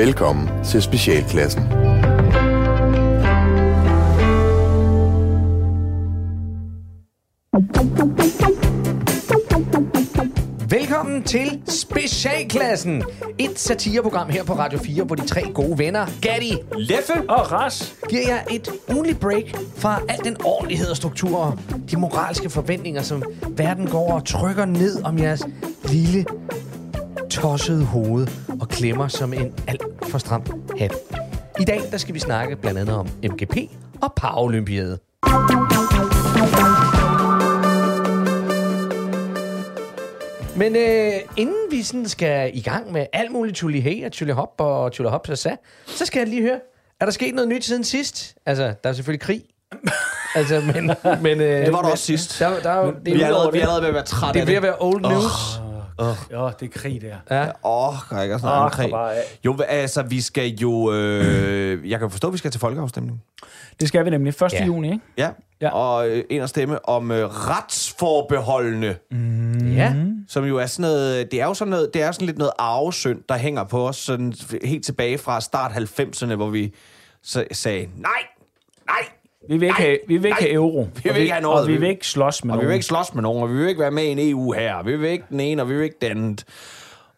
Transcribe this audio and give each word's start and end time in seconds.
Velkommen 0.00 0.48
til 0.64 0.82
Specialklassen. 0.82 1.62
Velkommen 10.70 11.22
til 11.22 11.62
Specialklassen. 11.68 13.02
Et 13.38 13.58
satireprogram 13.58 14.28
her 14.28 14.44
på 14.44 14.52
Radio 14.52 14.78
4, 14.78 15.04
hvor 15.04 15.14
de 15.14 15.26
tre 15.26 15.42
gode 15.54 15.78
venner, 15.78 16.06
Gatti, 16.22 16.52
Leffe 16.76 17.12
Og 17.28 17.52
Ras. 17.52 17.94
giver 18.08 18.22
jer 18.28 18.40
et 18.50 18.68
ugenligt 18.88 19.20
break 19.20 19.56
fra 19.76 20.02
al 20.08 20.24
den 20.24 20.36
ordentlighed 20.44 20.90
og 20.90 20.96
struktur 20.96 21.38
og 21.38 21.58
de 21.90 21.96
moralske 21.96 22.50
forventninger, 22.50 23.02
som 23.02 23.22
verden 23.48 23.86
går 23.86 24.12
og 24.12 24.24
trykker 24.24 24.64
ned 24.64 25.02
om 25.02 25.18
jeres 25.18 25.46
lille 25.84 26.24
tossede 27.30 27.84
hoved 27.84 28.26
og 28.60 28.68
klemmer 28.68 29.08
som 29.08 29.32
en 29.32 29.54
alt 29.68 29.82
for 30.10 30.18
stram 30.18 30.42
hat. 30.78 30.94
I 31.60 31.64
dag 31.64 31.80
der 31.90 31.96
skal 31.98 32.14
vi 32.14 32.18
snakke 32.18 32.56
blandt 32.56 32.78
andet 32.78 32.96
om 32.96 33.08
MGP 33.24 33.56
og 34.02 34.12
Paralympiade. 34.16 34.98
Men 40.56 40.76
øh, 40.76 41.12
inden 41.36 41.56
vi 41.70 41.82
sådan 41.82 42.08
skal 42.08 42.50
i 42.54 42.60
gang 42.60 42.92
med 42.92 43.06
alt 43.12 43.32
muligt 43.32 43.56
tulli 43.56 43.80
hey 43.80 44.06
og 44.06 44.12
tulli 44.12 44.32
hop 44.32 44.54
og 44.58 44.92
tulli 44.92 45.10
hop 45.10 45.26
så, 45.26 45.56
så 45.86 46.06
skal 46.06 46.20
jeg 46.20 46.28
lige 46.28 46.42
høre, 46.42 46.60
er 47.00 47.04
der 47.04 47.12
sket 47.12 47.34
noget 47.34 47.48
nyt 47.48 47.64
siden 47.64 47.84
sidst? 47.84 48.34
Altså, 48.46 48.74
der 48.84 48.90
er 48.90 48.92
selvfølgelig 48.92 49.20
krig. 49.20 49.42
altså, 50.34 50.60
men... 50.74 50.90
men 51.22 51.40
øh, 51.40 51.64
Det 51.66 51.72
var 51.72 51.82
der 51.82 51.88
også 51.90 52.04
sidst. 52.04 52.38
Der, 52.38 52.60
der, 52.62 52.70
er 52.70 52.86
jo- 52.86 52.92
det, 52.92 53.14
Vi 53.14 53.20
er 53.20 53.22
er 53.22 53.26
allerede, 53.26 53.52
vi 53.52 53.58
er 53.58 53.62
allerede 53.62 53.82
ved 53.82 53.88
at 53.88 53.94
være 53.94 54.04
træt 54.04 54.34
det 54.34 54.42
er 54.42 54.46
ved 54.46 54.54
at 54.54 54.62
være 54.62 54.76
old 54.80 55.00
news. 55.00 55.60
Ja, 56.30 56.50
det 56.60 56.66
er 56.66 56.78
krig 56.78 57.00
der. 57.00 57.16
Ja. 57.30 57.50
Åh, 57.64 57.94
kan 58.08 58.16
jeg 58.16 58.24
ikke 58.24 58.38
snakke 58.38 58.58
Åh, 58.58 58.64
om 58.64 58.70
krig? 58.70 58.92
Jo, 59.44 59.58
altså, 59.68 60.02
vi 60.02 60.20
skal 60.20 60.48
jo... 60.48 60.92
Øh, 60.92 61.90
jeg 61.90 61.98
kan 61.98 62.10
forstå, 62.10 62.28
at 62.28 62.32
vi 62.32 62.38
skal 62.38 62.50
til 62.50 62.60
folkeafstemning. 62.60 63.22
Det 63.80 63.88
skal 63.88 64.04
vi 64.04 64.10
nemlig 64.10 64.42
1. 64.42 64.52
Ja. 64.52 64.64
juni, 64.64 64.92
ikke? 64.92 65.04
Ja. 65.18 65.30
Ja. 65.60 65.70
Og 65.70 66.08
øh, 66.08 66.24
en 66.30 66.42
at 66.42 66.48
stemme 66.48 66.88
om 66.88 67.10
øh, 67.10 67.26
retsforbeholdene, 67.26 68.96
ja. 69.74 69.94
som 70.28 70.44
jo 70.44 70.56
er 70.56 70.66
sådan 70.66 70.90
noget... 70.90 71.30
Det 71.30 71.40
er 71.40 71.46
jo 71.46 71.54
sådan, 71.54 71.70
noget, 71.70 71.90
det 71.94 72.02
er 72.02 72.12
sådan 72.12 72.26
lidt 72.26 72.38
noget 72.38 72.52
arvesynd, 72.58 73.22
der 73.28 73.36
hænger 73.36 73.64
på 73.64 73.88
os 73.88 73.96
sådan 73.96 74.34
helt 74.64 74.84
tilbage 74.84 75.18
fra 75.18 75.40
start 75.40 75.70
90'erne, 75.70 76.34
hvor 76.34 76.50
vi 76.50 76.74
så, 77.22 77.44
sagde, 77.52 77.88
nej, 77.96 78.10
nej, 78.86 79.08
Vi 79.50 79.56
vil 79.56 79.62
ikke, 79.66 79.78
Nej, 79.78 79.86
have, 79.86 79.98
vi 80.08 80.16
vil 80.16 80.24
ikke 80.24 80.28
nej. 80.28 80.40
have 80.40 80.52
euro. 80.52 80.80
Vi 80.94 81.00
vil 81.02 81.12
og 81.12 81.18
ikke 81.18 81.32
have 81.32 81.42
noget. 81.42 81.60
Og 81.62 81.66
vi 81.68 81.72
Vi- 81.72 81.78
vil 81.80 81.88
ikke 81.88 82.06
slås 82.06 82.44
med 82.44 82.52
Og 82.52 82.56
vi 82.56 82.58
nogen. 82.58 82.68
vil 82.68 82.74
ikke 82.74 82.86
slås 82.86 83.14
med 83.14 83.22
nogen, 83.22 83.42
og 83.42 83.50
vi 83.50 83.54
vil 83.58 83.68
ikke 83.68 83.80
være 83.80 83.90
med 83.90 84.02
i 84.02 84.06
en 84.08 84.18
EU 84.30 84.52
her. 84.52 84.74
og 84.74 84.86
Vi 84.86 84.96
vil 84.96 85.10
ikke 85.10 85.24
den 85.30 85.40
ene, 85.40 85.62
og 85.62 85.68
vi 85.68 85.74
vil 85.74 85.84
ikke 85.84 85.96
den 86.02 86.10
anden. 86.10 86.38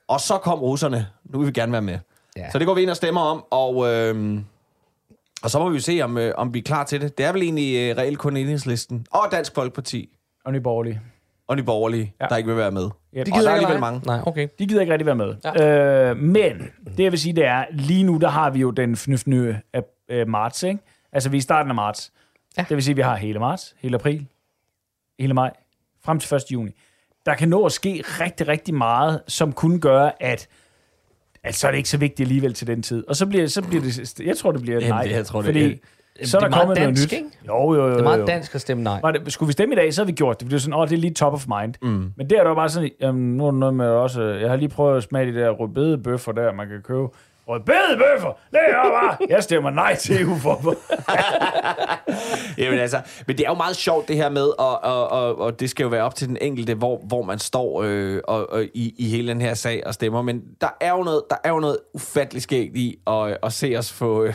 Og 0.09 0.21
så 0.21 0.39
kom 0.39 0.59
russerne. 0.59 1.07
Nu 1.25 1.39
vil 1.39 1.47
vi 1.47 1.53
gerne 1.53 1.73
være 1.73 1.83
med. 1.83 1.99
Ja. 2.37 2.51
Så 2.51 2.59
det 2.59 2.67
går 2.67 2.75
vi 2.75 2.83
ind 2.83 2.91
og 2.91 2.97
stemmer 2.97 3.21
om, 3.21 3.45
og, 3.51 3.89
øh, 3.93 4.39
og 5.43 5.51
så 5.51 5.59
må 5.59 5.69
vi 5.69 5.75
jo 5.75 5.81
se, 5.81 6.01
om, 6.03 6.19
øh, 6.19 6.35
om 6.37 6.55
vi 6.55 6.59
er 6.59 6.63
klar 6.63 6.85
til 6.85 7.01
det. 7.01 7.19
Det 7.19 7.27
er 7.27 7.33
vel 7.33 7.43
egentlig 7.43 7.91
øh, 7.91 7.97
reelt 7.97 8.19
kun 8.19 8.37
enhedslisten 8.37 9.07
og 9.11 9.21
Dansk 9.33 9.55
Folkeparti 9.55 10.09
Og 10.45 10.53
Nye 10.53 10.61
Borgerlige. 10.61 11.01
og 11.49 11.57
de 11.57 11.63
borgerlige, 11.63 12.15
Ja. 12.21 12.27
der 12.27 12.37
ikke 12.37 12.47
vil 12.49 12.57
være 12.57 12.71
med. 12.71 12.83
Yep. 12.85 12.93
Og 13.21 13.27
der 13.27 13.33
er 13.33 13.39
ikke 13.39 13.51
alligevel 13.51 13.81
mange. 13.81 14.01
Nej, 14.07 14.21
okay. 14.27 14.49
De 14.59 14.67
gider 14.67 14.81
ikke 14.81 14.93
rigtig 14.93 15.07
være 15.07 15.17
med. 15.17 15.35
Ja. 15.45 16.11
Øh, 16.11 16.17
men 16.17 16.71
det, 16.97 17.05
jeg 17.05 17.13
vil 17.13 17.21
sige, 17.21 17.33
det 17.33 17.45
er, 17.47 17.65
lige 17.73 18.05
nu, 18.05 18.17
der 18.17 18.29
har 18.29 18.51
vi 18.51 18.59
jo 18.61 18.71
den 18.71 18.97
fnøfnø 18.97 19.55
af 19.73 19.83
øh, 20.11 20.29
marts, 20.29 20.63
ikke? 20.63 20.79
Altså, 21.13 21.29
vi 21.31 21.37
er 21.37 21.39
i 21.39 21.43
starten 21.43 21.71
af 21.71 21.75
marts. 21.75 22.13
Ja. 22.59 22.65
Det 22.69 22.77
vil 22.77 22.83
sige, 22.85 22.93
at 22.93 22.97
vi 22.97 23.03
har 23.03 23.17
hele 23.17 23.39
marts, 23.39 23.75
hele 23.81 23.95
april, 23.95 24.27
hele 25.19 25.35
maj, 25.35 25.51
frem 26.05 26.19
til 26.19 26.35
1. 26.35 26.43
juni. 26.53 26.71
Der 27.27 27.35
kan 27.35 27.49
nå 27.49 27.65
at 27.67 27.73
ske 27.73 28.05
rigtig, 28.21 28.49
rigtig 28.49 28.75
meget, 28.75 29.21
som 29.29 29.53
kunne 29.53 29.81
gøre, 29.81 30.23
at 30.23 30.49
at 31.45 31.55
så 31.55 31.67
er 31.67 31.71
det 31.71 31.79
ikke 31.79 31.89
så 31.89 31.97
vigtigt 31.99 32.21
alligevel 32.27 32.55
til 32.55 32.67
den 32.67 32.83
tid. 32.83 33.05
Og 33.09 33.17
så 33.17 33.27
bliver, 33.27 33.47
så 33.47 33.63
bliver 33.63 33.83
det, 33.83 34.21
jeg 34.27 34.37
tror, 34.37 34.53
det 34.53 34.63
bliver 34.63 34.77
et 34.79 34.83
Jamen, 34.83 34.95
nej. 34.95 35.03
det- 35.05 35.11
jeg 35.11 35.27
tror, 35.27 35.39
det- 35.39 35.47
fordi, 35.47 35.61
Jamen, 35.61 35.79
så 36.23 36.37
er 36.37 36.41
det 36.41 36.51
der 36.51 36.57
er 36.57 36.61
kommet 36.61 36.79
meget 36.79 36.79
noget 36.79 36.99
dansk, 36.99 37.13
nyt. 37.13 37.19
ikke? 37.19 37.29
Jo, 37.49 37.75
jo, 37.75 37.83
jo. 37.87 37.91
Det 37.91 37.99
er 37.99 38.03
meget 38.03 38.21
jo. 38.21 38.27
dansk 38.27 38.55
at 38.55 38.61
stemme 38.61 38.83
nej. 38.83 39.01
Var 39.03 39.11
det, 39.11 39.33
skulle 39.33 39.47
vi 39.47 39.53
stemme 39.53 39.75
i 39.75 39.77
dag, 39.77 39.95
så 39.95 40.01
havde 40.01 40.07
vi 40.07 40.13
gjort 40.13 40.41
det. 40.41 40.51
Det 40.51 40.57
er 40.57 40.61
sådan, 40.61 40.75
åh, 40.75 40.89
det 40.89 40.95
er 40.95 40.99
lige 41.01 41.15
top 41.15 41.33
of 41.33 41.47
mind. 41.49 41.75
Mm. 41.83 42.13
Men 42.17 42.31
der 42.31 42.39
er 42.39 42.43
der 42.43 42.49
jo 42.51 42.55
bare 42.55 42.69
sådan, 42.69 42.91
jamen, 43.01 43.37
nu 43.37 43.47
er 43.47 43.51
der 43.51 43.59
noget 43.59 43.75
med 43.75 43.87
også, 43.87 44.23
jeg 44.23 44.49
har 44.51 44.57
lige 44.57 44.69
prøvet 44.69 44.97
at 44.97 45.03
smage 45.03 45.33
de 45.33 45.39
der 45.41 45.51
rødbedebøffer 45.51 46.33
der, 46.33 46.53
man 46.53 46.69
kan 46.69 46.83
købe. 46.83 47.09
Rødbedebøffer, 47.49 48.39
det 48.51 48.61
er 48.69 48.83
bare, 48.83 49.17
jeg 49.29 49.43
stemmer 49.43 49.71
nej 49.71 49.95
til 49.97 50.23
EU 50.23 50.39
for. 50.39 50.75
Jamen 52.63 52.79
altså, 52.79 53.01
men 53.27 53.39
det 53.39 53.47
er 53.47 53.51
jo 53.51 53.55
meget 53.55 53.77
sjovt 53.77 54.09
det 54.09 54.17
her 54.17 54.29
med, 54.31 54.47
og, 54.59 54.85
og, 54.85 55.09
og, 55.09 55.39
og 55.39 55.61
det 55.61 55.71
skal 55.71 55.83
jo 55.85 55.89
være 55.89 56.03
op 56.03 56.15
til 56.15 56.29
den 56.29 56.39
enkelte, 56.41 56.75
hvor, 56.75 57.01
hvor 57.05 57.23
man 57.23 57.39
står 57.39 57.83
øh, 57.83 58.21
og, 58.25 58.51
og 58.53 58.65
i, 58.65 58.95
i 58.99 59.09
hele 59.09 59.29
den 59.29 59.41
her 59.41 59.55
sag 59.55 59.83
og 59.87 59.95
stemmer. 59.95 60.23
Men 60.23 60.43
der 60.61 60.69
er 60.81 60.91
jo 60.91 61.03
noget, 61.03 61.23
der 61.31 61.37
er 61.45 61.51
jo 61.51 61.61
noget 61.61 61.77
ufatteligt 61.95 62.43
skægt 62.43 62.77
i 62.77 62.99
at, 63.07 63.39
at 63.43 63.53
se 63.53 63.75
os 63.79 63.93
få, 63.93 64.25
øh, 64.25 64.35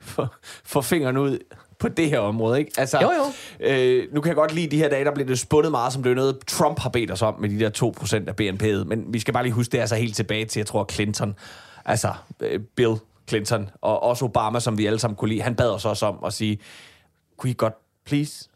få, 0.00 0.26
få 0.64 0.80
fingeren 0.80 1.16
ud 1.16 1.38
på 1.78 1.88
det 1.88 2.10
her 2.10 2.18
område, 2.18 2.58
ikke? 2.58 2.72
Altså, 2.78 2.98
Jo, 3.02 3.10
jo. 3.10 3.24
Øh, 3.66 4.04
nu 4.12 4.20
kan 4.20 4.28
jeg 4.28 4.36
godt 4.36 4.54
lide 4.54 4.70
de 4.70 4.78
her 4.78 4.88
dage, 4.88 5.04
der 5.04 5.14
bliver 5.14 5.26
det 5.26 5.38
spundet 5.38 5.70
meget, 5.70 5.92
som 5.92 6.02
det 6.02 6.10
er 6.10 6.16
noget, 6.16 6.38
Trump 6.46 6.78
har 6.78 6.90
bedt 6.90 7.10
os 7.10 7.22
om 7.22 7.40
med 7.40 7.48
de 7.48 7.60
der 7.60 7.70
2% 8.00 8.14
af 8.28 8.34
BNP'et. 8.40 8.84
Men 8.84 9.04
vi 9.08 9.20
skal 9.20 9.34
bare 9.34 9.42
lige 9.42 9.52
huske, 9.52 9.72
det 9.72 9.78
er 9.78 9.82
altså 9.82 9.96
helt 9.96 10.16
tilbage 10.16 10.44
til, 10.44 10.60
jeg 10.60 10.66
tror, 10.66 10.86
Clinton, 10.92 11.34
altså 11.88 12.12
øh, 12.40 12.60
Bill 12.76 12.94
Clinton, 13.28 13.70
og 13.82 14.02
også 14.02 14.24
Obama, 14.24 14.60
som 14.60 14.78
vi 14.78 14.86
alle 14.86 14.98
sammen 14.98 15.16
kunne 15.16 15.28
lide, 15.28 15.42
han 15.42 15.54
bad 15.54 15.70
os 15.70 15.84
også 15.84 16.06
om 16.06 16.18
at 16.26 16.32
sige, 16.32 16.58
kunne 17.38 17.50
I 17.50 17.54
godt, 17.58 17.74
please, 18.06 18.48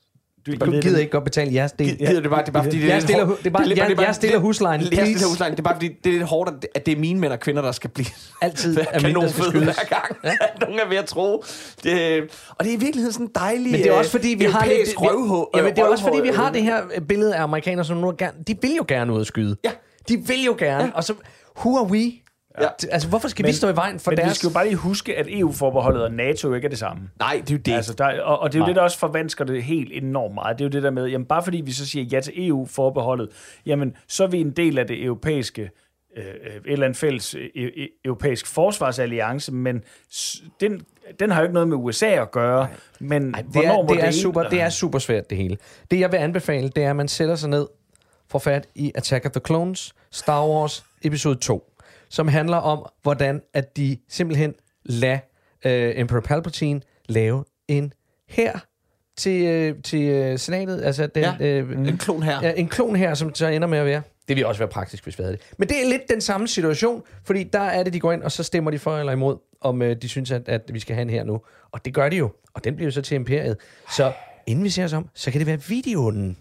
Du 0.46 0.52
gider 0.82 0.98
ikke 0.98 1.10
godt 1.10 1.24
betale 1.24 1.54
jeres 1.54 1.72
del. 1.72 1.96
Gider 1.98 2.20
det 2.20 2.30
bare, 2.30 2.40
det 2.42 2.48
er 2.48 2.52
bare 2.52 2.64
fordi, 2.64 2.80
det 2.80 2.88
Jeg 2.88 3.02
stiller 3.02 3.26
det 3.26 3.46
er 3.46 3.50
bare- 3.50 3.68
jeg- 3.76 4.00
jeg 4.06 4.14
stiller 4.14 4.38
huslejen, 4.38 4.80
Jeg 4.80 4.88
please. 4.90 5.06
stiller 5.12 5.28
huslejen. 5.28 5.52
Det 5.52 5.58
er 5.58 5.62
bare 5.62 5.74
fordi, 5.74 5.88
det 6.04 6.06
er 6.06 6.12
lidt 6.18 6.28
hårdt, 6.28 6.50
at- 6.50 6.66
at 6.74 6.86
det 6.86 6.92
er 6.96 7.00
mine 7.00 7.20
mænd 7.20 7.32
og 7.32 7.40
kvinder, 7.40 7.62
der 7.62 7.72
skal 7.72 7.90
blive 7.90 8.06
Altid 8.40 8.76
er 8.92 9.00
mænd, 9.02 9.14
der 9.16 9.28
skal 9.28 9.44
skydes. 9.44 9.64
hver 9.64 9.84
gang. 9.88 10.16
Ja. 10.24 10.32
Nogen 10.66 10.78
er 10.80 10.88
ved 10.88 10.96
at 10.96 11.04
tro. 11.04 11.44
Det, 11.84 12.22
og 12.48 12.64
det 12.64 12.70
er 12.72 12.76
i 12.76 12.80
virkeligheden 12.80 13.12
sådan 13.12 13.26
en 13.26 13.32
dejlig 13.34 13.72
Men 13.72 13.80
det 13.80 13.86
er 13.86 13.92
også 13.92 14.10
fordi, 14.10 14.28
vi 14.28 14.44
har 14.44 14.66
lidt... 14.66 14.88
røvhå. 14.96 15.50
ja, 15.56 15.62
men 15.62 15.70
det 15.76 15.78
er 15.82 15.84
også 15.86 16.04
fordi, 16.04 16.20
vi 16.20 16.28
har 16.28 16.50
det 16.52 16.62
her 16.62 16.82
billede 17.08 17.36
af 17.36 17.42
amerikanere, 17.42 17.84
som 17.84 17.96
nu 17.96 18.14
gerne... 18.18 18.32
De 18.46 18.56
vil 18.62 18.74
jo 18.76 18.84
gerne 18.88 19.12
ud 19.12 19.20
og 19.20 19.26
skyde. 19.26 19.56
Ja. 19.64 19.70
De 20.08 20.16
vil 20.26 20.44
jo 20.44 20.56
gerne. 20.58 20.84
Ja. 20.84 20.90
Og 20.94 21.04
så... 21.04 21.14
Who 21.58 21.76
are 21.76 21.86
we? 21.86 22.12
Ja. 22.60 22.68
Altså, 22.90 23.08
hvorfor 23.08 23.28
skal 23.28 23.42
men, 23.42 23.48
vi 23.48 23.52
stå 23.54 23.68
i 23.68 23.76
vejen 23.76 23.98
for 23.98 24.10
men 24.10 24.18
deres... 24.18 24.30
vi 24.30 24.34
skal 24.34 24.46
jo 24.46 24.52
bare 24.52 24.64
lige 24.64 24.76
huske, 24.76 25.18
at 25.18 25.26
EU-forbeholdet 25.28 26.04
og 26.04 26.12
NATO 26.12 26.54
ikke 26.54 26.64
er 26.64 26.68
det 26.68 26.78
samme. 26.78 27.10
Nej, 27.18 27.42
det 27.46 27.50
er 27.50 27.54
jo 27.54 27.60
det. 27.64 27.72
Altså, 27.72 27.94
der, 27.94 28.20
og, 28.22 28.38
og 28.38 28.52
det 28.52 28.58
er 28.58 28.58
jo 28.58 28.62
Nej. 28.62 28.68
det, 28.68 28.76
der 28.76 28.82
også 28.82 28.98
forvansker 28.98 29.44
det 29.44 29.62
helt 29.62 29.92
enormt 29.92 30.34
meget. 30.34 30.58
Det 30.58 30.64
er 30.64 30.68
jo 30.68 30.70
det 30.70 30.82
der 30.82 30.90
med, 30.90 31.06
jamen 31.06 31.26
bare 31.26 31.42
fordi 31.42 31.60
vi 31.60 31.72
så 31.72 31.86
siger 31.86 32.04
ja 32.04 32.20
til 32.20 32.48
EU-forbeholdet, 32.48 33.28
jamen 33.66 33.96
så 34.08 34.24
er 34.24 34.28
vi 34.28 34.40
en 34.40 34.50
del 34.50 34.78
af 34.78 34.86
det 34.86 35.04
europæiske, 35.04 35.70
øh, 36.16 36.24
øh, 36.26 36.56
et 36.56 36.62
eller 36.64 36.86
andet 36.86 36.98
fælles 36.98 37.34
øh, 37.34 37.48
øh, 37.56 37.86
europæisk 38.04 38.46
forsvarsalliance, 38.46 39.52
men 39.52 39.84
den, 40.60 40.80
den 41.20 41.30
har 41.30 41.40
jo 41.40 41.42
ikke 41.42 41.54
noget 41.54 41.68
med 41.68 41.76
USA 41.76 42.06
at 42.06 42.30
gøre. 42.30 42.68
Men 43.00 43.34
Ej, 43.34 43.42
det, 43.42 43.50
hvornår 43.50 43.82
er, 43.82 43.82
må 43.82 43.94
det, 43.94 44.04
er 44.04 44.10
super, 44.10 44.42
det 44.42 44.60
er 44.60 44.68
super 44.68 44.98
svært, 44.98 45.30
det 45.30 45.38
hele. 45.38 45.56
Det, 45.90 46.00
jeg 46.00 46.12
vil 46.12 46.18
anbefale, 46.18 46.68
det 46.68 46.84
er, 46.84 46.90
at 46.90 46.96
man 46.96 47.08
sætter 47.08 47.34
sig 47.34 47.50
ned, 47.50 47.66
får 48.30 48.38
fat 48.38 48.66
i 48.74 48.92
Attack 48.94 49.26
of 49.26 49.32
the 49.32 49.40
Clones, 49.46 49.94
Star 50.10 50.46
Wars 50.46 50.84
episode 51.02 51.34
2, 51.34 51.71
som 52.12 52.28
handler 52.28 52.56
om, 52.56 52.86
hvordan 53.02 53.42
at 53.54 53.76
de 53.76 53.96
simpelthen 54.08 54.54
lader 54.84 55.18
uh, 55.64 56.00
Emperor 56.00 56.20
Palpatine 56.20 56.80
lave 57.08 57.44
en 57.68 57.92
her 58.28 58.58
til, 59.16 59.70
uh, 59.70 59.82
til 59.82 60.32
uh, 60.32 60.38
senatet. 60.38 60.82
Altså 60.82 61.06
den, 61.06 61.24
Ja, 61.40 61.62
uh, 61.62 61.88
en 61.88 61.98
klon 61.98 62.22
her. 62.22 62.42
Ja, 62.42 62.52
en 62.56 62.68
klon 62.68 62.96
her, 62.96 63.14
som 63.14 63.34
så 63.34 63.46
ender 63.46 63.68
med 63.68 63.78
at 63.78 63.86
være. 63.86 64.02
Det 64.28 64.36
vil 64.36 64.46
også 64.46 64.58
være 64.58 64.68
praktisk, 64.68 65.02
hvis 65.04 65.18
vi 65.18 65.22
havde 65.22 65.36
det. 65.36 65.52
Men 65.58 65.68
det 65.68 65.82
er 65.82 65.88
lidt 65.88 66.02
den 66.10 66.20
samme 66.20 66.48
situation, 66.48 67.02
fordi 67.24 67.42
der 67.42 67.60
er 67.60 67.82
det, 67.82 67.92
de 67.92 68.00
går 68.00 68.12
ind, 68.12 68.22
og 68.22 68.32
så 68.32 68.42
stemmer 68.42 68.70
de 68.70 68.78
for 68.78 68.98
eller 68.98 69.12
imod, 69.12 69.36
om 69.60 69.82
øh, 69.82 69.96
de 70.02 70.08
synes, 70.08 70.30
at, 70.30 70.48
at 70.48 70.62
vi 70.72 70.80
skal 70.80 70.94
have 70.94 71.02
en 71.02 71.10
her 71.10 71.24
nu. 71.24 71.40
Og 71.72 71.84
det 71.84 71.94
gør 71.94 72.08
de 72.08 72.16
jo. 72.16 72.30
Og 72.54 72.64
den 72.64 72.76
bliver 72.76 72.86
jo 72.86 72.90
så 72.92 73.02
til 73.02 73.14
imperiet. 73.14 73.56
Så 73.96 74.12
inden 74.46 74.64
vi 74.64 74.70
ser 74.70 74.84
os 74.84 74.92
om, 74.92 75.08
så 75.14 75.30
kan 75.30 75.38
det 75.38 75.46
være 75.46 75.62
videoen. 75.68 76.36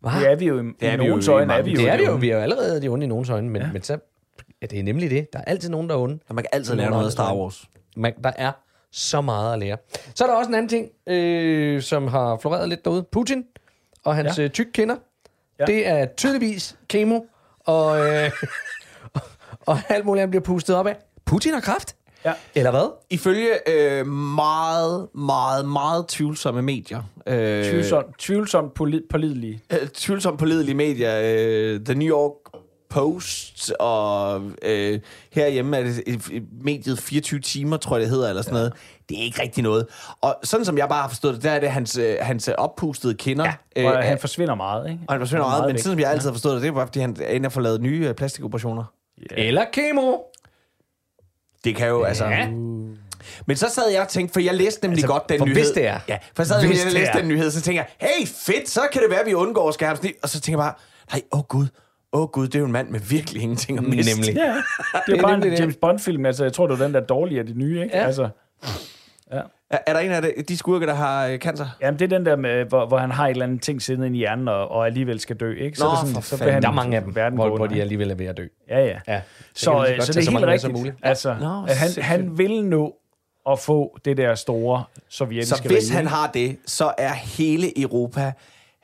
Hvad? 0.00 0.20
Det 0.20 0.30
er 0.30 0.36
vi 0.36 0.46
jo 0.46 0.60
i, 0.60 0.62
Det 0.80 0.88
er 0.88 0.92
i 0.92 0.96
nogens 0.96 1.28
øjne, 1.28 1.54
er 1.54 1.62
vi 1.62 1.70
jo. 1.70 1.76
det 1.76 1.88
er 1.88 1.96
vi 1.96 2.04
jo. 2.04 2.14
Vi 2.14 2.30
er 2.30 2.36
jo 2.36 2.42
allerede 2.42 2.82
de 2.82 2.88
onde 2.88 3.04
i 3.04 3.08
nogens 3.08 3.30
øjne, 3.30 3.50
men, 3.50 3.62
ja. 3.62 3.72
men 3.72 3.82
så 3.82 3.98
ja, 4.62 4.66
det 4.66 4.78
er 4.78 4.82
nemlig 4.82 5.10
det. 5.10 5.32
Der 5.32 5.38
er 5.38 5.44
altid 5.44 5.68
nogen, 5.70 5.88
der 5.88 5.94
er 5.94 5.98
onde. 6.00 6.18
Og 6.28 6.34
man 6.34 6.44
kan 6.44 6.48
altid 6.52 6.74
lære 6.74 6.90
noget 6.90 7.06
af 7.06 7.12
Star 7.12 7.34
Wars. 7.36 7.64
Man, 7.96 8.14
der 8.24 8.32
er 8.36 8.52
så 8.92 9.20
meget 9.20 9.52
at 9.52 9.58
lære. 9.58 9.76
Så 10.14 10.24
er 10.24 10.28
der 10.28 10.34
også 10.36 10.48
en 10.48 10.54
anden 10.54 10.68
ting, 10.68 10.88
øh, 11.06 11.82
som 11.82 12.08
har 12.08 12.36
floreret 12.36 12.68
lidt 12.68 12.84
derude. 12.84 13.02
Putin 13.12 13.44
og 14.04 14.14
hans 14.16 14.38
Ja. 14.38 14.44
øh, 14.44 14.50
tyk 14.50 14.66
kinder. 14.74 14.96
Ja. 15.58 15.64
Det 15.64 15.88
er 15.88 16.06
tydeligvis 16.06 16.76
kemo, 16.88 17.20
og, 17.60 18.06
øh, 18.06 18.30
og 19.66 19.78
alt 19.88 20.04
muligt 20.04 20.20
han 20.20 20.30
bliver 20.30 20.42
pustet 20.42 20.76
op 20.76 20.86
af. 20.86 20.96
Putin 21.24 21.52
har 21.52 21.60
kraft? 21.60 21.96
Ja. 22.24 22.32
Eller 22.54 22.70
hvad? 22.70 22.90
Ifølge 23.10 23.48
øh, 23.70 24.06
meget, 24.06 25.08
meget, 25.14 25.68
meget 25.68 26.08
tvivlsomme 26.08 26.62
medier. 26.62 27.02
Øh, 27.26 27.64
Tvivlsomt, 27.64 28.06
tvivlsomt 28.18 28.72
poli- 28.80 29.06
pålidelige. 29.10 29.62
øh, 29.72 29.88
tvivlsomt 29.88 30.38
pålidelige 30.38 30.74
medier. 30.74 31.20
Øh, 31.22 31.80
The 31.80 31.94
New 31.94 32.08
York 32.08 32.32
Post, 32.90 33.72
og 33.80 34.42
øh, 34.62 35.00
herhjemme 35.32 35.76
er 35.76 35.82
det 35.82 36.02
et- 36.06 36.28
et- 36.32 36.42
mediet 36.64 36.98
24 36.98 37.40
timer, 37.40 37.76
tror 37.76 37.96
jeg 37.96 38.02
det 38.02 38.10
hedder, 38.10 38.28
eller 38.28 38.42
sådan 38.42 38.54
ja. 38.54 38.58
noget. 38.58 38.72
Det 39.08 39.18
er 39.18 39.22
ikke 39.22 39.42
rigtig 39.42 39.62
noget. 39.62 39.86
Og 40.20 40.36
sådan 40.44 40.64
som 40.64 40.78
jeg 40.78 40.88
bare 40.88 41.02
har 41.02 41.08
forstået 41.08 41.34
det, 41.34 41.42
der 41.42 41.50
er 41.50 41.60
det 41.60 41.70
hans, 41.70 41.98
øh, 41.98 42.16
hans 42.20 42.48
oppustede 42.58 43.14
kinder. 43.14 43.52
Ja, 43.76 43.88
og 43.88 43.94
øh, 43.98 44.04
han 44.04 44.18
forsvinder 44.18 44.54
meget, 44.54 44.90
ikke? 44.90 45.00
og 45.08 45.14
han 45.14 45.20
forsvinder 45.20 45.46
meget, 45.46 45.62
men 45.66 45.74
væk. 45.74 45.82
sådan 45.82 45.92
som 45.92 46.00
jeg 46.00 46.10
altid 46.10 46.28
har 46.28 46.34
forstået 46.34 46.54
det, 46.54 46.62
det 46.62 46.68
er 46.68 46.72
bare, 46.72 46.86
fordi 46.86 47.00
han 47.00 47.16
ender 47.28 47.48
for 47.50 47.60
lavet 47.60 47.80
nye 47.80 48.06
øh, 48.08 48.14
plastikoperationer. 48.14 48.84
Eller 49.30 49.64
kemo? 49.72 50.12
Det 51.64 51.76
kan 51.76 51.88
jo, 51.88 52.02
altså... 52.02 52.24
Ja. 52.24 52.48
Men 53.46 53.56
så 53.56 53.66
sad 53.74 53.90
jeg 53.92 54.02
og 54.02 54.08
tænkte, 54.08 54.32
for 54.32 54.40
jeg 54.40 54.54
læste 54.54 54.82
nemlig 54.82 54.96
Altså, 54.96 55.06
godt 55.06 55.28
den 55.28 55.38
for 55.38 55.44
nyhed. 55.46 55.60
hvis 55.62 55.70
det 55.70 55.86
er. 55.86 56.00
Ja, 56.08 56.18
for 56.36 56.42
så 56.42 56.48
sad 56.48 56.58
jeg 56.60 56.68
Hvis 56.68 56.80
og 56.80 56.84
det 56.86 56.92
læste 56.94 57.18
den 57.18 57.28
nyhed, 57.28 57.50
så 57.50 57.60
tænker 57.60 57.82
jeg, 58.00 58.08
hey, 58.10 58.26
fedt, 58.26 58.68
så 58.68 58.80
kan 58.92 59.02
det 59.02 59.10
være, 59.10 59.20
at 59.20 59.26
vi 59.26 59.34
undgår 59.34 59.70
skærmsnit. 59.70 60.12
Og 60.22 60.28
så 60.28 60.40
tænker 60.40 60.62
jeg 60.62 60.66
bare, 60.66 60.74
nej, 61.12 61.22
åh 61.32 61.38
oh, 61.38 61.44
gud, 61.44 61.66
åh 62.12 62.22
oh, 62.22 62.28
gud, 62.28 62.46
det 62.46 62.54
er 62.54 62.58
jo 62.58 62.66
en 62.66 62.72
mand 62.72 62.88
med 62.88 63.00
virkelig 63.00 63.42
ingenting 63.42 63.78
at 63.78 63.84
miste. 63.84 64.14
Nemlig. 64.14 64.34
Ja, 64.36 64.42
det 64.42 64.54
er 64.94 65.00
Det 65.06 65.12
er 65.12 65.16
jo 65.16 65.22
bare 65.22 65.34
en 65.34 65.42
det. 65.42 65.60
James 65.60 65.76
Bond-film. 65.76 66.26
Altså, 66.26 66.44
jeg 66.44 66.52
tror, 66.52 66.66
det 66.66 66.78
var 66.78 66.84
den 66.84 66.94
der 66.94 67.00
dårlige 67.00 67.40
af 67.40 67.46
de 67.46 67.58
nye, 67.58 67.82
ikke? 67.82 67.96
Ja. 67.96 68.04
Altså, 68.04 68.28
Er, 69.30 69.42
er 69.86 69.92
der 69.92 70.00
en 70.00 70.10
af 70.10 70.22
de, 70.22 70.32
de 70.48 70.56
skurke, 70.56 70.86
der 70.86 70.94
har 70.94 71.26
øh, 71.26 71.38
cancer? 71.38 71.66
jamen, 71.82 71.98
det 71.98 72.12
er 72.12 72.18
den 72.18 72.26
der, 72.26 72.36
med, 72.36 72.64
hvor, 72.64 72.86
hvor 72.86 72.98
han 72.98 73.10
har 73.10 73.26
et 73.26 73.30
eller 73.30 73.44
andet 73.44 73.62
ting 73.62 73.82
siddende 73.82 74.08
i 74.08 74.18
hjernen, 74.18 74.48
og, 74.48 74.70
og 74.70 74.86
alligevel 74.86 75.20
skal 75.20 75.36
dø, 75.36 75.54
ikke? 75.54 75.80
Nå, 75.80 75.86
er 75.86 76.04
det 76.04 76.14
for 76.14 76.20
så 76.20 76.36
fanden. 76.36 76.62
Der 76.62 76.68
er 76.68 76.72
mange 76.72 76.96
af 76.96 77.02
dem, 77.02 77.12
hvor, 77.12 77.48
går 77.48 77.56
hvor 77.56 77.66
de 77.66 77.80
alligevel 77.80 78.10
er 78.10 78.14
ved 78.14 78.26
at 78.26 78.36
dø. 78.36 78.46
Ja, 78.68 78.84
ja. 78.84 78.98
Ja. 79.08 79.20
Så, 79.54 79.82
vi 79.82 79.92
øh, 79.92 80.00
så 80.02 80.12
tage 80.12 80.20
det 80.20 80.24
så 80.24 80.30
er 80.30 80.38
helt 80.38 80.46
rigtigt. 80.46 80.72
muligt. 80.72 80.96
Altså, 81.02 81.36
Nå, 81.40 81.64
at 81.68 81.76
han, 81.76 82.02
han 82.02 82.38
vil 82.38 82.64
nu 82.64 82.92
at 83.50 83.58
få 83.58 83.98
det 84.04 84.16
der 84.16 84.34
store 84.34 84.84
sovjetiske 85.08 85.56
Så 85.56 85.62
hvis 85.62 85.90
rige, 85.90 85.96
han 85.96 86.06
har 86.06 86.30
det, 86.34 86.56
så 86.66 86.92
er 86.98 87.12
hele 87.12 87.80
Europa 87.80 88.32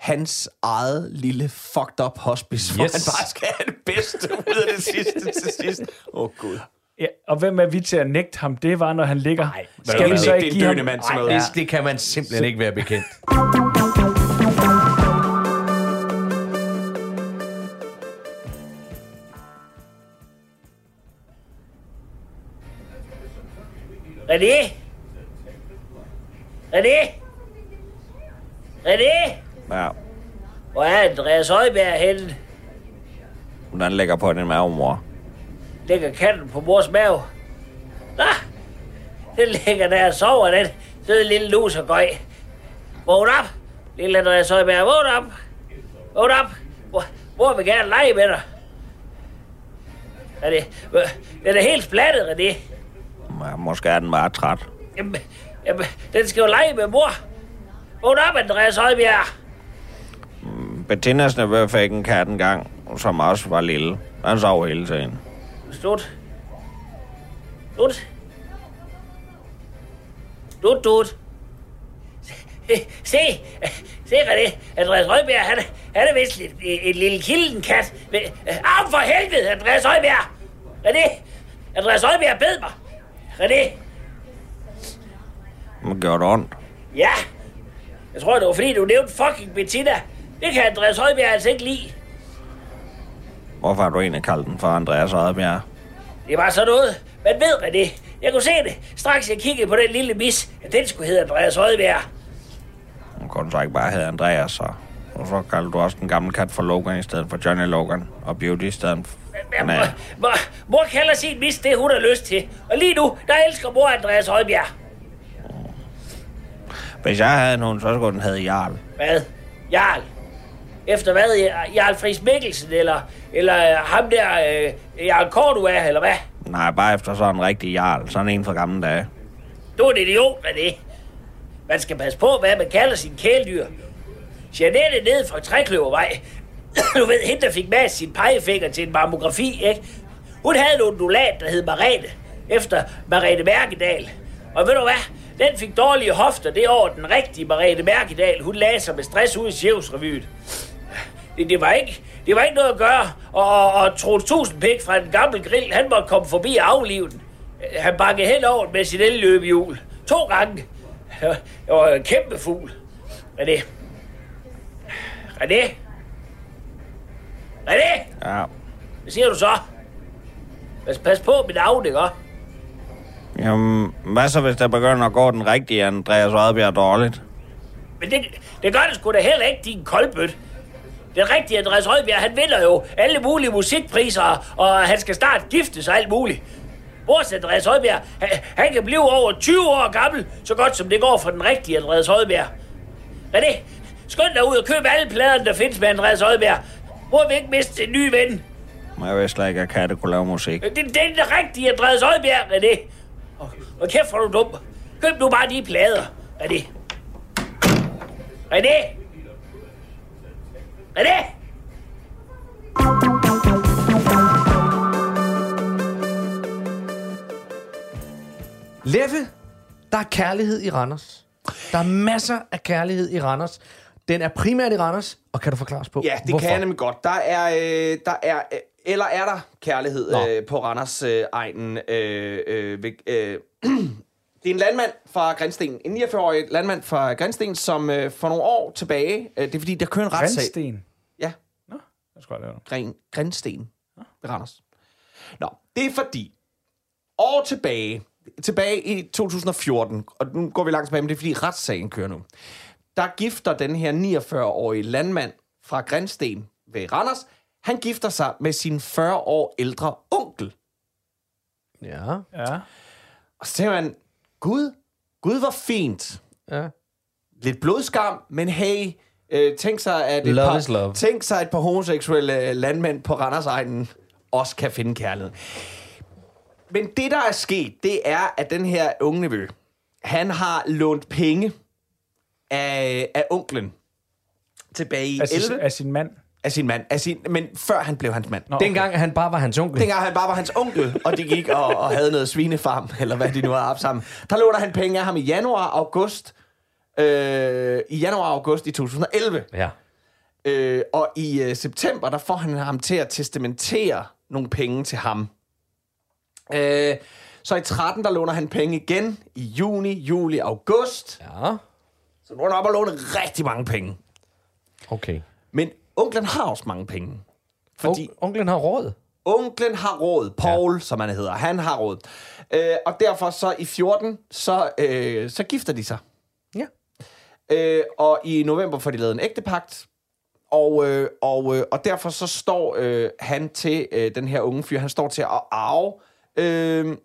hans 0.02 0.48
eget 0.62 1.08
lille 1.12 1.48
fucked 1.48 2.00
up 2.04 2.18
hospice, 2.18 2.74
hvor 2.74 2.84
Yes. 2.84 2.92
han 2.92 3.00
bare 3.06 3.28
skal 3.28 3.48
have 3.58 3.66
det 3.66 3.76
bedste 3.86 4.28
ud 4.32 4.62
af 4.68 4.74
det 4.76 4.84
sidste 4.84 5.20
til 5.42 5.52
sidst. 5.60 5.82
Åh, 6.14 6.22
oh, 6.22 6.30
Gud. 6.38 6.58
Ja, 7.00 7.06
og 7.28 7.36
hvem 7.36 7.60
er 7.60 7.66
vi 7.66 7.80
til 7.80 7.96
at 7.96 8.10
nægte 8.10 8.38
ham? 8.38 8.56
Det 8.56 8.80
var, 8.80 8.92
når 8.92 9.04
han 9.04 9.18
ligger. 9.18 9.44
Nej, 9.44 9.66
Skal 9.84 10.10
vi 10.12 10.16
så 10.18 10.34
ikke 10.34 10.50
give 10.50 10.66
ham... 10.66 10.84
Mand, 10.84 11.02
sådan 11.02 11.16
noget? 11.16 11.42
Det, 11.48 11.54
det 11.54 11.68
kan 11.68 11.84
man 11.84 11.98
simpelthen 11.98 12.44
ikke 12.44 12.58
være 12.58 12.72
bekendt. 12.72 13.06
René? 24.28 24.72
René? 26.72 26.98
René? 28.84 29.42
Ja, 29.72 29.88
Hvor 30.72 30.84
er 30.84 31.10
Andreas 31.10 31.48
Højberg 31.48 31.92
henne? 31.92 32.36
den 33.80 33.92
ligger 33.92 34.16
på 34.16 34.32
din 34.32 34.46
mave, 34.46 34.70
mor. 34.70 35.02
Ligger 35.86 36.12
katten 36.12 36.48
på 36.48 36.60
mors 36.60 36.90
mave? 36.90 37.22
Nå, 38.16 38.24
den 39.36 39.48
ligger 39.48 39.88
der 39.88 40.06
og 40.06 40.14
sover, 40.14 40.50
den 40.50 40.66
søde 41.06 41.24
lille 41.28 41.48
lus 41.48 41.76
og 41.76 41.86
gøj. 41.86 42.06
Vågn 43.06 43.28
op, 43.28 43.46
lille 43.96 44.18
Andreas 44.18 44.48
Højberg, 44.50 44.86
vågn 44.86 45.06
op. 45.16 45.32
Vågn 46.14 46.30
op. 46.30 46.50
Hvor, 46.90 47.02
hvor 47.36 47.54
vil 47.56 47.64
gerne 47.66 47.88
lege 47.88 48.14
med 48.14 48.28
dig? 48.28 48.40
Er 50.42 50.50
det, 50.50 50.68
den 51.44 51.56
er 51.56 51.62
helt 51.62 51.84
splattet, 51.84 52.22
René. 52.22 52.56
Ja, 53.50 53.56
måske 53.56 53.88
er 53.88 53.98
den 53.98 54.10
bare 54.10 54.30
træt. 54.30 54.58
Jamen, 54.96 55.16
jamen, 55.66 55.84
den 56.12 56.28
skal 56.28 56.40
jo 56.40 56.46
lege 56.46 56.74
med 56.74 56.86
mor. 56.86 57.10
Vågn 58.02 58.18
op, 58.18 58.36
Andreas 58.36 58.76
Højbjerg. 58.76 59.41
Bettinas 60.92 61.36
nevø 61.36 61.66
fik 61.72 61.92
en 61.92 62.02
kat 62.04 62.28
engang, 62.28 62.70
som 62.98 63.20
også 63.20 63.48
var 63.48 63.60
lille. 63.60 63.98
Han 64.24 64.40
sov 64.40 64.66
hele 64.66 64.86
tiden. 64.86 65.18
Slut. 65.70 66.10
Slut. 67.74 68.06
Slut, 70.60 70.82
slut. 70.82 71.16
Se, 73.04 73.18
se, 74.04 74.16
René. 74.16 74.52
Andreas 74.76 75.06
Højbjerg, 75.06 75.40
han, 75.46 75.58
er- 75.58 75.98
han 76.00 76.08
er 76.08 76.14
vist 76.14 76.40
et, 76.40 76.88
et 76.90 76.96
lille 76.96 77.22
kildenkat. 77.22 77.94
Af 78.46 78.90
for 78.90 78.98
helvede, 78.98 79.50
Andreas 79.50 79.84
Højbjerg. 79.84 80.26
René, 80.86 81.10
Andreas 81.76 82.02
Højbjerg 82.02 82.38
bed 82.38 82.60
mig. 82.60 82.70
René, 83.40 83.70
Men 85.88 86.00
gjorde 86.00 86.24
det 86.24 86.32
ondt. 86.32 86.52
ja. 86.96 87.10
Jeg 88.14 88.22
tror, 88.22 88.38
det 88.38 88.46
var 88.46 88.52
fordi, 88.52 88.72
du 88.74 88.84
nævnte 88.84 89.12
fucking 89.14 89.54
Bettina. 89.54 89.90
Det 90.42 90.52
kan 90.52 90.62
Andreas 90.62 90.98
Højbjerg 90.98 91.32
altså 91.32 91.48
ikke 91.48 91.64
lide. 91.64 91.92
Hvorfor 93.60 93.82
har 93.82 93.90
du 93.90 94.00
egentlig 94.00 94.22
kaldt 94.22 94.46
den 94.46 94.58
for 94.58 94.68
Andreas 94.68 95.12
Oddbjerg? 95.12 95.60
Det 96.28 96.38
var 96.38 96.50
så 96.50 96.64
noget. 96.64 97.02
Man 97.24 97.34
ved, 97.34 97.54
René. 97.62 98.00
Jeg 98.22 98.32
kunne 98.32 98.42
se 98.42 98.50
det. 98.64 98.78
Straks 98.96 99.30
jeg 99.30 99.38
kiggede 99.38 99.68
på 99.68 99.76
den 99.76 99.92
lille 99.92 100.14
mis, 100.14 100.50
at 100.64 100.72
den 100.72 100.86
skulle 100.86 101.06
hedde 101.06 101.22
Andreas 101.22 101.56
Højbjerg. 101.56 102.00
Hun 103.16 103.28
kunne 103.28 103.50
så 103.50 103.60
ikke 103.60 103.72
bare 103.72 103.90
hedde 103.90 104.06
Andreas, 104.06 104.52
så... 104.52 104.64
Og 105.14 105.26
så 105.26 105.42
kaldte 105.50 105.70
du 105.70 105.78
også 105.78 105.96
den 106.00 106.08
gamle 106.08 106.32
kat 106.32 106.50
for 106.50 106.62
Logan 106.62 106.98
i 106.98 107.02
stedet 107.02 107.26
for 107.30 107.38
Johnny 107.44 107.66
Logan. 107.66 108.08
Og 108.24 108.38
Beauty 108.38 108.64
i 108.64 108.70
stedet 108.70 109.06
for... 109.06 109.16
Ja, 109.58 109.64
mor, 109.64 109.84
mor, 110.18 110.32
mor 110.68 110.84
kalder 110.92 111.14
sin 111.14 111.40
mis 111.40 111.58
det, 111.58 111.78
hun 111.78 111.90
har 111.90 112.10
lyst 112.10 112.24
til. 112.24 112.48
Og 112.70 112.78
lige 112.78 112.94
nu, 112.94 113.18
der 113.26 113.34
elsker 113.48 113.70
mor 113.70 113.88
Andreas 113.88 114.26
Højbjerg. 114.26 114.66
hvis 117.02 117.20
jeg 117.20 117.30
havde 117.30 117.54
en 117.54 117.62
hund, 117.62 117.80
så 117.80 117.94
skulle 117.94 118.12
den 118.12 118.20
hedde 118.20 118.40
Jarl. 118.40 118.72
Hvad? 118.96 119.20
Jarl? 119.72 120.02
Efter 120.86 121.12
hvad? 121.12 121.50
Jarl 121.74 121.94
Friis 121.94 122.22
Mikkelsen, 122.22 122.72
eller, 122.72 123.00
eller 123.32 123.56
øh, 123.70 123.76
ham 123.76 124.10
der, 124.10 124.26
øh, 124.98 125.06
Jarl 125.06 125.30
Cordua, 125.30 125.86
eller 125.86 126.00
hvad? 126.00 126.14
Nej, 126.46 126.70
bare 126.70 126.94
efter 126.94 127.14
sådan 127.14 127.34
en 127.34 127.42
rigtig 127.42 127.72
Jarl. 127.72 128.08
Sådan 128.08 128.28
en 128.28 128.44
fra 128.44 128.52
gamle 128.52 128.82
dage. 128.82 129.06
Du 129.78 129.82
er 129.82 129.90
en 129.90 129.96
idiot, 129.96 130.38
René. 130.44 130.76
Man 131.68 131.80
skal 131.80 131.96
passe 131.98 132.18
på, 132.18 132.28
hvad 132.40 132.56
man 132.56 132.70
kalder 132.70 132.96
sin 132.96 133.12
kæledyr. 133.18 133.66
Jeanette 134.60 135.04
nede 135.04 135.26
fra 135.28 135.40
Trækløvervej. 135.40 136.20
du 136.98 137.04
ved, 137.04 137.20
hende, 137.26 137.46
der 137.46 137.52
fik 137.52 137.68
med 137.68 137.88
sin 137.88 138.12
pegefinger 138.12 138.70
til 138.70 138.86
en 138.86 138.92
mammografi, 138.92 139.64
ikke? 139.64 139.82
Hun 140.42 140.56
havde 140.56 140.74
en 140.74 140.82
undulat, 140.82 141.34
der 141.40 141.50
hed 141.50 141.64
Marete, 141.64 142.08
efter 142.48 142.82
Marete 143.08 143.44
Mærkedal. 143.44 144.10
Og 144.54 144.66
ved 144.66 144.74
du 144.74 144.82
hvad? 144.82 145.18
Den 145.46 145.58
fik 145.58 145.76
dårlige 145.76 146.12
hofter 146.12 146.50
det 146.50 146.68
år, 146.68 146.88
den 146.88 147.10
rigtige 147.10 147.44
Marete 147.44 147.82
Mærkedal, 147.82 148.42
hun 148.42 148.54
lagde 148.54 148.80
sig 148.80 148.96
med 148.96 149.04
stress 149.04 149.36
ud 149.36 149.48
i 149.48 149.52
Sjævsrevyet. 149.52 150.28
Det, 151.38 151.48
det, 151.50 151.60
var 151.60 151.72
ikke, 151.72 152.02
det 152.26 152.36
var 152.36 152.42
ikke 152.42 152.54
noget 152.54 152.70
at 152.72 152.78
gøre, 152.78 153.12
og, 153.32 153.44
og, 153.56 153.72
og 153.72 153.98
Troels 153.98 154.24
Tusindpæk 154.24 154.82
fra 154.86 154.98
den 155.00 155.10
gamle 155.10 155.42
grill, 155.42 155.72
han 155.72 155.86
måtte 155.90 156.08
komme 156.08 156.28
forbi 156.28 156.56
og 156.56 156.70
aflive 156.70 157.08
den. 157.08 157.22
Han 157.78 157.94
bakkede 157.98 158.28
hen 158.28 158.44
over 158.44 158.66
med 158.72 158.84
sit 158.84 159.00
elløbehjul. 159.00 159.78
To 160.06 160.24
gange. 160.24 160.64
Det 161.20 161.36
var 161.68 161.88
en 161.88 162.02
kæmpe 162.02 162.38
fugl. 162.38 162.72
René. 163.40 163.62
René. 165.40 165.70
René, 167.68 167.98
Ja. 168.24 168.44
hvad 169.02 169.12
siger 169.12 169.28
du 169.28 169.34
så? 169.34 169.58
Pas, 170.86 170.98
pas 170.98 171.20
på 171.20 171.32
mit 171.46 171.56
navn, 171.56 171.86
ikke? 171.86 171.98
Jamen, 173.38 173.94
hvad 174.04 174.28
så 174.28 174.40
hvis 174.40 174.56
der 174.56 174.68
begynder 174.68 175.06
at 175.06 175.12
gå 175.12 175.30
den 175.30 175.46
rigtige 175.46 175.84
Andreas 175.84 176.32
Oddbjerg 176.34 176.76
dårligt? 176.76 177.22
Men 178.00 178.10
det, 178.10 178.20
det 178.62 178.72
gør 178.72 178.80
det 178.88 178.94
sgu 178.96 179.12
da 179.12 179.20
heller 179.20 179.46
ikke, 179.46 179.60
din 179.64 179.84
Den 181.16 181.30
rigtige 181.30 181.58
Andreas 181.58 181.84
Højbjerg, 181.86 182.20
han 182.20 182.36
vinder 182.36 182.62
jo 182.62 182.82
alle 182.98 183.18
mulige 183.18 183.50
musikpriser, 183.50 184.54
og 184.56 184.78
han 184.78 185.00
skal 185.00 185.14
snart 185.14 185.46
gifte 185.50 185.82
sig 185.82 185.96
alt 185.96 186.08
muligt. 186.08 186.42
Vores 187.06 187.32
Andreas 187.32 187.64
Højbjerg, 187.64 188.00
han, 188.20 188.28
han 188.56 188.72
kan 188.72 188.84
blive 188.84 189.00
over 189.00 189.32
20 189.40 189.68
år 189.68 189.90
gammel, 189.90 190.26
så 190.44 190.54
godt 190.54 190.76
som 190.76 190.88
det 190.88 191.00
går 191.00 191.18
for 191.18 191.30
den 191.30 191.44
rigtige 191.44 191.78
Andreas 191.78 192.06
Højbjerg. 192.06 192.46
René, 193.34 193.56
skynd 194.08 194.34
dig 194.34 194.48
ud 194.48 194.56
og 194.56 194.64
køb 194.64 194.86
alle 194.96 195.10
pladerne, 195.10 195.44
der 195.44 195.52
findes 195.54 195.80
med 195.80 195.88
Andreas 195.88 196.20
Højbjerg. 196.20 196.58
Må 197.10 197.20
vi 197.28 197.34
ikke 197.34 197.48
miste 197.50 197.84
en 197.84 197.92
ny 197.92 198.10
ven? 198.10 198.44
Men 198.98 199.08
jeg 199.08 199.18
vidste 199.18 199.48
ikke, 199.48 199.60
at 199.60 199.68
katte 199.68 199.96
kunne 199.96 200.10
lave 200.10 200.24
musik. 200.26 200.62
Det, 200.62 200.76
det 200.76 200.96
er 200.96 201.08
den 201.08 201.32
rigtige 201.38 201.72
Andreas 201.72 202.02
Højbjerg, 202.02 202.52
René. 202.52 202.80
Og, 203.38 203.50
og 203.80 203.88
kæft, 203.88 204.10
hvor 204.10 204.18
er 204.18 204.28
du 204.28 204.38
dum. 204.38 204.56
Køb 205.00 205.20
nu 205.20 205.28
bare 205.28 205.48
de 205.48 205.62
plader, 205.62 206.02
René. 206.40 206.66
René! 208.52 209.01
René! 210.96 211.18
Leffe, 218.84 219.16
der 219.92 219.98
er 219.98 220.02
kærlighed 220.10 220.62
i 220.62 220.70
Randers. 220.70 221.26
Der 221.72 221.78
er 221.78 221.82
masser 221.82 222.38
af 222.52 222.62
kærlighed 222.62 223.10
i 223.10 223.20
Randers. 223.20 223.60
Den 224.08 224.22
er 224.22 224.28
primært 224.28 224.72
i 224.72 224.76
Randers, 224.76 225.18
og 225.32 225.40
kan 225.40 225.52
du 225.52 225.56
forklare 225.56 225.80
os 225.80 225.88
på, 225.88 226.00
Ja, 226.04 226.18
det 226.22 226.30
hvorfor? 226.30 226.38
kan 226.44 226.50
jeg 226.50 226.58
nemlig 226.60 226.78
godt. 226.78 227.04
Der 227.04 227.10
er, 227.10 227.54
øh, 227.92 227.98
der 228.06 228.14
er 228.22 228.36
øh, 228.52 228.58
eller 228.86 229.04
er 229.04 229.24
der 229.24 229.40
kærlighed 229.60 230.10
Nå. 230.12 230.26
øh, 230.28 230.46
på 230.46 230.62
Randers 230.62 231.02
øh, 231.02 231.24
egnen? 231.32 231.78
Øh, 231.88 232.38
øh, 232.46 232.82
ved, 232.82 232.92
øh, 233.06 233.38
det 234.42 234.50
er 234.50 234.54
en 234.54 234.58
landmand 234.58 234.92
fra 235.06 235.32
Grinsten. 235.32 235.80
En 235.84 235.96
49-årig 236.02 236.46
landmand 236.50 236.82
fra 236.82 237.12
Grinsten, 237.14 237.54
som 237.54 237.90
øh, 237.90 238.10
for 238.10 238.28
nogle 238.28 238.42
år 238.42 238.72
tilbage... 238.72 239.30
Øh, 239.36 239.46
det 239.46 239.54
er 239.54 239.58
fordi, 239.58 239.74
der 239.74 239.86
kører 239.86 240.06
en 240.06 240.12
retssag. 240.12 240.42
Randsten. 240.42 240.84
Ja, 241.18 241.32
Jeg 242.14 242.22
skal 242.22 242.36
lave 242.40 242.54
Gren, 242.64 242.94
Grinsten 243.10 243.70
ved 243.96 244.30
Randers. 244.30 244.62
Nå, 245.40 245.48
det 245.76 245.86
er 245.86 245.92
fordi, 245.92 246.34
år 247.18 247.44
tilbage, 247.46 248.02
tilbage 248.42 248.82
i 248.82 249.02
2014, 249.08 250.04
og 250.18 250.26
nu 250.34 250.50
går 250.50 250.64
vi 250.64 250.70
langt 250.70 250.86
tilbage, 250.88 251.02
men 251.02 251.08
det 251.08 251.14
er 251.14 251.18
fordi 251.18 251.32
retssagen 251.34 251.90
kører 251.90 252.08
nu, 252.08 252.22
der 252.96 253.08
gifter 253.16 253.56
den 253.56 253.76
her 253.76 254.20
49-årige 254.20 254.82
landmand 254.82 255.32
fra 255.64 255.80
Grinsten 255.80 256.48
ved 256.66 256.92
Randers, 256.92 257.26
han 257.62 257.76
gifter 257.76 258.08
sig 258.08 258.34
med 258.40 258.52
sin 258.52 258.80
40 258.80 259.16
år 259.16 259.54
ældre 259.58 259.94
onkel. 260.10 260.54
Ja. 261.82 262.18
Ja. 262.32 262.60
Og 263.38 263.46
så 263.46 263.54
tænker 263.54 263.72
man, 263.72 263.96
Gud, 264.42 264.74
Gud 265.20 265.40
var 265.40 265.50
fint. 265.50 266.22
Ja. 266.50 266.68
Lidt 267.42 267.60
blodskam, 267.60 268.22
men 268.30 268.48
hey, 268.48 268.92
øh, 269.30 269.56
tænk 269.56 269.80
sig, 269.80 270.08
at 270.08 270.26
et 270.28 270.34
Love 270.34 270.48
par, 270.48 270.58
is 270.58 270.68
love. 270.68 270.94
tænk 270.94 271.22
sig, 271.22 271.36
at 271.36 271.42
et 271.42 271.50
par 271.50 271.58
homoseksuelle 271.58 272.48
øh, 272.48 272.56
landmænd 272.56 273.02
på 273.02 273.14
Randersegnen 273.14 273.88
også 274.30 274.56
kan 274.56 274.70
finde 274.70 274.94
kærlighed. 274.94 275.32
Men 276.70 276.86
det, 276.96 277.10
der 277.10 277.20
er 277.28 277.32
sket, 277.32 277.74
det 277.82 278.00
er, 278.04 278.34
at 278.36 278.50
den 278.50 278.64
her 278.64 278.92
unge 279.00 279.20
nevø, 279.20 279.46
han 280.04 280.30
har 280.30 280.64
lånt 280.66 281.08
penge 281.08 281.52
af, 282.50 283.10
af 283.14 283.24
onklen 283.30 283.72
tilbage 284.74 285.06
i 285.08 285.20
Af, 285.20 285.24
11 285.32 285.46
sin, 285.46 285.60
af 285.60 285.72
sin 285.72 285.92
mand. 285.92 286.10
Af 286.44 286.52
sin 286.52 286.66
mand. 286.66 286.84
Af 286.90 287.00
sin, 287.00 287.18
men 287.30 287.46
før 287.56 287.80
han 287.80 287.96
blev 287.96 288.12
hans 288.12 288.30
mand. 288.30 288.42
Nå, 288.48 288.58
Dengang 288.60 288.98
han 288.98 289.12
bare 289.12 289.32
var 289.32 289.38
hans 289.38 289.58
onkel. 289.58 289.80
Dengang 289.80 290.04
han 290.04 290.14
bare 290.14 290.28
var 290.28 290.34
hans 290.34 290.52
onkel, 290.56 291.00
og 291.04 291.16
de 291.16 291.24
gik 291.24 291.48
og, 291.48 291.66
og 291.66 291.90
havde 291.90 292.10
noget 292.10 292.28
svinefarm, 292.28 292.90
eller 293.00 293.16
hvad 293.16 293.32
de 293.32 293.42
nu 293.42 293.50
havde 293.50 293.64
haft 293.64 293.80
sammen. 293.80 294.04
Der 294.30 294.38
låner 294.38 294.58
han 294.58 294.72
penge 294.72 294.98
af 294.98 295.04
ham 295.04 295.16
i 295.16 295.20
januar 295.20 295.68
august. 295.68 296.34
Øh, 296.98 297.80
I 297.90 297.96
januar 297.96 298.26
august 298.26 298.66
i 298.66 298.70
2011. 298.70 299.44
Ja. 299.52 299.68
Øh, 300.44 300.82
og 300.92 301.08
i 301.16 301.42
øh, 301.42 301.56
september, 301.56 302.10
der 302.10 302.18
får 302.18 302.36
han 302.36 302.56
ham 302.56 302.78
til 302.78 302.94
at 302.94 303.08
testamentere 303.08 304.04
nogle 304.30 304.48
penge 304.48 304.84
til 304.84 304.98
ham. 304.98 305.28
Øh, 306.54 306.96
så 307.42 307.56
i 307.56 307.60
13, 307.60 308.04
der 308.04 308.10
låner 308.10 308.32
han 308.32 308.48
penge 308.48 308.76
igen. 308.76 309.18
I 309.34 309.42
juni, 309.42 309.92
juli, 309.92 310.38
august. 310.38 311.20
Ja. 311.20 311.56
Så 312.24 312.34
nu 312.34 312.42
er 312.42 312.48
han 312.48 312.58
oppe 312.58 312.70
og 312.70 312.72
låne 312.74 312.90
rigtig 312.96 313.44
mange 313.44 313.64
penge. 313.64 313.96
Okay. 314.90 315.20
Men 315.52 315.70
onklen 315.96 316.24
har 316.24 316.42
også 316.44 316.64
mange 316.66 316.86
penge. 316.86 317.20
Fordi 317.78 318.08
On- 318.12 318.18
onklen 318.20 318.48
har 318.48 318.56
råd. 318.56 318.92
Onklen 319.24 319.74
har 319.74 319.98
råd. 319.98 320.30
Paul, 320.30 320.72
ja. 320.72 320.78
som 320.78 321.00
han 321.00 321.10
hedder. 321.10 321.32
Han 321.32 321.58
har 321.58 321.76
råd. 321.78 321.96
Øh, 322.54 322.76
og 322.86 322.94
derfor 323.00 323.30
så 323.30 323.54
i 323.58 323.64
14, 323.64 324.18
så, 324.30 324.70
øh, 324.78 325.30
så 325.30 325.44
gifter 325.44 325.72
de 325.72 325.84
sig. 325.84 325.98
Ja. 326.54 326.66
Øh, 327.52 327.84
og 327.98 328.20
i 328.24 328.42
november 328.42 328.78
får 328.78 328.90
de 328.90 328.96
lavet 328.96 329.12
en 329.12 329.20
ægtepagt. 329.20 329.86
Og, 330.50 330.86
øh, 330.88 331.08
og, 331.22 331.56
øh, 331.56 331.64
og 331.72 331.84
derfor 331.84 332.10
så 332.10 332.26
står 332.26 332.76
øh, 332.78 333.10
han 333.20 333.48
til, 333.48 333.88
øh, 333.92 334.14
den 334.14 334.28
her 334.28 334.40
unge 334.40 334.62
fyr, 334.62 334.78
han 334.78 334.88
står 334.88 335.08
til 335.08 335.22
at 335.22 335.40
arve... 335.50 335.92
Øh, 336.36 336.96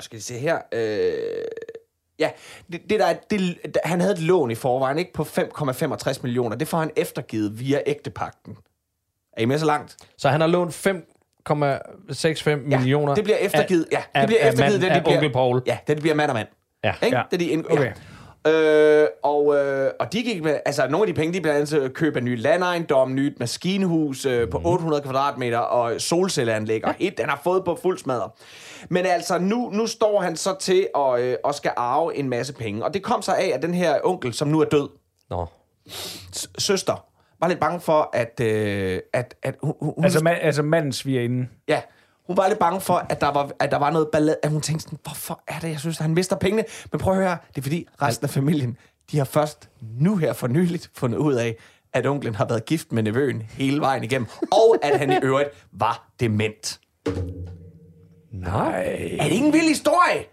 skal 0.00 0.16
vi 0.16 0.22
se 0.22 0.38
her... 0.38 0.58
Øh, 0.72 1.44
ja, 2.20 2.30
det, 2.72 2.80
det 2.90 3.00
der, 3.00 3.06
er- 3.06 3.14
det, 3.30 3.56
han 3.84 4.00
havde 4.00 4.12
et 4.12 4.18
lån 4.20 4.50
i 4.50 4.54
forvejen, 4.54 4.98
ikke 4.98 5.12
på 5.12 5.22
5,65 5.22 6.18
millioner. 6.22 6.56
Det 6.56 6.68
får 6.68 6.78
han 6.78 6.90
eftergivet 6.96 7.60
via 7.60 7.80
ægtepagten. 7.86 8.56
Er 9.32 9.42
I 9.42 9.44
med 9.44 9.58
så 9.58 9.66
langt? 9.66 9.96
Så 10.18 10.28
han 10.28 10.40
har 10.40 10.48
lånt 10.48 10.86
5,65 10.86 12.50
Ja, 12.50 12.56
millioner. 12.56 13.14
det 13.14 13.24
bliver 13.24 13.36
eftergivet. 13.38 13.86
af- 13.92 14.04
ja, 14.14 14.20
det 14.20 14.26
bliver 14.28 14.40
af- 14.40 14.46
af 14.46 14.52
eftergivet, 14.52 14.80
mand- 14.80 14.88
da 14.88 14.94
de 14.94 14.98
af 14.98 15.04
bliver, 15.04 15.16
onkel 15.18 15.32
Paul. 15.32 15.62
Ja, 15.66 15.78
det 15.86 16.00
bliver 16.00 16.14
mand 16.14 16.30
og 16.30 16.34
mand. 16.34 16.48
Ja. 16.84 16.92
Ikke? 17.02 17.16
Ja. 17.16 17.22
Da 17.30 17.36
de 17.36 17.44
ind, 17.44 17.64
Okay. 17.70 17.84
ja. 17.84 17.92
Øh, 18.46 19.08
og, 19.22 19.56
øh, 19.56 19.90
og 20.00 20.12
de 20.12 20.22
gik 20.22 20.42
med, 20.44 20.60
altså 20.66 20.88
nogle 20.88 21.02
af 21.08 21.14
de 21.14 21.20
penge, 21.20 21.34
de 21.34 21.40
blandt 21.40 21.56
andet 21.56 21.68
til 21.68 21.76
at 21.78 21.92
købe 21.94 22.18
en 22.18 22.24
ny 22.24 22.40
landejendom, 22.40 23.14
nyt 23.14 23.40
maskinehus 23.40 24.26
øh, 24.26 24.50
på 24.50 24.60
800 24.64 25.02
kvadratmeter 25.02 25.58
og 25.58 26.00
solcelleanlæg, 26.00 26.84
og 26.84 26.94
et, 26.98 27.18
den 27.18 27.28
har 27.28 27.40
fået 27.44 27.64
på 27.64 27.78
fuld 27.82 27.98
smadre. 27.98 28.30
Men 28.88 29.06
altså, 29.06 29.38
nu, 29.38 29.70
nu 29.72 29.86
står 29.86 30.20
han 30.20 30.36
så 30.36 30.56
til 30.60 30.88
at, 30.96 31.20
øh, 31.20 31.36
at 31.44 31.54
skal 31.54 31.72
arve 31.76 32.16
en 32.16 32.28
masse 32.28 32.52
penge. 32.54 32.84
Og 32.84 32.94
det 32.94 33.02
kom 33.02 33.22
så 33.22 33.32
af, 33.32 33.50
at 33.54 33.62
den 33.62 33.74
her 33.74 33.98
onkel, 34.04 34.34
som 34.34 34.48
nu 34.48 34.60
er 34.60 34.64
død, 34.64 34.88
Nå. 35.30 35.46
s- 35.90 36.50
søster, 36.58 37.04
var 37.40 37.48
lidt 37.48 37.60
bange 37.60 37.80
for, 37.80 38.10
at, 38.12 38.40
øh, 38.40 39.00
at, 39.12 39.34
at 39.42 39.54
hun, 39.62 39.74
hun, 39.80 40.04
Altså, 40.04 40.20
man, 40.24 40.36
altså 40.40 40.62
manden 40.62 40.92
sviger 40.92 41.22
inden. 41.22 41.50
Ja, 41.68 41.80
hun 42.26 42.36
var 42.36 42.48
lidt 42.48 42.58
bange 42.58 42.80
for, 42.80 42.94
at 43.08 43.20
der 43.20 43.28
var, 43.32 43.50
at 43.60 43.70
der 43.70 43.76
var 43.78 43.90
noget 43.90 44.08
ballade. 44.12 44.36
At 44.42 44.50
hun 44.50 44.60
tænkte 44.60 44.82
sådan, 44.82 44.98
hvorfor 45.02 45.40
er 45.48 45.58
det, 45.58 45.68
jeg 45.70 45.80
synes, 45.80 45.98
at 45.98 46.02
han 46.02 46.14
mister 46.14 46.36
pengene? 46.36 46.64
Men 46.92 46.98
prøv 47.00 47.12
at 47.12 47.18
høre, 47.18 47.36
det 47.48 47.58
er 47.58 47.62
fordi 47.62 47.86
resten 48.02 48.24
af 48.24 48.30
familien, 48.30 48.76
de 49.10 49.18
har 49.18 49.24
først 49.24 49.68
nu 49.98 50.16
her 50.16 50.32
for 50.32 50.46
nyligt 50.46 50.90
fundet 50.94 51.18
ud 51.18 51.34
af, 51.34 51.56
at 51.92 52.06
onklen 52.06 52.34
har 52.34 52.44
været 52.44 52.64
gift 52.64 52.92
med 52.92 53.02
nevøen 53.02 53.42
hele 53.42 53.80
vejen 53.80 54.04
igennem, 54.04 54.28
og 54.52 54.76
at 54.82 54.98
han 54.98 55.12
i 55.12 55.16
øvrigt 55.22 55.48
var 55.72 56.08
dement. 56.20 56.80
Nej. 58.32 59.16
Er 59.18 59.24
det 59.24 59.32
ikke 59.32 59.46
en 59.46 59.52
vild 59.52 59.68
historie? 59.68 60.24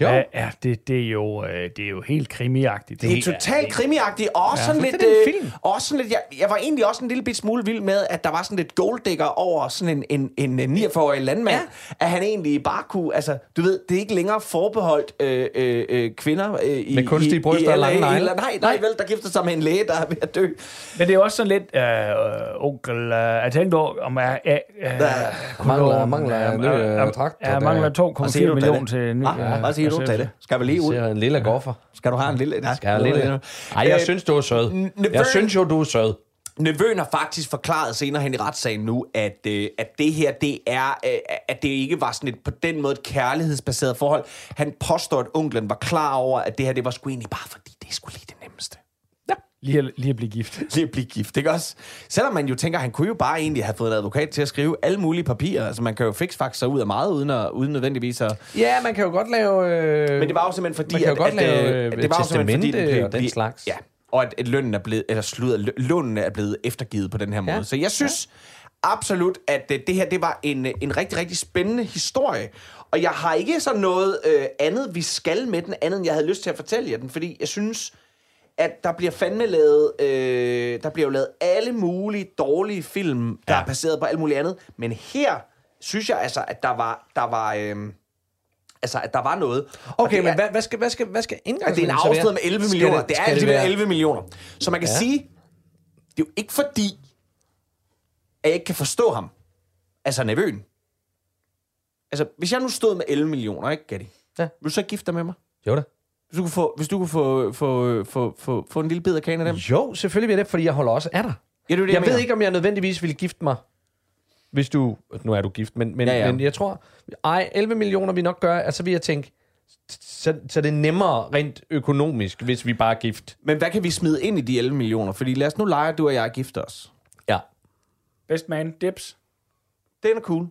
Jo. 0.00 0.06
Ja, 0.08 0.22
ja 0.34 0.48
det, 0.62 0.88
det, 0.88 1.00
er 1.04 1.08
jo, 1.08 1.44
øh, 1.44 1.50
det 1.76 1.84
er 1.84 1.88
jo 1.88 2.00
helt 2.06 2.28
krimiagtigt. 2.28 3.00
Det 3.02 3.18
er 3.18 3.22
totalt 3.22 3.72
krimiagtigt, 3.72 4.28
og 4.34 4.42
også 4.50 4.64
sådan 4.64 4.82
lidt... 4.82 4.94
det 4.94 5.06
øh, 5.26 5.32
film. 5.34 5.50
Også 5.62 5.88
sådan 5.88 6.00
lidt 6.04 6.12
jeg, 6.12 6.38
jeg 6.40 6.50
var 6.50 6.56
egentlig 6.56 6.86
også 6.88 7.02
en 7.04 7.08
lille 7.08 7.24
bit 7.24 7.36
smule 7.36 7.64
vild 7.64 7.80
med, 7.80 7.98
at 8.10 8.24
der 8.24 8.30
var 8.30 8.42
sådan 8.42 8.56
lidt 8.56 8.74
golddigger 8.74 9.24
over 9.24 9.68
sådan 9.68 10.04
en, 10.10 10.30
en, 10.38 10.60
en 10.60 10.76
49-årig 10.78 11.22
landmand. 11.22 11.56
Ja. 11.56 11.94
At 12.04 12.10
han 12.10 12.22
egentlig 12.22 12.62
bare 12.62 12.82
kunne... 12.88 13.14
Altså, 13.14 13.38
du 13.56 13.62
ved, 13.62 13.80
det 13.88 13.94
er 13.94 14.00
ikke 14.00 14.14
længere 14.14 14.40
forbeholdt 14.40 15.12
øh, 15.22 15.46
øh, 15.54 15.84
øh, 15.88 16.10
kvinder 16.16 16.52
øh, 16.64 16.78
i... 16.86 16.94
Med 16.94 17.06
kunstige 17.06 17.40
bryster 17.40 17.72
og 17.72 17.78
LA, 17.78 17.86
lange 17.86 18.00
negle. 18.00 18.16
eller- 18.16 18.34
Nej, 18.34 18.58
nej, 18.60 18.76
vel, 18.76 18.88
der 18.98 19.04
gifter 19.04 19.28
sig 19.28 19.44
med 19.44 19.52
en 19.52 19.60
læge, 19.62 19.84
der 19.88 19.94
er 19.94 20.06
ved 20.08 20.16
at 20.22 20.34
dø. 20.34 20.46
Men 20.98 21.08
det 21.08 21.14
er 21.14 21.18
også 21.18 21.36
sådan 21.36 21.48
lidt, 21.48 21.62
øh, 21.74 21.82
onkel, 22.66 22.96
øh, 22.96 23.10
jeg 23.44 23.50
tænkte 23.52 23.74
over, 23.74 23.94
om 24.02 24.18
jeg... 24.18 24.40
Øh, 24.46 24.52
øh, 24.52 25.00
Mangler- 25.66 26.04
mangler 26.04 26.36
Ja, 27.44 27.50
der- 27.54 27.60
mangler 27.60 27.90
Hvad 28.18 28.28
siger 28.28 28.48
2,4 28.48 28.48
du 28.48 28.54
til 28.54 28.54
millioner 28.54 28.80
det? 28.80 28.88
til 28.88 28.98
en 29.10 29.20
ny... 29.20 29.24
Ah, 29.26 29.62
siger 29.90 30.00
du 30.00 30.06
til 30.06 30.18
det? 30.18 30.28
Skal 30.40 30.60
vi 30.60 30.64
lige 30.64 30.82
ud? 30.82 30.94
En 30.94 31.16
lille 31.18 31.40
goffer. 31.40 31.72
Skal 31.94 32.12
du 32.12 32.16
have 32.16 32.32
en 32.32 32.38
lille... 32.38 32.60
Nej, 32.60 32.74
Skal 32.74 32.88
jeg 32.88 32.96
en 32.96 33.02
lille? 33.02 33.40
Ej, 33.76 33.88
jeg 33.88 34.00
synes, 34.00 34.24
du 34.24 34.36
er 34.36 34.40
sød. 34.40 34.90
Jeg 35.12 35.26
synes 35.26 35.54
jo, 35.54 35.64
du 35.64 35.80
er 35.80 35.84
sød. 35.84 36.14
Nevøen 36.58 36.98
har 36.98 37.08
faktisk 37.10 37.50
forklaret 37.50 37.96
senere 37.96 38.22
hen 38.22 38.34
i 38.34 38.36
retssagen 38.36 38.80
nu, 38.80 39.06
at, 39.14 39.38
øh, 39.46 39.68
at 39.78 39.88
det 39.98 40.12
her, 40.12 40.32
det 40.32 40.58
er, 40.66 40.98
øh, 41.06 41.10
at 41.48 41.62
det 41.62 41.68
ikke 41.68 42.00
var 42.00 42.12
sådan 42.12 42.28
et, 42.28 42.34
på 42.44 42.50
den 42.62 42.82
måde 42.82 42.92
et 42.92 43.02
kærlighedsbaseret 43.02 43.96
forhold. 43.96 44.24
Han 44.56 44.72
påstår, 44.80 45.20
at 45.20 45.26
onklen 45.34 45.68
var 45.70 45.74
klar 45.74 46.14
over, 46.14 46.40
at 46.40 46.58
det 46.58 46.66
her, 46.66 46.72
det 46.72 46.84
var 46.84 46.90
sgu 46.90 47.08
egentlig 47.08 47.30
bare 47.30 47.48
fordi, 47.48 47.76
det 47.82 47.94
sgu 47.94 48.08
lige 48.08 48.26
nemmeste. 48.28 48.43
Lige, 49.64 49.78
at, 49.78 49.84
lige 49.96 50.10
at 50.10 50.16
blive 50.16 50.30
gift. 50.30 50.62
Lige 50.74 50.84
at 50.84 50.90
blive 50.90 51.04
gift, 51.06 51.36
ikke 51.36 51.50
også? 51.50 51.74
Selvom 52.08 52.34
man 52.34 52.46
jo 52.46 52.54
tænker, 52.54 52.78
han 52.78 52.90
kunne 52.90 53.08
jo 53.08 53.14
bare 53.14 53.40
egentlig 53.40 53.64
have 53.64 53.74
fået 53.76 53.90
en 53.90 53.96
advokat 53.96 54.30
til 54.30 54.42
at 54.42 54.48
skrive 54.48 54.76
alle 54.82 54.98
mulige 55.00 55.24
papirer. 55.24 55.66
Altså 55.66 55.82
man 55.82 55.94
kan 55.94 56.06
jo 56.06 56.12
fiksfaxe 56.12 56.58
sig 56.58 56.68
ud 56.68 56.80
af 56.80 56.86
meget, 56.86 57.10
uden, 57.12 57.30
at, 57.30 57.50
uden 57.50 57.72
nødvendigvis 57.72 58.20
at... 58.20 58.32
Ja, 58.56 58.82
man 58.82 58.94
kan 58.94 59.04
jo 59.04 59.10
godt 59.10 59.30
lave... 59.30 59.68
Øh, 60.10 60.18
Men 60.18 60.28
det 60.28 60.34
var 60.34 60.46
jo 60.46 60.52
simpelthen 60.52 60.74
fordi, 60.84 60.94
Man 60.94 61.00
kan 61.02 61.08
jo 61.08 61.12
at, 61.12 61.18
godt 61.18 61.28
at, 61.28 61.34
lave, 61.34 61.68
øh, 61.78 61.86
øh, 61.86 61.92
det 62.02 62.10
var 62.10 62.16
jo 62.18 62.24
simpelthen 62.24 62.60
fordi, 62.60 62.72
testamente 62.72 62.92
blev- 62.92 63.04
og 63.04 63.12
den 63.12 63.18
blev- 63.18 63.30
slags. 63.30 63.66
Ja, 63.66 63.74
og 64.12 64.22
at, 64.22 64.34
at 64.38 64.48
lønnen 64.48 64.74
er 64.74 64.78
blevet, 64.78 65.04
eller 65.08 65.22
sludder, 65.22 65.58
lø- 65.58 65.74
lønnen 65.76 66.18
er 66.18 66.30
blevet 66.30 66.56
eftergivet 66.64 67.10
på 67.10 67.18
den 67.18 67.32
her 67.32 67.40
måde. 67.40 67.56
Ja. 67.56 67.62
Så 67.62 67.76
jeg 67.76 67.90
synes 67.90 68.28
absolut, 68.82 69.38
at 69.48 69.70
øh, 69.72 69.78
det 69.86 69.94
her, 69.94 70.04
det 70.04 70.20
var 70.20 70.38
en, 70.42 70.66
øh, 70.66 70.72
en 70.80 70.96
rigtig, 70.96 71.18
rigtig 71.18 71.36
spændende 71.36 71.84
historie. 71.84 72.48
Og 72.90 73.02
jeg 73.02 73.10
har 73.10 73.34
ikke 73.34 73.60
så 73.60 73.70
noget 73.76 74.18
øh, 74.26 74.44
andet, 74.60 74.90
vi 74.94 75.02
skal 75.02 75.48
med 75.48 75.62
den, 75.62 75.74
andet 75.82 75.96
end 75.98 76.06
jeg 76.06 76.14
havde 76.14 76.26
lyst 76.26 76.42
til 76.42 76.50
at 76.50 76.56
fortælle 76.56 76.90
jer 76.90 76.98
den, 76.98 77.10
fordi 77.10 77.36
jeg 77.40 77.48
synes, 77.48 77.92
at 78.58 78.84
der 78.84 78.92
bliver 78.92 79.10
fandme 79.10 79.46
lavet, 79.46 79.92
øh, 80.00 80.82
der 80.82 80.90
bliver 80.90 81.06
jo 81.06 81.10
lavet 81.10 81.28
alle 81.40 81.72
mulige 81.72 82.30
dårlige 82.38 82.82
film, 82.82 83.38
der 83.48 83.54
Ja. 83.54 83.60
er 83.62 83.66
baseret 83.66 84.00
på 84.00 84.06
alt 84.06 84.18
muligt 84.18 84.38
andet. 84.38 84.56
Men 84.76 84.92
her 84.92 85.40
synes 85.80 86.08
jeg 86.08 86.20
altså, 86.20 86.44
at 86.48 86.62
der 86.62 86.68
var, 86.70 87.08
der 87.16 87.22
var, 87.22 87.54
øh, 87.54 87.76
altså, 88.82 89.00
at 89.00 89.14
der 89.14 89.22
var 89.22 89.34
noget. 89.38 89.64
Og 89.86 89.94
Okay, 89.98 90.16
det 90.16 90.24
men 90.24 90.30
er- 90.30 90.34
hvad, 90.36 90.50
hvad 90.50 90.62
skal, 90.62 90.78
hvad 90.78 90.90
skal, 90.90 91.06
hvad 91.06 91.22
skal 91.22 91.40
Ja, 91.46 91.50
det 91.52 91.62
er 91.62 91.66
en 91.66 91.88
være? 91.88 92.32
med 92.32 92.38
11 92.42 92.64
Skal 92.64 92.70
millioner. 92.74 93.02
Det, 93.06 93.10
er 93.10 93.14
skal 93.22 93.30
alligevel 93.30 93.54
være- 93.54 93.64
11 93.64 93.86
millioner. 93.86 94.22
Så 94.60 94.70
man 94.70 94.80
kan 94.80 94.88
Ja. 94.88 94.98
sige, 94.98 95.18
det 96.16 96.22
er 96.22 96.26
jo 96.26 96.26
ikke 96.36 96.52
fordi, 96.52 96.98
at 98.42 98.48
jeg 98.48 98.54
ikke 98.54 98.64
kan 98.64 98.74
forstå 98.74 99.10
ham. 99.10 99.30
Altså 100.04 100.24
nevøen. 100.24 100.64
Altså, 102.12 102.26
hvis 102.38 102.52
jeg 102.52 102.60
nu 102.60 102.68
stod 102.68 102.94
med 102.94 103.04
11 103.08 103.28
millioner, 103.30 103.70
ikke, 103.70 103.86
Gatti? 103.86 104.08
Ja. 104.38 104.42
Vil 104.60 104.64
du 104.64 104.70
så 104.70 104.82
gifte 104.82 105.06
dig 105.06 105.14
med 105.14 105.24
mig? 105.24 105.34
Jo 105.66 105.76
da. 105.76 105.82
Hvis 106.34 106.38
du 106.38 106.42
kunne 106.42 106.50
få, 106.50 106.74
hvis 106.76 106.88
du 106.88 106.98
kunne 106.98 107.08
få, 107.08 107.52
få, 107.52 108.04
få, 108.04 108.34
få, 108.38 108.66
få 108.70 108.80
en 108.80 108.88
lille 108.88 109.02
bid 109.02 109.16
af 109.16 109.22
kagen 109.22 109.40
af 109.40 109.46
dem? 109.46 109.56
Jo, 109.56 109.94
selvfølgelig 109.94 110.28
vil 110.28 110.34
jeg 110.34 110.44
det, 110.44 110.50
fordi 110.50 110.64
jeg 110.64 110.72
holder 110.72 110.92
også 110.92 111.10
af 111.12 111.22
dig. 111.22 111.32
Ja, 111.70 111.74
det 111.74 111.82
er 111.82 111.86
det, 111.86 111.92
Jeg 111.92 112.00
ved 112.02 112.08
mener. 112.08 112.18
ikke, 112.20 112.32
om 112.32 112.42
jeg 112.42 112.50
nødvendigvis 112.50 113.02
ville 113.02 113.14
gifte 113.14 113.44
mig, 113.44 113.56
hvis 114.50 114.68
du... 114.68 114.96
Nu 115.22 115.32
er 115.32 115.40
du 115.42 115.48
gift, 115.48 115.76
men, 115.76 115.96
men, 115.96 116.08
Ja, 116.08 116.18
ja. 116.18 116.32
men 116.32 116.40
jeg 116.40 116.54
tror... 116.54 116.82
Ej, 117.24 117.50
11 117.54 117.74
millioner 117.74 118.12
vi 118.12 118.22
nok 118.22 118.40
gøre, 118.40 118.62
altså 118.62 118.82
vil 118.82 118.90
jeg 118.90 119.02
tænke, 119.02 119.32
så, 119.88 120.34
så 120.48 120.60
det 120.60 120.68
er 120.68 120.72
nemmere 120.72 121.28
rent 121.34 121.62
økonomisk, 121.70 122.42
hvis 122.42 122.66
vi 122.66 122.74
bare 122.74 122.94
er 122.94 122.98
gift. 123.00 123.36
Men 123.42 123.58
hvad 123.58 123.70
kan 123.70 123.82
vi 123.82 123.90
smide 123.90 124.22
ind 124.22 124.38
i 124.38 124.40
de 124.40 124.58
11 124.58 124.76
millioner? 124.76 125.12
Fordi 125.12 125.34
lad 125.34 125.46
os 125.46 125.58
nu 125.58 125.64
lege, 125.64 125.88
at 125.92 125.98
du 125.98 126.06
og 126.06 126.14
jeg 126.14 126.30
gifter 126.34 126.62
os. 126.62 126.92
Ja. 127.28 127.38
Best 128.28 128.48
man, 128.48 128.74
dips. 128.80 129.16
Den 130.02 130.16
er 130.16 130.20
cool. 130.20 130.46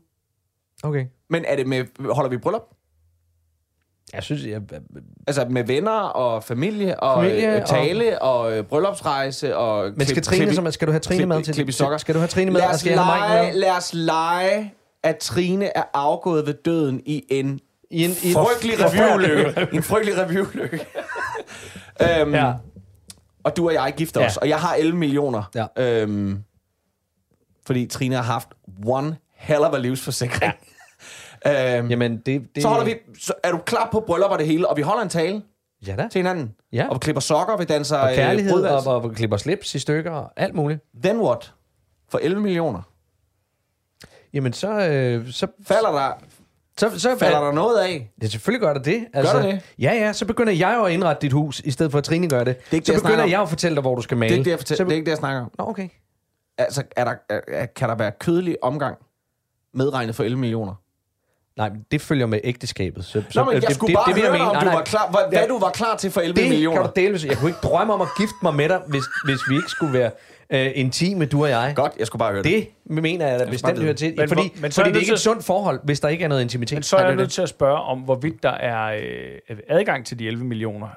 Okay. 0.83 1.05
Men 1.29 1.45
er 1.47 1.55
det 1.55 1.67
med, 1.67 1.85
holder 2.13 2.29
vi 2.29 2.37
bryllup? 2.37 2.72
Jeg 4.13 4.23
synes, 4.23 4.45
jeg, 4.45 4.61
Altså 5.27 5.45
med 5.49 5.63
venner 5.63 5.91
og 5.99 6.43
familie 6.43 6.99
og 6.99 7.23
Familie 7.23 7.61
og- 7.63 7.69
tale 7.69 8.21
og, 8.21 8.39
og 8.41 8.57
øh, 8.57 8.63
bryllupsrejse 8.63 9.57
og... 9.57 9.91
men 9.97 10.07
skal, 10.07 10.23
Trine, 10.23 10.55
som, 10.55 10.71
skal 10.71 10.87
du 10.87 10.91
have 10.91 10.99
Trine 10.99 11.17
klip- 11.19 11.27
med 11.27 11.43
til 11.43 11.53
klip 11.53 11.69
i 11.69 11.71
sokker. 11.71 11.97
Skal 11.97 12.15
du 12.15 12.19
have 12.19 12.27
Trine 12.27 12.51
med, 12.51 12.61
lad 12.61 12.69
os, 12.69 12.79
skal 12.79 12.91
lege, 12.95 13.43
med? 13.45 13.53
lad 13.59 13.71
os 13.77 13.93
lege, 13.93 14.73
at 15.03 15.17
Trine 15.17 15.77
er 15.77 15.83
afgået 15.93 16.45
ved 16.47 16.53
døden 16.53 17.01
i 17.05 17.23
en 17.29 17.59
I 17.89 18.03
en, 18.05 18.11
i 18.23 18.27
en 18.27 18.33
frygtelig 18.33 18.75
revyulykke. 18.79 19.67
En 19.73 19.83
frygtelig 19.83 20.17
revyulykke. 20.17 20.79
øhm, 22.21 22.33
Ja. 22.33 22.53
Og 23.43 23.57
du 23.57 23.67
og 23.67 23.73
jeg 23.73 23.93
gifter 23.97 24.21
Ja. 24.21 24.27
os, 24.27 24.37
og 24.37 24.49
jeg 24.49 24.57
har 24.59 24.73
11 24.75 24.97
millioner. 24.97 25.43
Ja. 25.55 25.65
Øhm, 25.77 26.43
fordi 27.65 27.85
Trine 27.85 28.15
har 28.15 28.23
haft 28.23 28.47
one 28.85 29.15
hell 29.35 29.59
of 29.61 29.73
a 29.73 29.77
livsforsikring. 29.77 30.53
Øhm, 31.47 31.89
Jamen, 31.89 32.17
det... 32.17 32.55
det 32.55 32.63
så 32.63 32.67
holder 32.69 32.85
vi... 32.85 32.95
Så 33.19 33.33
er 33.43 33.51
du 33.51 33.57
klar 33.57 33.89
på 33.91 33.99
bryllup 33.99 34.31
og 34.31 34.39
det 34.39 34.47
hele, 34.47 34.67
og 34.69 34.77
vi 34.77 34.81
holder 34.81 35.03
en 35.03 35.09
tale 35.09 35.41
Ja 35.87 35.95
da. 35.95 36.07
til 36.11 36.19
hinanden? 36.19 36.55
Ja. 36.73 36.87
Og 36.89 36.95
vi 36.95 36.99
klipper 36.99 37.19
sokker, 37.21 37.57
vi 37.57 37.63
danser 37.63 37.97
Og 37.97 38.13
kærlighed, 38.15 38.65
øh, 38.65 38.71
og, 38.71 38.95
og, 38.95 39.01
og 39.01 39.11
klipper 39.15 39.37
slips 39.37 39.75
i 39.75 39.79
stykker, 39.79 40.11
og 40.11 40.31
alt 40.35 40.55
muligt. 40.55 40.81
Then 41.03 41.19
what? 41.21 41.53
For 42.09 42.19
11 42.21 42.41
millioner. 42.41 42.81
Jamen, 44.33 44.53
så... 44.53 44.87
Øh, 44.89 45.31
så, 45.31 45.47
Falder 45.67 45.91
der, 45.91 46.11
så, 46.77 46.99
så 46.99 47.15
falder 47.19 47.39
der 47.43 47.51
noget 47.51 47.79
af? 47.79 48.11
Ja, 48.21 48.27
selvfølgelig 48.27 48.61
gør 48.61 48.73
der 48.73 48.81
det. 48.81 49.05
Altså, 49.13 49.37
der 49.37 49.43
det? 49.51 49.61
Ja, 49.79 49.93
ja, 49.93 50.13
så 50.13 50.25
begynder 50.25 50.53
jeg 50.53 50.75
jo 50.79 50.83
at 50.85 50.93
indrette 50.93 51.21
dit 51.21 51.31
hus, 51.31 51.59
i 51.59 51.71
stedet 51.71 51.91
for 51.91 51.97
at 51.99 52.03
Trine 52.03 52.29
gør 52.29 52.43
det. 52.43 52.51
er 52.51 52.73
ikke 52.73 52.85
det, 52.85 52.87
så 52.87 52.93
jeg 52.93 53.01
begynder 53.01 53.23
jeg 53.25 53.37
jo 53.37 53.41
at 53.41 53.49
fortælle 53.49 53.75
dig, 53.75 53.81
hvor 53.81 53.95
du 53.95 54.01
skal 54.01 54.17
male. 54.17 54.29
Det 54.29 54.33
er 54.33 54.37
ikke 54.37 54.45
det, 54.45 54.51
jeg, 54.51 54.59
fortæller. 54.59 54.77
Så, 54.77 54.83
det, 54.83 54.91
er 54.91 54.95
ikke 54.95 55.05
det, 55.05 55.11
jeg 55.11 55.17
snakker 55.17 55.41
om. 55.41 55.51
Nå, 55.57 55.65
okay. 55.67 55.89
Altså, 56.57 56.83
er 56.95 57.03
der, 57.05 57.13
er, 57.29 57.39
er- 57.47 57.65
kan 57.65 57.89
der 57.89 57.95
være 57.95 58.11
kødelig 58.19 58.57
omgang 58.63 58.97
medregnet 59.73 60.15
for 60.15 60.23
11 60.23 60.39
millioner? 60.39 60.73
Nej, 61.57 61.69
men 61.69 61.85
det 61.91 62.01
følger 62.01 62.25
med 62.25 62.39
ægteskabet. 62.43 63.05
Så, 63.05 63.23
Nå, 63.35 63.43
men 63.43 63.53
jeg 63.53 63.61
det, 63.61 63.75
skulle 63.75 63.87
det, 63.91 63.95
bare 63.97 64.05
det, 64.07 64.15
vil 64.15 64.21
jeg 64.23 64.31
høre 64.31 64.39
dig, 64.39 64.45
mene. 64.47 64.49
om 64.49 64.55
Nej, 64.55 64.63
du 64.63 64.65
nej. 64.69 64.75
var 64.75 64.83
klar, 64.83 65.09
hvad, 65.11 65.37
hvad 65.39 65.47
du 65.47 65.59
var 65.59 65.69
klar 65.71 65.95
til 65.97 66.11
for 66.11 66.21
11 66.21 66.41
Det 66.41 66.49
millioner. 66.49 66.81
kan 66.81 66.85
du 66.89 66.91
dele, 66.95 67.09
hvis 67.11 67.25
jeg 67.25 67.37
kunne 67.37 67.49
ikke 67.49 67.59
drømme 67.63 67.93
om 67.93 68.01
at 68.01 68.07
gifte 68.17 68.35
mig 68.43 68.55
med 68.55 68.69
dig, 68.69 68.81
hvis, 68.87 69.03
hvis 69.25 69.39
vi 69.49 69.55
ikke 69.55 69.69
skulle 69.69 69.93
være 69.93 70.11
øh, 70.49 70.71
intime, 70.75 71.25
du 71.25 71.43
og 71.43 71.49
jeg. 71.49 71.73
Godt, 71.75 71.91
jeg 71.99 72.07
skulle 72.07 72.19
bare 72.19 72.31
høre 72.31 72.43
det. 72.43 72.51
Det 72.51 72.67
mener 73.03 73.27
jeg 73.27 73.39
da 73.39 73.45
bestemt 73.49 73.73
vide. 73.75 73.83
hører 73.83 73.95
til. 73.95 74.13
Men 74.17 74.27
fordi 74.27 74.41
hvor- 74.41 74.61
men 74.61 74.71
så 74.71 74.81
er 74.81 74.85
fordi 74.85 74.89
jeg 74.89 74.93
det 74.93 74.99
er 74.99 75.01
ikke 75.01 75.13
et 75.13 75.19
sundt 75.19 75.43
forhold, 75.45 75.79
hvis 75.83 75.99
der 75.99 76.07
ikke 76.07 76.23
er 76.23 76.27
noget 76.27 76.41
intimitet. 76.41 76.75
Men 76.75 76.83
så 76.83 76.95
er 76.95 77.01
jeg 77.01 77.09
det 77.09 77.17
nødt 77.17 77.31
til 77.31 77.41
at 77.41 77.49
spørge 77.49 77.79
om, 77.81 77.99
hvorvidt 77.99 78.43
der 78.43 78.51
er 78.51 78.99
øh, 79.49 79.57
adgang 79.69 80.05
til 80.05 80.19
de 80.19 80.27
11 80.27 80.45
millioner. 80.45 80.87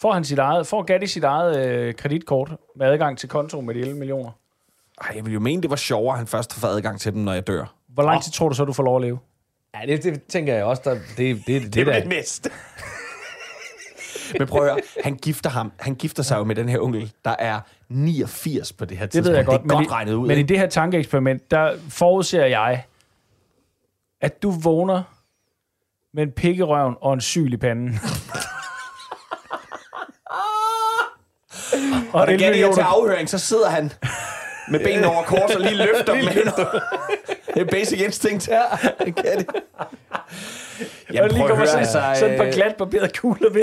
Får 0.00 0.12
han 0.12 0.24
sit 0.24 0.38
eget, 0.38 0.66
får 0.66 0.82
Gatti 0.82 1.06
sit 1.06 1.24
eget 1.24 1.66
øh, 1.66 1.94
kreditkort 1.94 2.50
med 2.76 2.86
adgang 2.86 3.18
til 3.18 3.28
konto 3.28 3.60
med 3.60 3.74
de 3.74 3.80
11 3.80 3.98
millioner? 3.98 4.30
Ej, 5.00 5.12
jeg 5.16 5.24
ville 5.24 5.34
jo 5.34 5.40
mene, 5.40 5.62
det 5.62 5.70
var 5.70 5.76
sjovere, 5.76 6.12
at 6.14 6.18
han 6.18 6.26
først 6.26 6.52
har 6.54 6.60
fået 6.60 6.76
adgang 6.76 7.00
til 7.00 7.12
dem, 7.12 7.20
når 7.22 7.32
jeg 7.32 7.46
dør. 7.46 7.74
Hvor 7.94 8.02
lang 8.02 8.22
tid 8.22 8.32
tror 8.32 8.48
du 8.48 8.54
så, 8.54 8.64
du 8.64 8.72
får 8.72 8.82
lov 8.82 8.96
at 8.96 9.02
leve? 9.02 9.18
Ja, 9.74 9.86
det, 9.86 10.04
det 10.04 10.22
tænker 10.28 10.54
jeg 10.54 10.64
også. 10.64 10.82
Der, 10.84 10.94
det, 10.94 11.02
det, 11.16 11.46
det, 11.46 11.62
det, 11.62 11.74
det, 11.74 11.86
der. 11.86 12.04
næste. 12.04 12.50
Men 14.38 14.46
prøv 14.48 14.62
at 14.66 14.72
høre, 14.72 14.80
han 15.04 15.14
gifter, 15.16 15.50
ham, 15.50 15.72
han 15.80 15.94
gifter 15.94 16.22
sig 16.22 16.36
jo 16.38 16.44
med 16.44 16.54
den 16.54 16.68
her 16.68 16.78
onkel, 16.80 17.12
der 17.24 17.34
er 17.38 17.60
89 17.88 18.72
på 18.72 18.84
det 18.84 18.96
her 18.98 19.04
Det 19.06 19.12
tidspunkt. 19.12 19.28
ved 19.30 19.36
jeg 19.36 19.46
godt, 19.46 19.62
Det 19.62 19.70
er 19.70 19.74
godt 19.74 19.82
men, 19.86 19.92
regnet 19.92 20.12
ud. 20.14 20.28
men 20.28 20.38
i 20.38 20.42
det 20.42 20.58
her 20.58 20.66
tankeeksperiment, 20.66 21.50
der 21.50 21.76
forudser 21.88 22.44
jeg, 22.46 22.84
at 24.20 24.42
du 24.42 24.50
vågner 24.50 25.02
med 26.14 26.22
en 26.22 26.32
pik 26.32 26.58
i 26.58 26.62
røven 26.62 26.94
og 27.00 27.12
en 27.14 27.20
syl 27.20 27.52
i 27.52 27.56
panden. 27.56 28.00
og 32.12 32.20
og 32.20 32.26
da 32.26 32.32
11 32.32 32.44
Gatti 32.46 32.60
er 32.62 32.72
til 32.74 32.80
afhøring, 32.80 33.28
så 33.28 33.38
sidder 33.38 33.68
han 33.70 33.92
med 34.70 34.80
benene 34.80 35.06
over 35.06 35.22
kors 35.22 35.54
og 35.54 35.60
lige 35.60 35.74
løfter 35.76 36.12
dem. 36.14 36.24
Det 37.54 37.60
er 37.60 37.64
basic 37.64 38.00
instinct. 38.00 38.48
Ja, 38.48 38.60
det 39.04 39.14
kan 39.14 39.38
det. 39.38 39.46
og 39.78 39.86
Jamen, 41.12 41.30
lige 41.30 41.38
prøv 41.40 41.46
at 41.46 41.50
kommer 41.50 41.66
sådan, 41.66 41.78
altså... 41.78 42.02
sådan 42.14 42.34
et 42.34 42.38
par 42.38 42.46
øh, 42.46 42.52
glatbarberede 42.52 43.10
kugler 43.18 43.50
ved. 43.50 43.62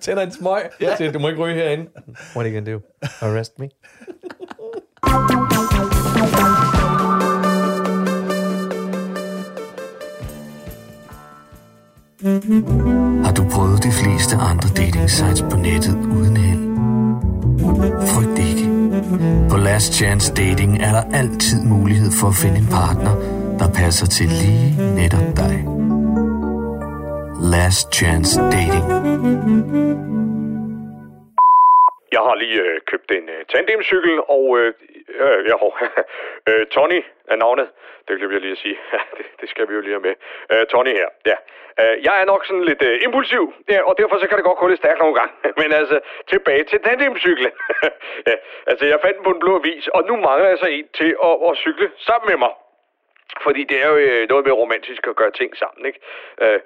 tænder 0.00 0.22
en 0.22 0.32
smøg. 0.32 0.62
Ja. 0.80 0.96
Siger, 0.96 1.12
du 1.12 1.18
må 1.18 1.28
ikke 1.28 1.40
ryge 1.40 1.54
herinde. 1.54 1.86
What 2.36 2.46
are 2.46 2.52
you 2.52 2.54
gonna 2.58 2.72
do? 2.72 2.80
Arrest 3.20 3.58
me? 3.58 3.68
Har 13.24 13.32
du 13.32 13.44
prøvet 13.52 13.82
de 13.82 13.92
fleste 13.92 14.36
andre 14.36 14.68
dating 14.76 15.10
sites 15.10 15.42
på 15.50 15.56
nettet 15.56 15.94
uden 15.94 16.36
held? 16.36 16.64
Frygt. 18.08 18.43
På 19.50 19.56
Last 19.56 19.92
Chance 19.92 20.32
Dating 20.34 20.82
er 20.82 20.92
der 20.92 21.02
altid 21.12 21.62
mulighed 21.62 22.10
for 22.10 22.28
at 22.28 22.34
finde 22.34 22.58
en 22.58 22.66
partner, 22.66 23.16
der 23.58 23.68
passer 23.68 24.06
til 24.06 24.28
lige 24.28 24.94
netop 24.94 25.36
dig. 25.36 25.64
Last 27.42 27.92
Chance 27.92 28.40
Dating. 28.40 30.23
Jeg 32.14 32.22
har 32.28 32.34
lige 32.34 32.60
øh, 32.62 32.80
købt 32.90 33.10
en 33.18 33.28
øh, 33.28 33.44
tandemcykel, 33.52 34.14
og 34.34 34.44
øh, 34.58 34.72
øh, 35.24 35.38
jeg 35.50 35.56
har, 35.62 35.70
øh, 36.48 36.66
Tony 36.66 37.00
er 37.32 37.36
navnet. 37.36 37.68
Det 38.08 38.18
glemte 38.18 38.34
jeg 38.34 38.40
lige 38.40 38.56
at 38.58 38.62
sige. 38.66 38.78
Det, 39.16 39.26
det 39.40 39.48
skal 39.48 39.68
vi 39.68 39.74
jo 39.74 39.80
lige 39.80 39.96
have 39.96 40.06
med. 40.08 40.14
Øh, 40.52 40.66
Tony 40.66 40.92
her, 41.00 41.08
ja. 41.30 41.36
Øh, 41.80 42.04
jeg 42.06 42.14
er 42.20 42.24
nok 42.32 42.46
sådan 42.46 42.64
lidt 42.70 42.82
øh, 42.82 42.94
impulsiv, 43.06 43.44
ja, 43.68 43.78
og 43.88 43.94
derfor 43.98 44.18
så 44.18 44.26
kan 44.28 44.36
det 44.38 44.44
godt 44.44 44.58
gå 44.58 44.68
lidt 44.68 44.82
stærkt 44.82 44.98
nogle 44.98 45.14
gange. 45.14 45.32
Men 45.60 45.72
altså, 45.72 46.00
tilbage 46.32 46.64
til 46.64 46.78
tandemcyklen. 46.80 47.52
ja, 48.28 48.34
altså, 48.66 48.84
jeg 48.86 48.98
fandt 49.04 49.16
den 49.16 49.24
på 49.24 49.30
en 49.30 49.40
blå 49.40 49.52
avis, 49.60 49.88
og 49.88 50.04
nu 50.08 50.16
mangler 50.16 50.48
jeg 50.48 50.58
så 50.58 50.66
en 50.66 50.88
til 51.00 51.10
at, 51.28 51.36
at 51.48 51.56
cykle 51.56 51.90
sammen 51.98 52.26
med 52.30 52.38
mig. 52.44 52.52
Fordi 53.42 53.64
det 53.64 53.82
er 53.82 53.88
jo 53.88 53.96
øh, 53.96 54.28
noget 54.28 54.44
mere 54.46 54.60
romantisk 54.62 55.06
at 55.06 55.16
gøre 55.16 55.30
ting 55.30 55.56
sammen, 55.56 55.86
ikke? 55.86 56.00
Øh, 56.42 56.60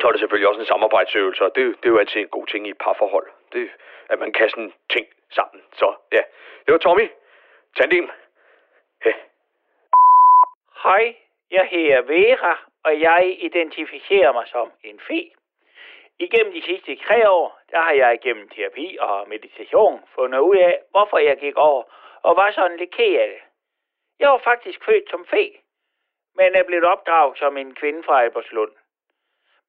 så 0.00 0.06
er 0.06 0.12
det 0.12 0.20
selvfølgelig 0.20 0.48
også 0.48 0.60
en 0.60 0.72
samarbejdsøvelse, 0.74 1.44
og 1.44 1.52
det, 1.56 1.62
det 1.80 1.86
er 1.88 1.94
jo 1.94 1.98
altid 1.98 2.20
en 2.20 2.36
god 2.36 2.46
ting 2.46 2.66
i 2.66 2.70
et 2.70 2.78
parforhold. 2.78 3.26
Det, 3.52 3.70
at 4.08 4.18
man 4.18 4.32
kan 4.32 4.50
sådan 4.50 4.72
ting 4.90 5.06
sammen. 5.30 5.62
Så 5.72 5.94
ja, 6.12 6.22
det 6.66 6.72
var 6.72 6.78
Tommy. 6.78 7.08
Tandem. 7.76 8.10
Hej, 10.82 11.14
jeg 11.50 11.66
hedder 11.66 12.00
Vera, 12.02 12.58
og 12.84 13.00
jeg 13.00 13.36
identificerer 13.38 14.32
mig 14.32 14.48
som 14.48 14.72
en 14.82 15.00
fe. 15.00 15.30
Igennem 16.18 16.52
de 16.52 16.62
sidste 16.62 16.96
tre 16.96 17.30
år, 17.30 17.60
der 17.70 17.80
har 17.80 17.92
jeg 17.92 18.14
igennem 18.14 18.48
terapi 18.48 18.96
og 19.00 19.28
meditation 19.28 20.02
fundet 20.14 20.38
ud 20.38 20.56
af, 20.56 20.78
hvorfor 20.90 21.18
jeg 21.18 21.36
gik 21.38 21.56
over 21.56 21.82
og 22.22 22.36
var 22.36 22.52
sådan 22.52 22.76
lidt 22.76 22.90
ked 22.90 23.14
af 23.14 23.28
det. 23.28 23.42
Jeg 24.18 24.30
var 24.30 24.38
faktisk 24.38 24.84
født 24.84 25.10
som 25.10 25.26
fe, 25.26 25.52
men 26.34 26.54
er 26.54 26.62
blevet 26.62 26.84
opdraget 26.84 27.38
som 27.38 27.56
en 27.56 27.74
kvinde 27.74 28.02
fra 28.02 28.22
Albertslund. 28.22 28.72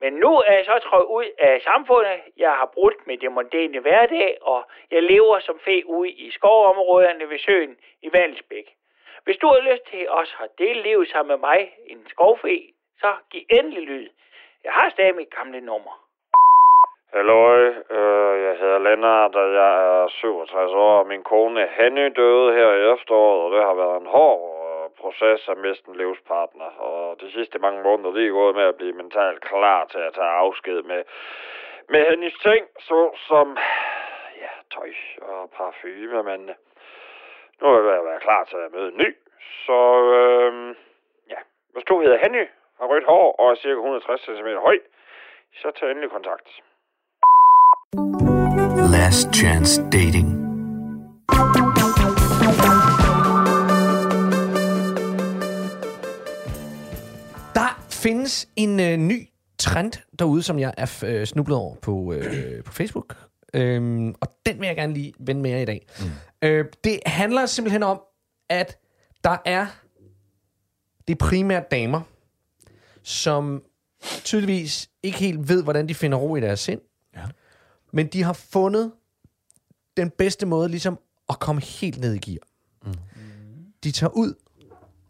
Men 0.02 0.14
nu 0.14 0.32
er 0.48 0.54
jeg 0.54 0.66
så 0.66 0.80
trådt 0.80 1.10
ud 1.18 1.28
af 1.40 1.62
samfundet. 1.62 2.20
Jeg 2.38 2.52
har 2.52 2.70
brudt 2.74 3.08
med 3.08 3.18
det 3.18 3.32
mondæne 3.32 3.80
hverdag, 3.80 4.38
og 4.42 4.64
jeg 4.92 5.04
lever 5.04 5.40
som 5.40 5.60
fe 5.66 5.84
ude 5.86 6.10
i 6.10 6.32
skovområderne 6.32 7.30
ved 7.30 7.40
søen 7.40 7.78
i 8.02 8.10
Valsbæk. 8.14 8.68
Hvis 9.24 9.38
du 9.38 9.48
har 9.48 9.62
lyst 9.72 9.86
til 9.92 10.10
også 10.10 10.34
at 10.44 10.50
dele 10.58 10.82
livet 10.82 11.08
sammen 11.08 11.32
med 11.34 11.50
mig, 11.50 11.60
en 11.88 12.06
skovfe, 12.10 12.62
så 13.00 13.12
giv 13.32 13.42
endelig 13.50 13.84
lyd. 13.84 14.10
Jeg 14.64 14.72
har 14.74 14.90
stadig 14.90 15.16
mit 15.16 15.36
gamle 15.36 15.62
nummer. 15.62 15.94
Hallo, 17.14 17.56
øh, 17.98 18.44
jeg 18.46 18.56
hedder 18.60 18.80
Lennart, 18.80 19.36
og 19.36 19.54
jeg 19.54 20.04
er 20.04 20.08
67 20.08 20.72
år, 20.72 21.00
og 21.00 21.08
min 21.08 21.24
kone 21.24 21.68
Henny 21.78 22.12
døde 22.16 22.54
her 22.54 22.70
i 22.74 22.94
efteråret, 22.94 23.42
og 23.46 23.52
det 23.52 23.62
har 23.68 23.74
været 23.74 24.02
en 24.02 24.08
hård 24.08 24.61
proces 25.04 25.42
at 25.52 25.58
miste 25.66 25.86
en 25.90 25.96
livspartner. 26.02 26.70
Og 26.88 27.22
de 27.22 27.32
sidste 27.32 27.60
mange 27.60 27.82
måneder, 27.84 28.12
det 28.16 28.24
er 28.26 28.40
gået 28.42 28.56
med 28.56 28.64
at 28.64 28.76
blive 28.80 29.00
mentalt 29.02 29.42
klar 29.42 29.86
til 29.94 30.02
at 30.08 30.14
tage 30.14 30.36
afsked 30.46 30.80
med, 30.92 31.02
med 31.94 32.02
hendes 32.10 32.36
ting, 32.48 32.64
så 32.88 33.00
som 33.28 33.58
ja, 34.44 34.54
tøj 34.74 34.92
og 35.22 35.50
parfume, 35.58 36.24
men 36.30 36.42
øh, 36.50 36.56
nu 37.60 37.68
er 37.68 37.76
jeg 37.76 37.84
ved 37.84 38.00
at 38.02 38.06
være 38.12 38.26
klar 38.28 38.44
til 38.44 38.58
at 38.66 38.74
møde 38.76 38.90
en 38.92 38.98
ny. 39.04 39.10
Så 39.66 39.80
øh, 40.20 40.76
ja, 41.34 41.40
hvis 41.74 41.84
du 41.90 42.02
hedder 42.02 42.18
Henny, 42.24 42.46
har 42.80 42.88
rødt 42.92 43.06
hår 43.06 43.36
og 43.40 43.52
er 43.52 43.56
cirka 43.56 43.80
160 43.80 44.22
cm 44.22 44.50
høj, 44.68 44.78
så 45.62 45.72
tag 45.72 45.90
endelig 45.90 46.12
kontakt. 46.12 46.50
Last 48.96 49.28
Chance 49.34 49.82
Dating. 49.92 50.40
Findes 58.02 58.50
en 58.56 58.80
øh, 58.80 58.98
ny 58.98 59.30
trend 59.58 59.92
derude, 60.20 60.44
som 60.44 60.60
jeg 60.60 60.74
er 60.78 61.04
øh, 61.06 61.28
snublet 61.28 61.58
over 61.58 61.76
på, 61.76 62.14
øh, 62.14 62.64
på 62.68 62.74
Facebook. 62.74 63.18
Øhm, 63.54 64.16
og 64.22 64.28
den 64.46 64.60
vil 64.60 64.68
jeg 64.68 64.76
gerne 64.76 64.94
lige 64.94 65.14
vende 65.20 65.42
mere 65.42 65.62
i 65.62 65.66
dag. 65.66 65.88
Mm. 66.00 66.06
Øh, 66.42 66.66
det 66.84 67.00
handler 67.06 67.46
simpelthen 67.46 67.84
om, 67.84 68.02
at 68.50 68.78
der 69.24 69.38
er 69.46 69.68
det 71.08 71.18
primært 71.18 71.72
damer, 71.72 72.02
som 73.04 73.64
tydeligvis 74.24 74.90
ikke 75.04 75.18
helt 75.18 75.50
ved, 75.50 75.64
hvordan 75.64 75.88
de 75.88 75.96
finder 75.96 76.18
ro 76.18 76.36
i 76.36 76.42
deres 76.42 76.60
sind. 76.60 76.82
Ja. 77.16 77.26
Men 77.94 78.08
de 78.08 78.24
har 78.24 78.34
fundet 78.34 78.92
den 79.98 80.10
bedste 80.10 80.46
måde 80.46 80.70
ligesom 80.70 81.00
at 81.30 81.40
komme 81.40 81.62
helt 81.62 82.00
ned 82.00 82.14
i 82.14 82.18
gear. 82.18 82.48
Mm. 82.86 82.94
De 83.84 83.92
tager 83.92 84.12
ud, 84.12 84.34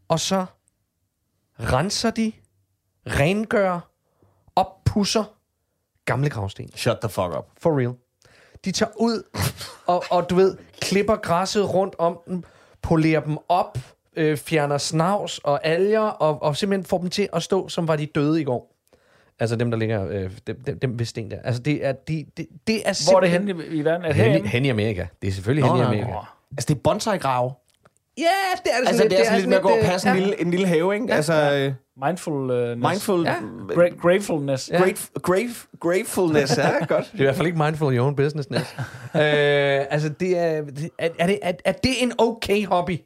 og 0.08 0.20
så 0.20 0.46
renser 1.60 2.12
de, 2.12 2.32
rengør, 3.08 3.80
oppusser 4.56 5.24
gamle 6.06 6.30
gravsten. 6.30 6.72
Shut 6.76 6.98
the 7.02 7.10
fuck 7.10 7.38
up. 7.38 7.48
For 7.58 7.80
real. 7.80 7.94
De 8.66 8.72
tager 8.72 8.92
ud, 9.00 9.24
og, 9.86 10.04
og 10.10 10.30
du 10.30 10.36
ved, 10.36 10.58
klipper 10.82 11.16
græsset 11.16 11.74
rundt 11.74 11.96
om 11.98 12.20
dem, 12.28 12.44
polerer 12.82 13.22
dem 13.22 13.38
op, 13.50 13.78
øh, 14.16 14.38
fjerner 14.38 14.78
snavs 14.78 15.40
og 15.40 15.66
alger, 15.66 16.00
og, 16.00 16.42
og 16.42 16.58
simpelthen 16.58 16.86
får 16.86 16.98
dem 16.98 17.10
til 17.10 17.30
at 17.34 17.44
stå, 17.44 17.70
som 17.70 17.88
var 17.88 17.96
de 17.96 18.06
døde 18.06 18.42
i 18.42 18.44
går. 18.44 18.76
Altså 19.40 19.56
dem, 19.56 19.72
der 19.72 19.78
ligger, 19.78 20.08
øh, 20.08 20.32
dem, 20.48 20.64
dem, 20.64 20.80
dem 20.80 21.00
ved 21.00 21.06
sten 21.06 21.32
der. 21.32 21.38
Altså 21.44 21.62
det 21.62 21.86
er, 21.86 21.92
de, 21.92 22.26
det, 22.38 22.48
det 22.68 22.76
er 22.76 23.10
Hvor 23.12 23.18
er 23.18 23.22
det 23.22 23.32
simpelthen... 23.32 23.48
henne 23.48 23.76
i, 23.76 23.80
i 23.80 23.86
verden? 23.86 24.06
Er 24.06 24.14
det 24.14 24.16
Hen, 24.16 24.46
hen 24.46 24.66
i 24.66 24.70
Amerika. 24.70 25.06
Det 25.22 25.28
er 25.28 25.32
selvfølgelig 25.32 25.70
hen 25.70 25.78
i 25.78 25.80
nå, 25.80 25.86
Amerika. 25.86 26.14
Altså, 26.52 26.68
det 26.68 26.76
er 26.76 26.80
bonsai-grave. 26.84 27.54
Ja, 28.18 28.24
det 28.64 28.72
er 28.74 28.80
det 28.80 28.88
Altså, 28.88 29.04
det 29.04 29.20
er 29.20 29.24
sådan 29.24 29.40
lidt 29.40 29.50
med 29.50 29.58
at 29.58 29.64
gå 29.64 29.70
og 29.70 29.78
øh, 29.78 29.86
passe 29.86 30.10
en, 30.10 30.16
ja. 30.16 30.22
lille, 30.22 30.42
en 30.42 30.52
lille 30.52 30.68
have, 30.68 30.94
ikke? 30.94 31.14
Altså, 31.14 31.54
øh, 31.54 31.74
Mindfulness. 32.06 32.88
mindful... 32.90 33.24
Ja. 33.26 33.36
Gra- 33.70 33.98
gratefulness. 34.02 34.70
Ja. 34.70 34.78
Great, 34.82 35.10
great, 35.22 35.66
gratefulness, 35.80 36.58
ja, 36.58 36.86
godt. 36.86 37.06
Det 37.12 37.18
er 37.18 37.20
i 37.20 37.24
hvert 37.24 37.36
fald 37.36 37.48
ikke 37.48 37.60
mindful 37.64 37.94
i 37.94 37.98
your 37.98 38.06
own 38.06 38.16
business, 38.16 38.48
øh, 38.52 38.60
altså, 39.16 40.10
det 40.20 40.38
er, 40.38 40.62
det- 40.62 40.90
er, 41.00 41.10
er, 41.20 41.28
det, 41.28 41.40
er, 41.42 41.52
er 41.66 41.72
det 41.72 42.04
en 42.04 42.14
okay 42.18 42.66
hobby? 42.66 42.98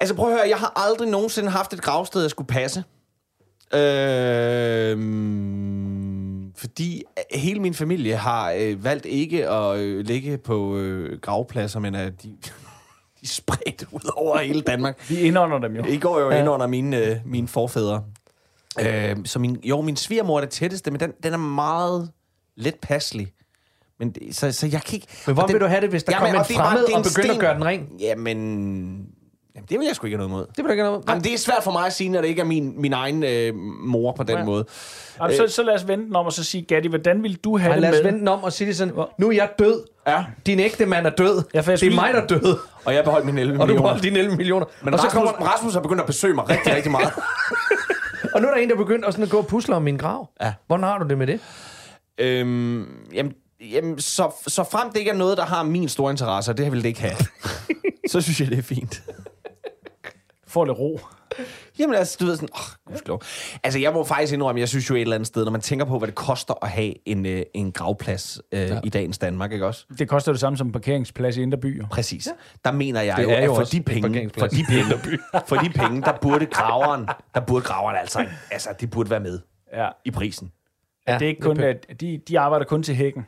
Altså 0.00 0.14
prøv 0.14 0.28
at 0.30 0.36
høre, 0.36 0.48
jeg 0.48 0.56
har 0.58 0.72
aldrig 0.88 1.08
nogensinde 1.08 1.50
haft 1.50 1.72
et 1.72 1.82
gravsted, 1.82 2.20
jeg 2.20 2.30
skulle 2.30 2.46
passe. 2.48 2.84
Øh, 3.74 4.98
fordi 6.56 7.04
hele 7.34 7.60
min 7.60 7.74
familie 7.74 8.16
har 8.16 8.52
øh, 8.58 8.84
valgt 8.84 9.06
ikke 9.06 9.48
at 9.48 9.78
øh, 9.78 10.04
ligge 10.06 10.38
på 10.38 10.76
øh, 10.76 11.18
gravpladser, 11.20 11.80
men 11.80 11.94
at 11.94 12.22
de, 12.22 12.36
de 13.22 13.26
er 13.26 13.28
spredt 13.28 13.84
ud 13.90 14.10
over 14.16 14.38
hele 14.38 14.60
Danmark. 14.60 15.10
Vi 15.10 15.20
indånder 15.20 15.58
dem 15.58 15.76
jo. 15.76 15.84
I 15.84 15.98
går 15.98 16.20
jo 16.20 16.30
ja. 16.30 16.40
ind 16.40 16.48
under 16.48 16.66
mine, 16.66 16.96
øh, 16.96 17.16
mine 17.24 17.48
forfædre. 17.48 18.04
Øh, 18.80 19.16
så 19.24 19.38
min, 19.38 19.60
jo, 19.64 19.80
min 19.80 19.96
svigermor 19.96 20.36
er 20.36 20.40
det 20.40 20.50
tætteste, 20.50 20.90
men 20.90 21.00
den, 21.00 21.12
den 21.22 21.32
er 21.32 21.36
meget 21.36 22.10
let 22.56 22.74
passelig. 22.82 23.32
Men 23.98 24.10
det, 24.10 24.36
så, 24.36 24.52
så 24.52 24.66
jeg 24.66 24.82
kan 24.82 24.94
ikke... 24.94 25.06
Men 25.26 25.34
hvor 25.34 25.42
og 25.42 25.52
vil 25.52 25.60
du 25.60 25.66
have 25.66 25.80
det, 25.80 25.90
hvis 25.90 26.04
der 26.04 26.12
kommer 26.12 26.28
en 26.28 26.34
og 26.34 26.40
er 26.40 26.54
fremmed 26.54 26.84
og 26.84 26.98
en 26.98 27.04
begynder 27.04 27.30
at 27.30 27.34
sten. 27.34 27.40
gøre 27.40 27.54
den 27.54 27.64
ren? 27.64 27.88
Jamen, 28.00 29.06
jamen, 29.56 29.66
det 29.70 29.78
vil 29.78 29.86
jeg 29.86 29.96
sgu 29.96 30.06
ikke 30.06 30.16
have 30.18 30.28
noget 30.28 30.40
imod. 30.40 30.46
Det 30.46 30.56
vil 30.58 30.64
du 30.64 30.70
ikke 30.70 30.82
have 30.82 30.92
noget. 30.92 31.08
Jamen, 31.08 31.24
det 31.24 31.34
er 31.34 31.38
svært 31.38 31.64
for 31.64 31.70
mig 31.70 31.86
at 31.86 31.92
sige, 31.92 32.08
når 32.10 32.20
det 32.20 32.28
ikke 32.28 32.40
er 32.40 32.44
min, 32.46 32.80
min 32.80 32.92
egen 32.92 33.22
øh, 33.24 33.54
mor 33.84 34.12
på 34.12 34.22
den 34.22 34.32
Ja. 34.32 34.38
ja. 34.38 34.44
måde. 34.44 34.64
Jamen, 35.20 35.36
så, 35.36 35.48
så 35.48 35.62
lad 35.62 35.74
os 35.74 35.88
vente 35.88 36.06
den 36.06 36.16
om 36.16 36.26
og 36.26 36.32
så 36.32 36.44
sige, 36.44 36.62
Gatti, 36.64 36.88
hvordan 36.88 37.22
vil 37.22 37.36
du 37.36 37.58
have 37.58 37.68
Ej, 37.68 37.74
det 37.74 37.82
lad 37.82 37.90
os 37.90 37.96
med? 37.96 38.04
vente 38.04 38.18
den 38.20 38.28
om 38.28 38.44
og 38.44 38.52
sige 38.52 38.68
det 38.68 38.76
sådan, 38.76 38.94
nu 39.18 39.28
er 39.28 39.32
jeg 39.32 39.48
død. 39.58 39.82
Ja. 40.06 40.24
Din 40.46 40.60
ægte 40.60 40.86
mand 40.86 41.06
er 41.06 41.10
død. 41.10 41.36
Ja, 41.36 41.42
jeg 41.54 41.66
det 41.66 41.72
er 41.72 41.76
skulle 41.76 41.94
mig, 41.94 42.10
der 42.14 42.22
er 42.22 42.26
død. 42.26 42.56
Og 42.84 42.94
jeg 42.94 43.04
beholdt 43.04 43.26
mine 43.26 43.40
11 43.40 43.54
Og 43.60 43.60
du 43.60 43.66
millioner. 43.66 43.88
holder 43.88 44.02
dine 44.02 44.18
11 44.18 44.36
millioner. 44.36 44.66
Men 44.82 44.94
og, 44.94 45.00
så 45.00 45.06
Rasmus, 45.06 45.18
kommer, 45.18 45.32
kommer... 45.32 45.52
Rasmus 45.52 45.74
har 45.74 45.80
begyndt 45.80 46.00
at 46.00 46.06
besøge 46.06 46.34
mig 46.34 46.48
rigtig, 46.48 46.74
rigtig 46.74 46.90
meget. 46.92 47.12
og 48.34 48.42
nu 48.42 48.48
er 48.48 48.54
der 48.54 48.60
en, 48.60 48.68
der 48.68 48.74
er 48.74 48.78
begyndt 48.78 49.04
at, 49.04 49.12
sådan 49.12 49.24
at 49.24 49.30
gå 49.30 49.38
og 49.38 49.46
pusle 49.46 49.74
om 49.76 49.82
min 49.82 49.96
grav. 49.96 50.28
Ja. 50.42 50.52
Hvordan 50.66 50.84
har 50.84 50.98
du 50.98 51.08
det 51.08 51.18
med 51.18 51.26
det? 51.26 51.40
øhm, 52.18 52.86
jamen, 53.14 53.32
jamen 53.72 53.98
så, 54.00 54.30
så 54.46 54.64
frem 54.72 54.90
det 54.90 54.98
ikke 54.98 55.10
er 55.10 55.14
noget, 55.14 55.38
der 55.38 55.44
har 55.44 55.62
min 55.62 55.88
store 55.88 56.10
interesse, 56.10 56.50
og 56.50 56.58
det 56.58 56.72
vil 56.72 56.82
det 56.82 56.88
ikke 56.88 57.00
have, 57.00 57.16
så 58.12 58.20
synes 58.20 58.40
jeg, 58.40 58.48
det 58.50 58.58
er 58.58 58.62
fint. 58.62 59.02
Får 60.52 60.64
lidt 60.64 60.78
ro. 60.78 61.00
Jamen 61.78 61.94
altså, 61.96 62.16
du 62.20 62.24
ved 62.26 62.36
sådan, 62.36 62.48
åh, 62.54 62.60
gudskelov. 62.92 63.22
Altså, 63.64 63.78
jeg 63.78 63.92
må 63.92 64.04
faktisk 64.04 64.32
indrømme, 64.32 64.60
jeg 64.60 64.68
synes 64.68 64.90
jo 64.90 64.94
et 64.94 65.00
eller 65.00 65.14
andet 65.14 65.26
sted, 65.26 65.44
når 65.44 65.52
man 65.52 65.60
tænker 65.60 65.84
på, 65.86 65.98
hvad 65.98 66.06
det 66.08 66.14
koster 66.14 66.54
at 66.64 66.70
have 66.70 67.08
en, 67.08 67.26
øh, 67.26 67.42
en 67.54 67.72
gravplads 67.72 68.40
øh, 68.52 68.60
ja. 68.60 68.80
i 68.84 68.88
dagens 68.88 69.18
Danmark, 69.18 69.52
ikke 69.52 69.66
også? 69.66 69.86
Det 69.98 70.08
koster 70.08 70.32
det 70.32 70.40
samme 70.40 70.56
som 70.58 70.66
en 70.66 70.72
parkeringsplads 70.72 71.36
i 71.36 71.42
Indre 71.42 71.58
By. 71.58 71.78
jo. 71.78 71.86
Præcis. 71.90 72.26
Ja. 72.26 72.32
Der 72.64 72.72
mener 72.72 73.00
jeg 73.00 73.16
Det 73.16 73.22
jo, 73.22 73.30
er 73.30 73.36
at 73.36 73.44
jo 73.44 73.54
for 73.54 73.62
de 73.64 73.76
en 73.76 73.84
penge, 73.84 74.30
for 74.38 74.46
de 74.46 74.64
penge, 74.68 75.18
for 75.46 75.56
de 75.56 75.70
penge, 75.70 76.02
der 76.02 76.12
burde 76.22 76.46
graveren, 76.46 77.08
der 77.34 77.40
burde 77.40 77.64
graveren 77.64 77.96
altså, 77.96 78.26
altså, 78.50 78.68
det 78.80 78.90
burde 78.90 79.10
være 79.10 79.20
med 79.20 79.38
Ja. 79.74 79.88
i 80.04 80.10
prisen. 80.10 80.52
Ja, 81.08 81.14
Det 81.18 81.22
er 81.22 81.28
ikke 81.28 81.42
kun, 81.42 81.60
at 81.60 81.86
de, 82.00 82.20
de 82.28 82.38
arbejder 82.40 82.66
kun 82.66 82.82
til 82.82 82.94
hækken. 82.94 83.26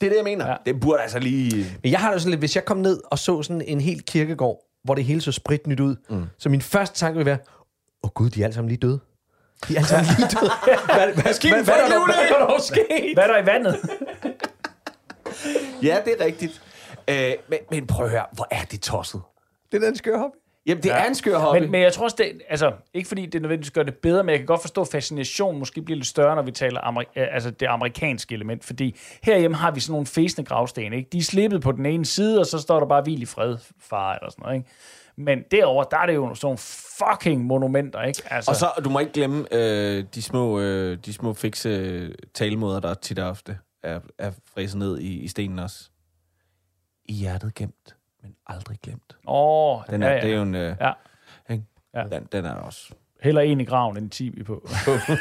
Det 0.00 0.06
er 0.06 0.10
det, 0.10 0.16
jeg 0.16 0.24
mener. 0.24 0.44
Ja. 0.46 0.50
Ja. 0.50 0.56
Det 0.66 0.80
burde 0.80 1.02
altså 1.02 1.18
lige... 1.18 1.66
Men 1.82 1.92
jeg 1.92 2.00
har 2.00 2.12
det 2.12 2.20
sådan 2.22 2.30
lidt, 2.30 2.40
hvis 2.40 2.56
jeg 2.56 2.64
kom 2.64 2.76
ned 2.76 3.00
og 3.10 3.18
så 3.18 3.42
sådan 3.42 3.62
en 3.62 3.80
helt 3.80 4.06
kirkegård, 4.06 4.60
hvor 4.86 4.94
det 4.94 5.04
hele 5.04 5.20
så 5.20 5.32
sprit 5.32 5.66
nyt 5.66 5.80
ud, 5.80 5.96
mm. 6.08 6.24
så 6.38 6.48
min 6.48 6.62
første 6.62 6.98
tanke 6.98 7.16
vil 7.16 7.26
være, 7.26 7.38
åh 8.02 8.08
oh, 8.08 8.10
gud, 8.10 8.30
de 8.30 8.40
er 8.40 8.44
alle 8.44 8.54
sammen 8.54 8.68
lige 8.68 8.78
døde. 8.78 9.00
De 9.68 9.74
er 9.74 9.78
alle 9.78 9.88
sammen 9.88 10.14
lige 10.18 10.28
døde. 10.28 10.50
hvad, 10.96 11.22
hvad, 11.22 11.32
Skib 11.32 11.52
hvad, 11.52 11.64
hvad, 11.64 11.74
er 11.74 11.78
hvad, 11.78 11.96
det! 11.96 12.06
hvad 12.06 12.40
er 12.40 12.46
der 12.46 12.62
sket? 12.62 13.14
Hvad 13.14 13.24
er 13.24 13.32
der 13.32 13.42
i 13.42 13.46
vandet? 13.46 13.76
Ja, 15.82 15.98
det 16.04 16.20
er 16.20 16.24
rigtigt. 16.24 16.62
Øh, 17.08 17.32
men, 17.48 17.58
men 17.70 17.86
prøv 17.86 18.04
at 18.04 18.10
høre, 18.10 18.26
hvor 18.32 18.48
er 18.50 18.64
det 18.64 18.80
tosset? 18.80 19.20
Det 19.72 19.82
er 19.82 19.86
den 19.86 19.96
skøre 19.96 20.18
hobby. 20.18 20.36
Jamen, 20.66 20.82
det 20.82 20.88
ja. 20.88 20.96
er 20.96 21.08
en 21.08 21.14
skør 21.14 21.38
hobby. 21.38 21.58
Men, 21.58 21.70
men 21.70 21.82
jeg 21.82 21.92
tror 21.92 22.04
også, 22.04 22.16
det, 22.18 22.42
altså, 22.48 22.72
ikke 22.94 23.08
fordi 23.08 23.26
det 23.26 23.42
nødvendigvis 23.42 23.70
gør 23.70 23.82
det 23.82 23.94
bedre, 23.94 24.24
men 24.24 24.30
jeg 24.30 24.38
kan 24.38 24.46
godt 24.46 24.60
forstå, 24.60 24.80
at 24.80 24.88
fascinationen 24.88 25.58
måske 25.58 25.82
bliver 25.82 25.96
lidt 25.96 26.06
større, 26.06 26.36
når 26.36 26.42
vi 26.42 26.50
taler 26.50 26.80
ameri- 26.80 27.20
øh, 27.20 27.26
altså 27.34 27.50
det 27.50 27.66
amerikanske 27.66 28.34
element. 28.34 28.64
Fordi 28.64 28.96
herhjemme 29.22 29.56
har 29.56 29.70
vi 29.70 29.80
sådan 29.80 29.92
nogle 29.92 30.06
fæsende 30.06 30.48
gravsten. 30.48 30.92
Ikke? 30.92 31.08
De 31.12 31.18
er 31.18 31.22
slippet 31.22 31.62
på 31.62 31.72
den 31.72 31.86
ene 31.86 32.04
side, 32.04 32.40
og 32.40 32.46
så 32.46 32.58
står 32.58 32.80
der 32.80 32.86
bare 32.86 33.02
hvil 33.02 33.22
i 33.22 33.26
fred, 33.26 33.56
far, 33.80 34.14
eller 34.14 34.30
sådan 34.30 34.42
noget. 34.42 34.56
Ikke? 34.56 34.70
Men 35.16 35.42
derover 35.50 35.84
der 35.84 35.98
er 35.98 36.06
det 36.06 36.14
jo 36.14 36.34
sådan 36.34 36.46
nogle 36.46 36.58
fucking 36.98 37.44
monumenter, 37.44 38.02
ikke? 38.02 38.22
Altså, 38.30 38.50
Og 38.50 38.56
så, 38.56 38.70
du 38.84 38.90
må 38.90 38.98
ikke 38.98 39.12
glemme 39.12 39.46
øh, 39.52 40.04
de 40.14 40.22
små, 40.22 40.60
øh, 40.60 40.98
de 41.06 41.12
små 41.12 41.32
fikse 41.34 42.12
talemåder, 42.34 42.80
der 42.80 42.94
tit 42.94 43.18
og 43.18 43.28
ofte 43.28 43.58
er, 43.82 44.00
er 44.18 44.30
fræset 44.54 44.78
ned 44.78 44.98
i, 44.98 45.20
i 45.20 45.28
stenen 45.28 45.58
også. 45.58 45.90
I 47.04 47.12
hjertet 47.12 47.54
gemt, 47.54 47.96
men 48.26 48.36
aldrig 48.46 48.78
glemt. 48.82 49.16
åh, 49.26 49.80
Den 49.90 50.02
er, 50.02 50.10
ja, 50.10 50.14
ja, 50.14 50.18
ja. 50.18 50.26
Det 50.26 50.30
er 50.30 50.32
ja. 50.32 50.36
jo 50.36 50.42
en... 50.42 50.54
Øh, 50.54 50.76
Ja. 50.80 50.92
Ikke? 51.50 51.64
Ja. 51.94 52.02
Den, 52.12 52.28
den 52.32 52.44
er 52.44 52.54
også... 52.54 52.90
Heller 53.22 53.40
en 53.40 53.60
i 53.60 53.64
graven 53.64 53.96
end 53.96 54.10
10 54.10 54.28
vi 54.28 54.42
på. 54.42 54.68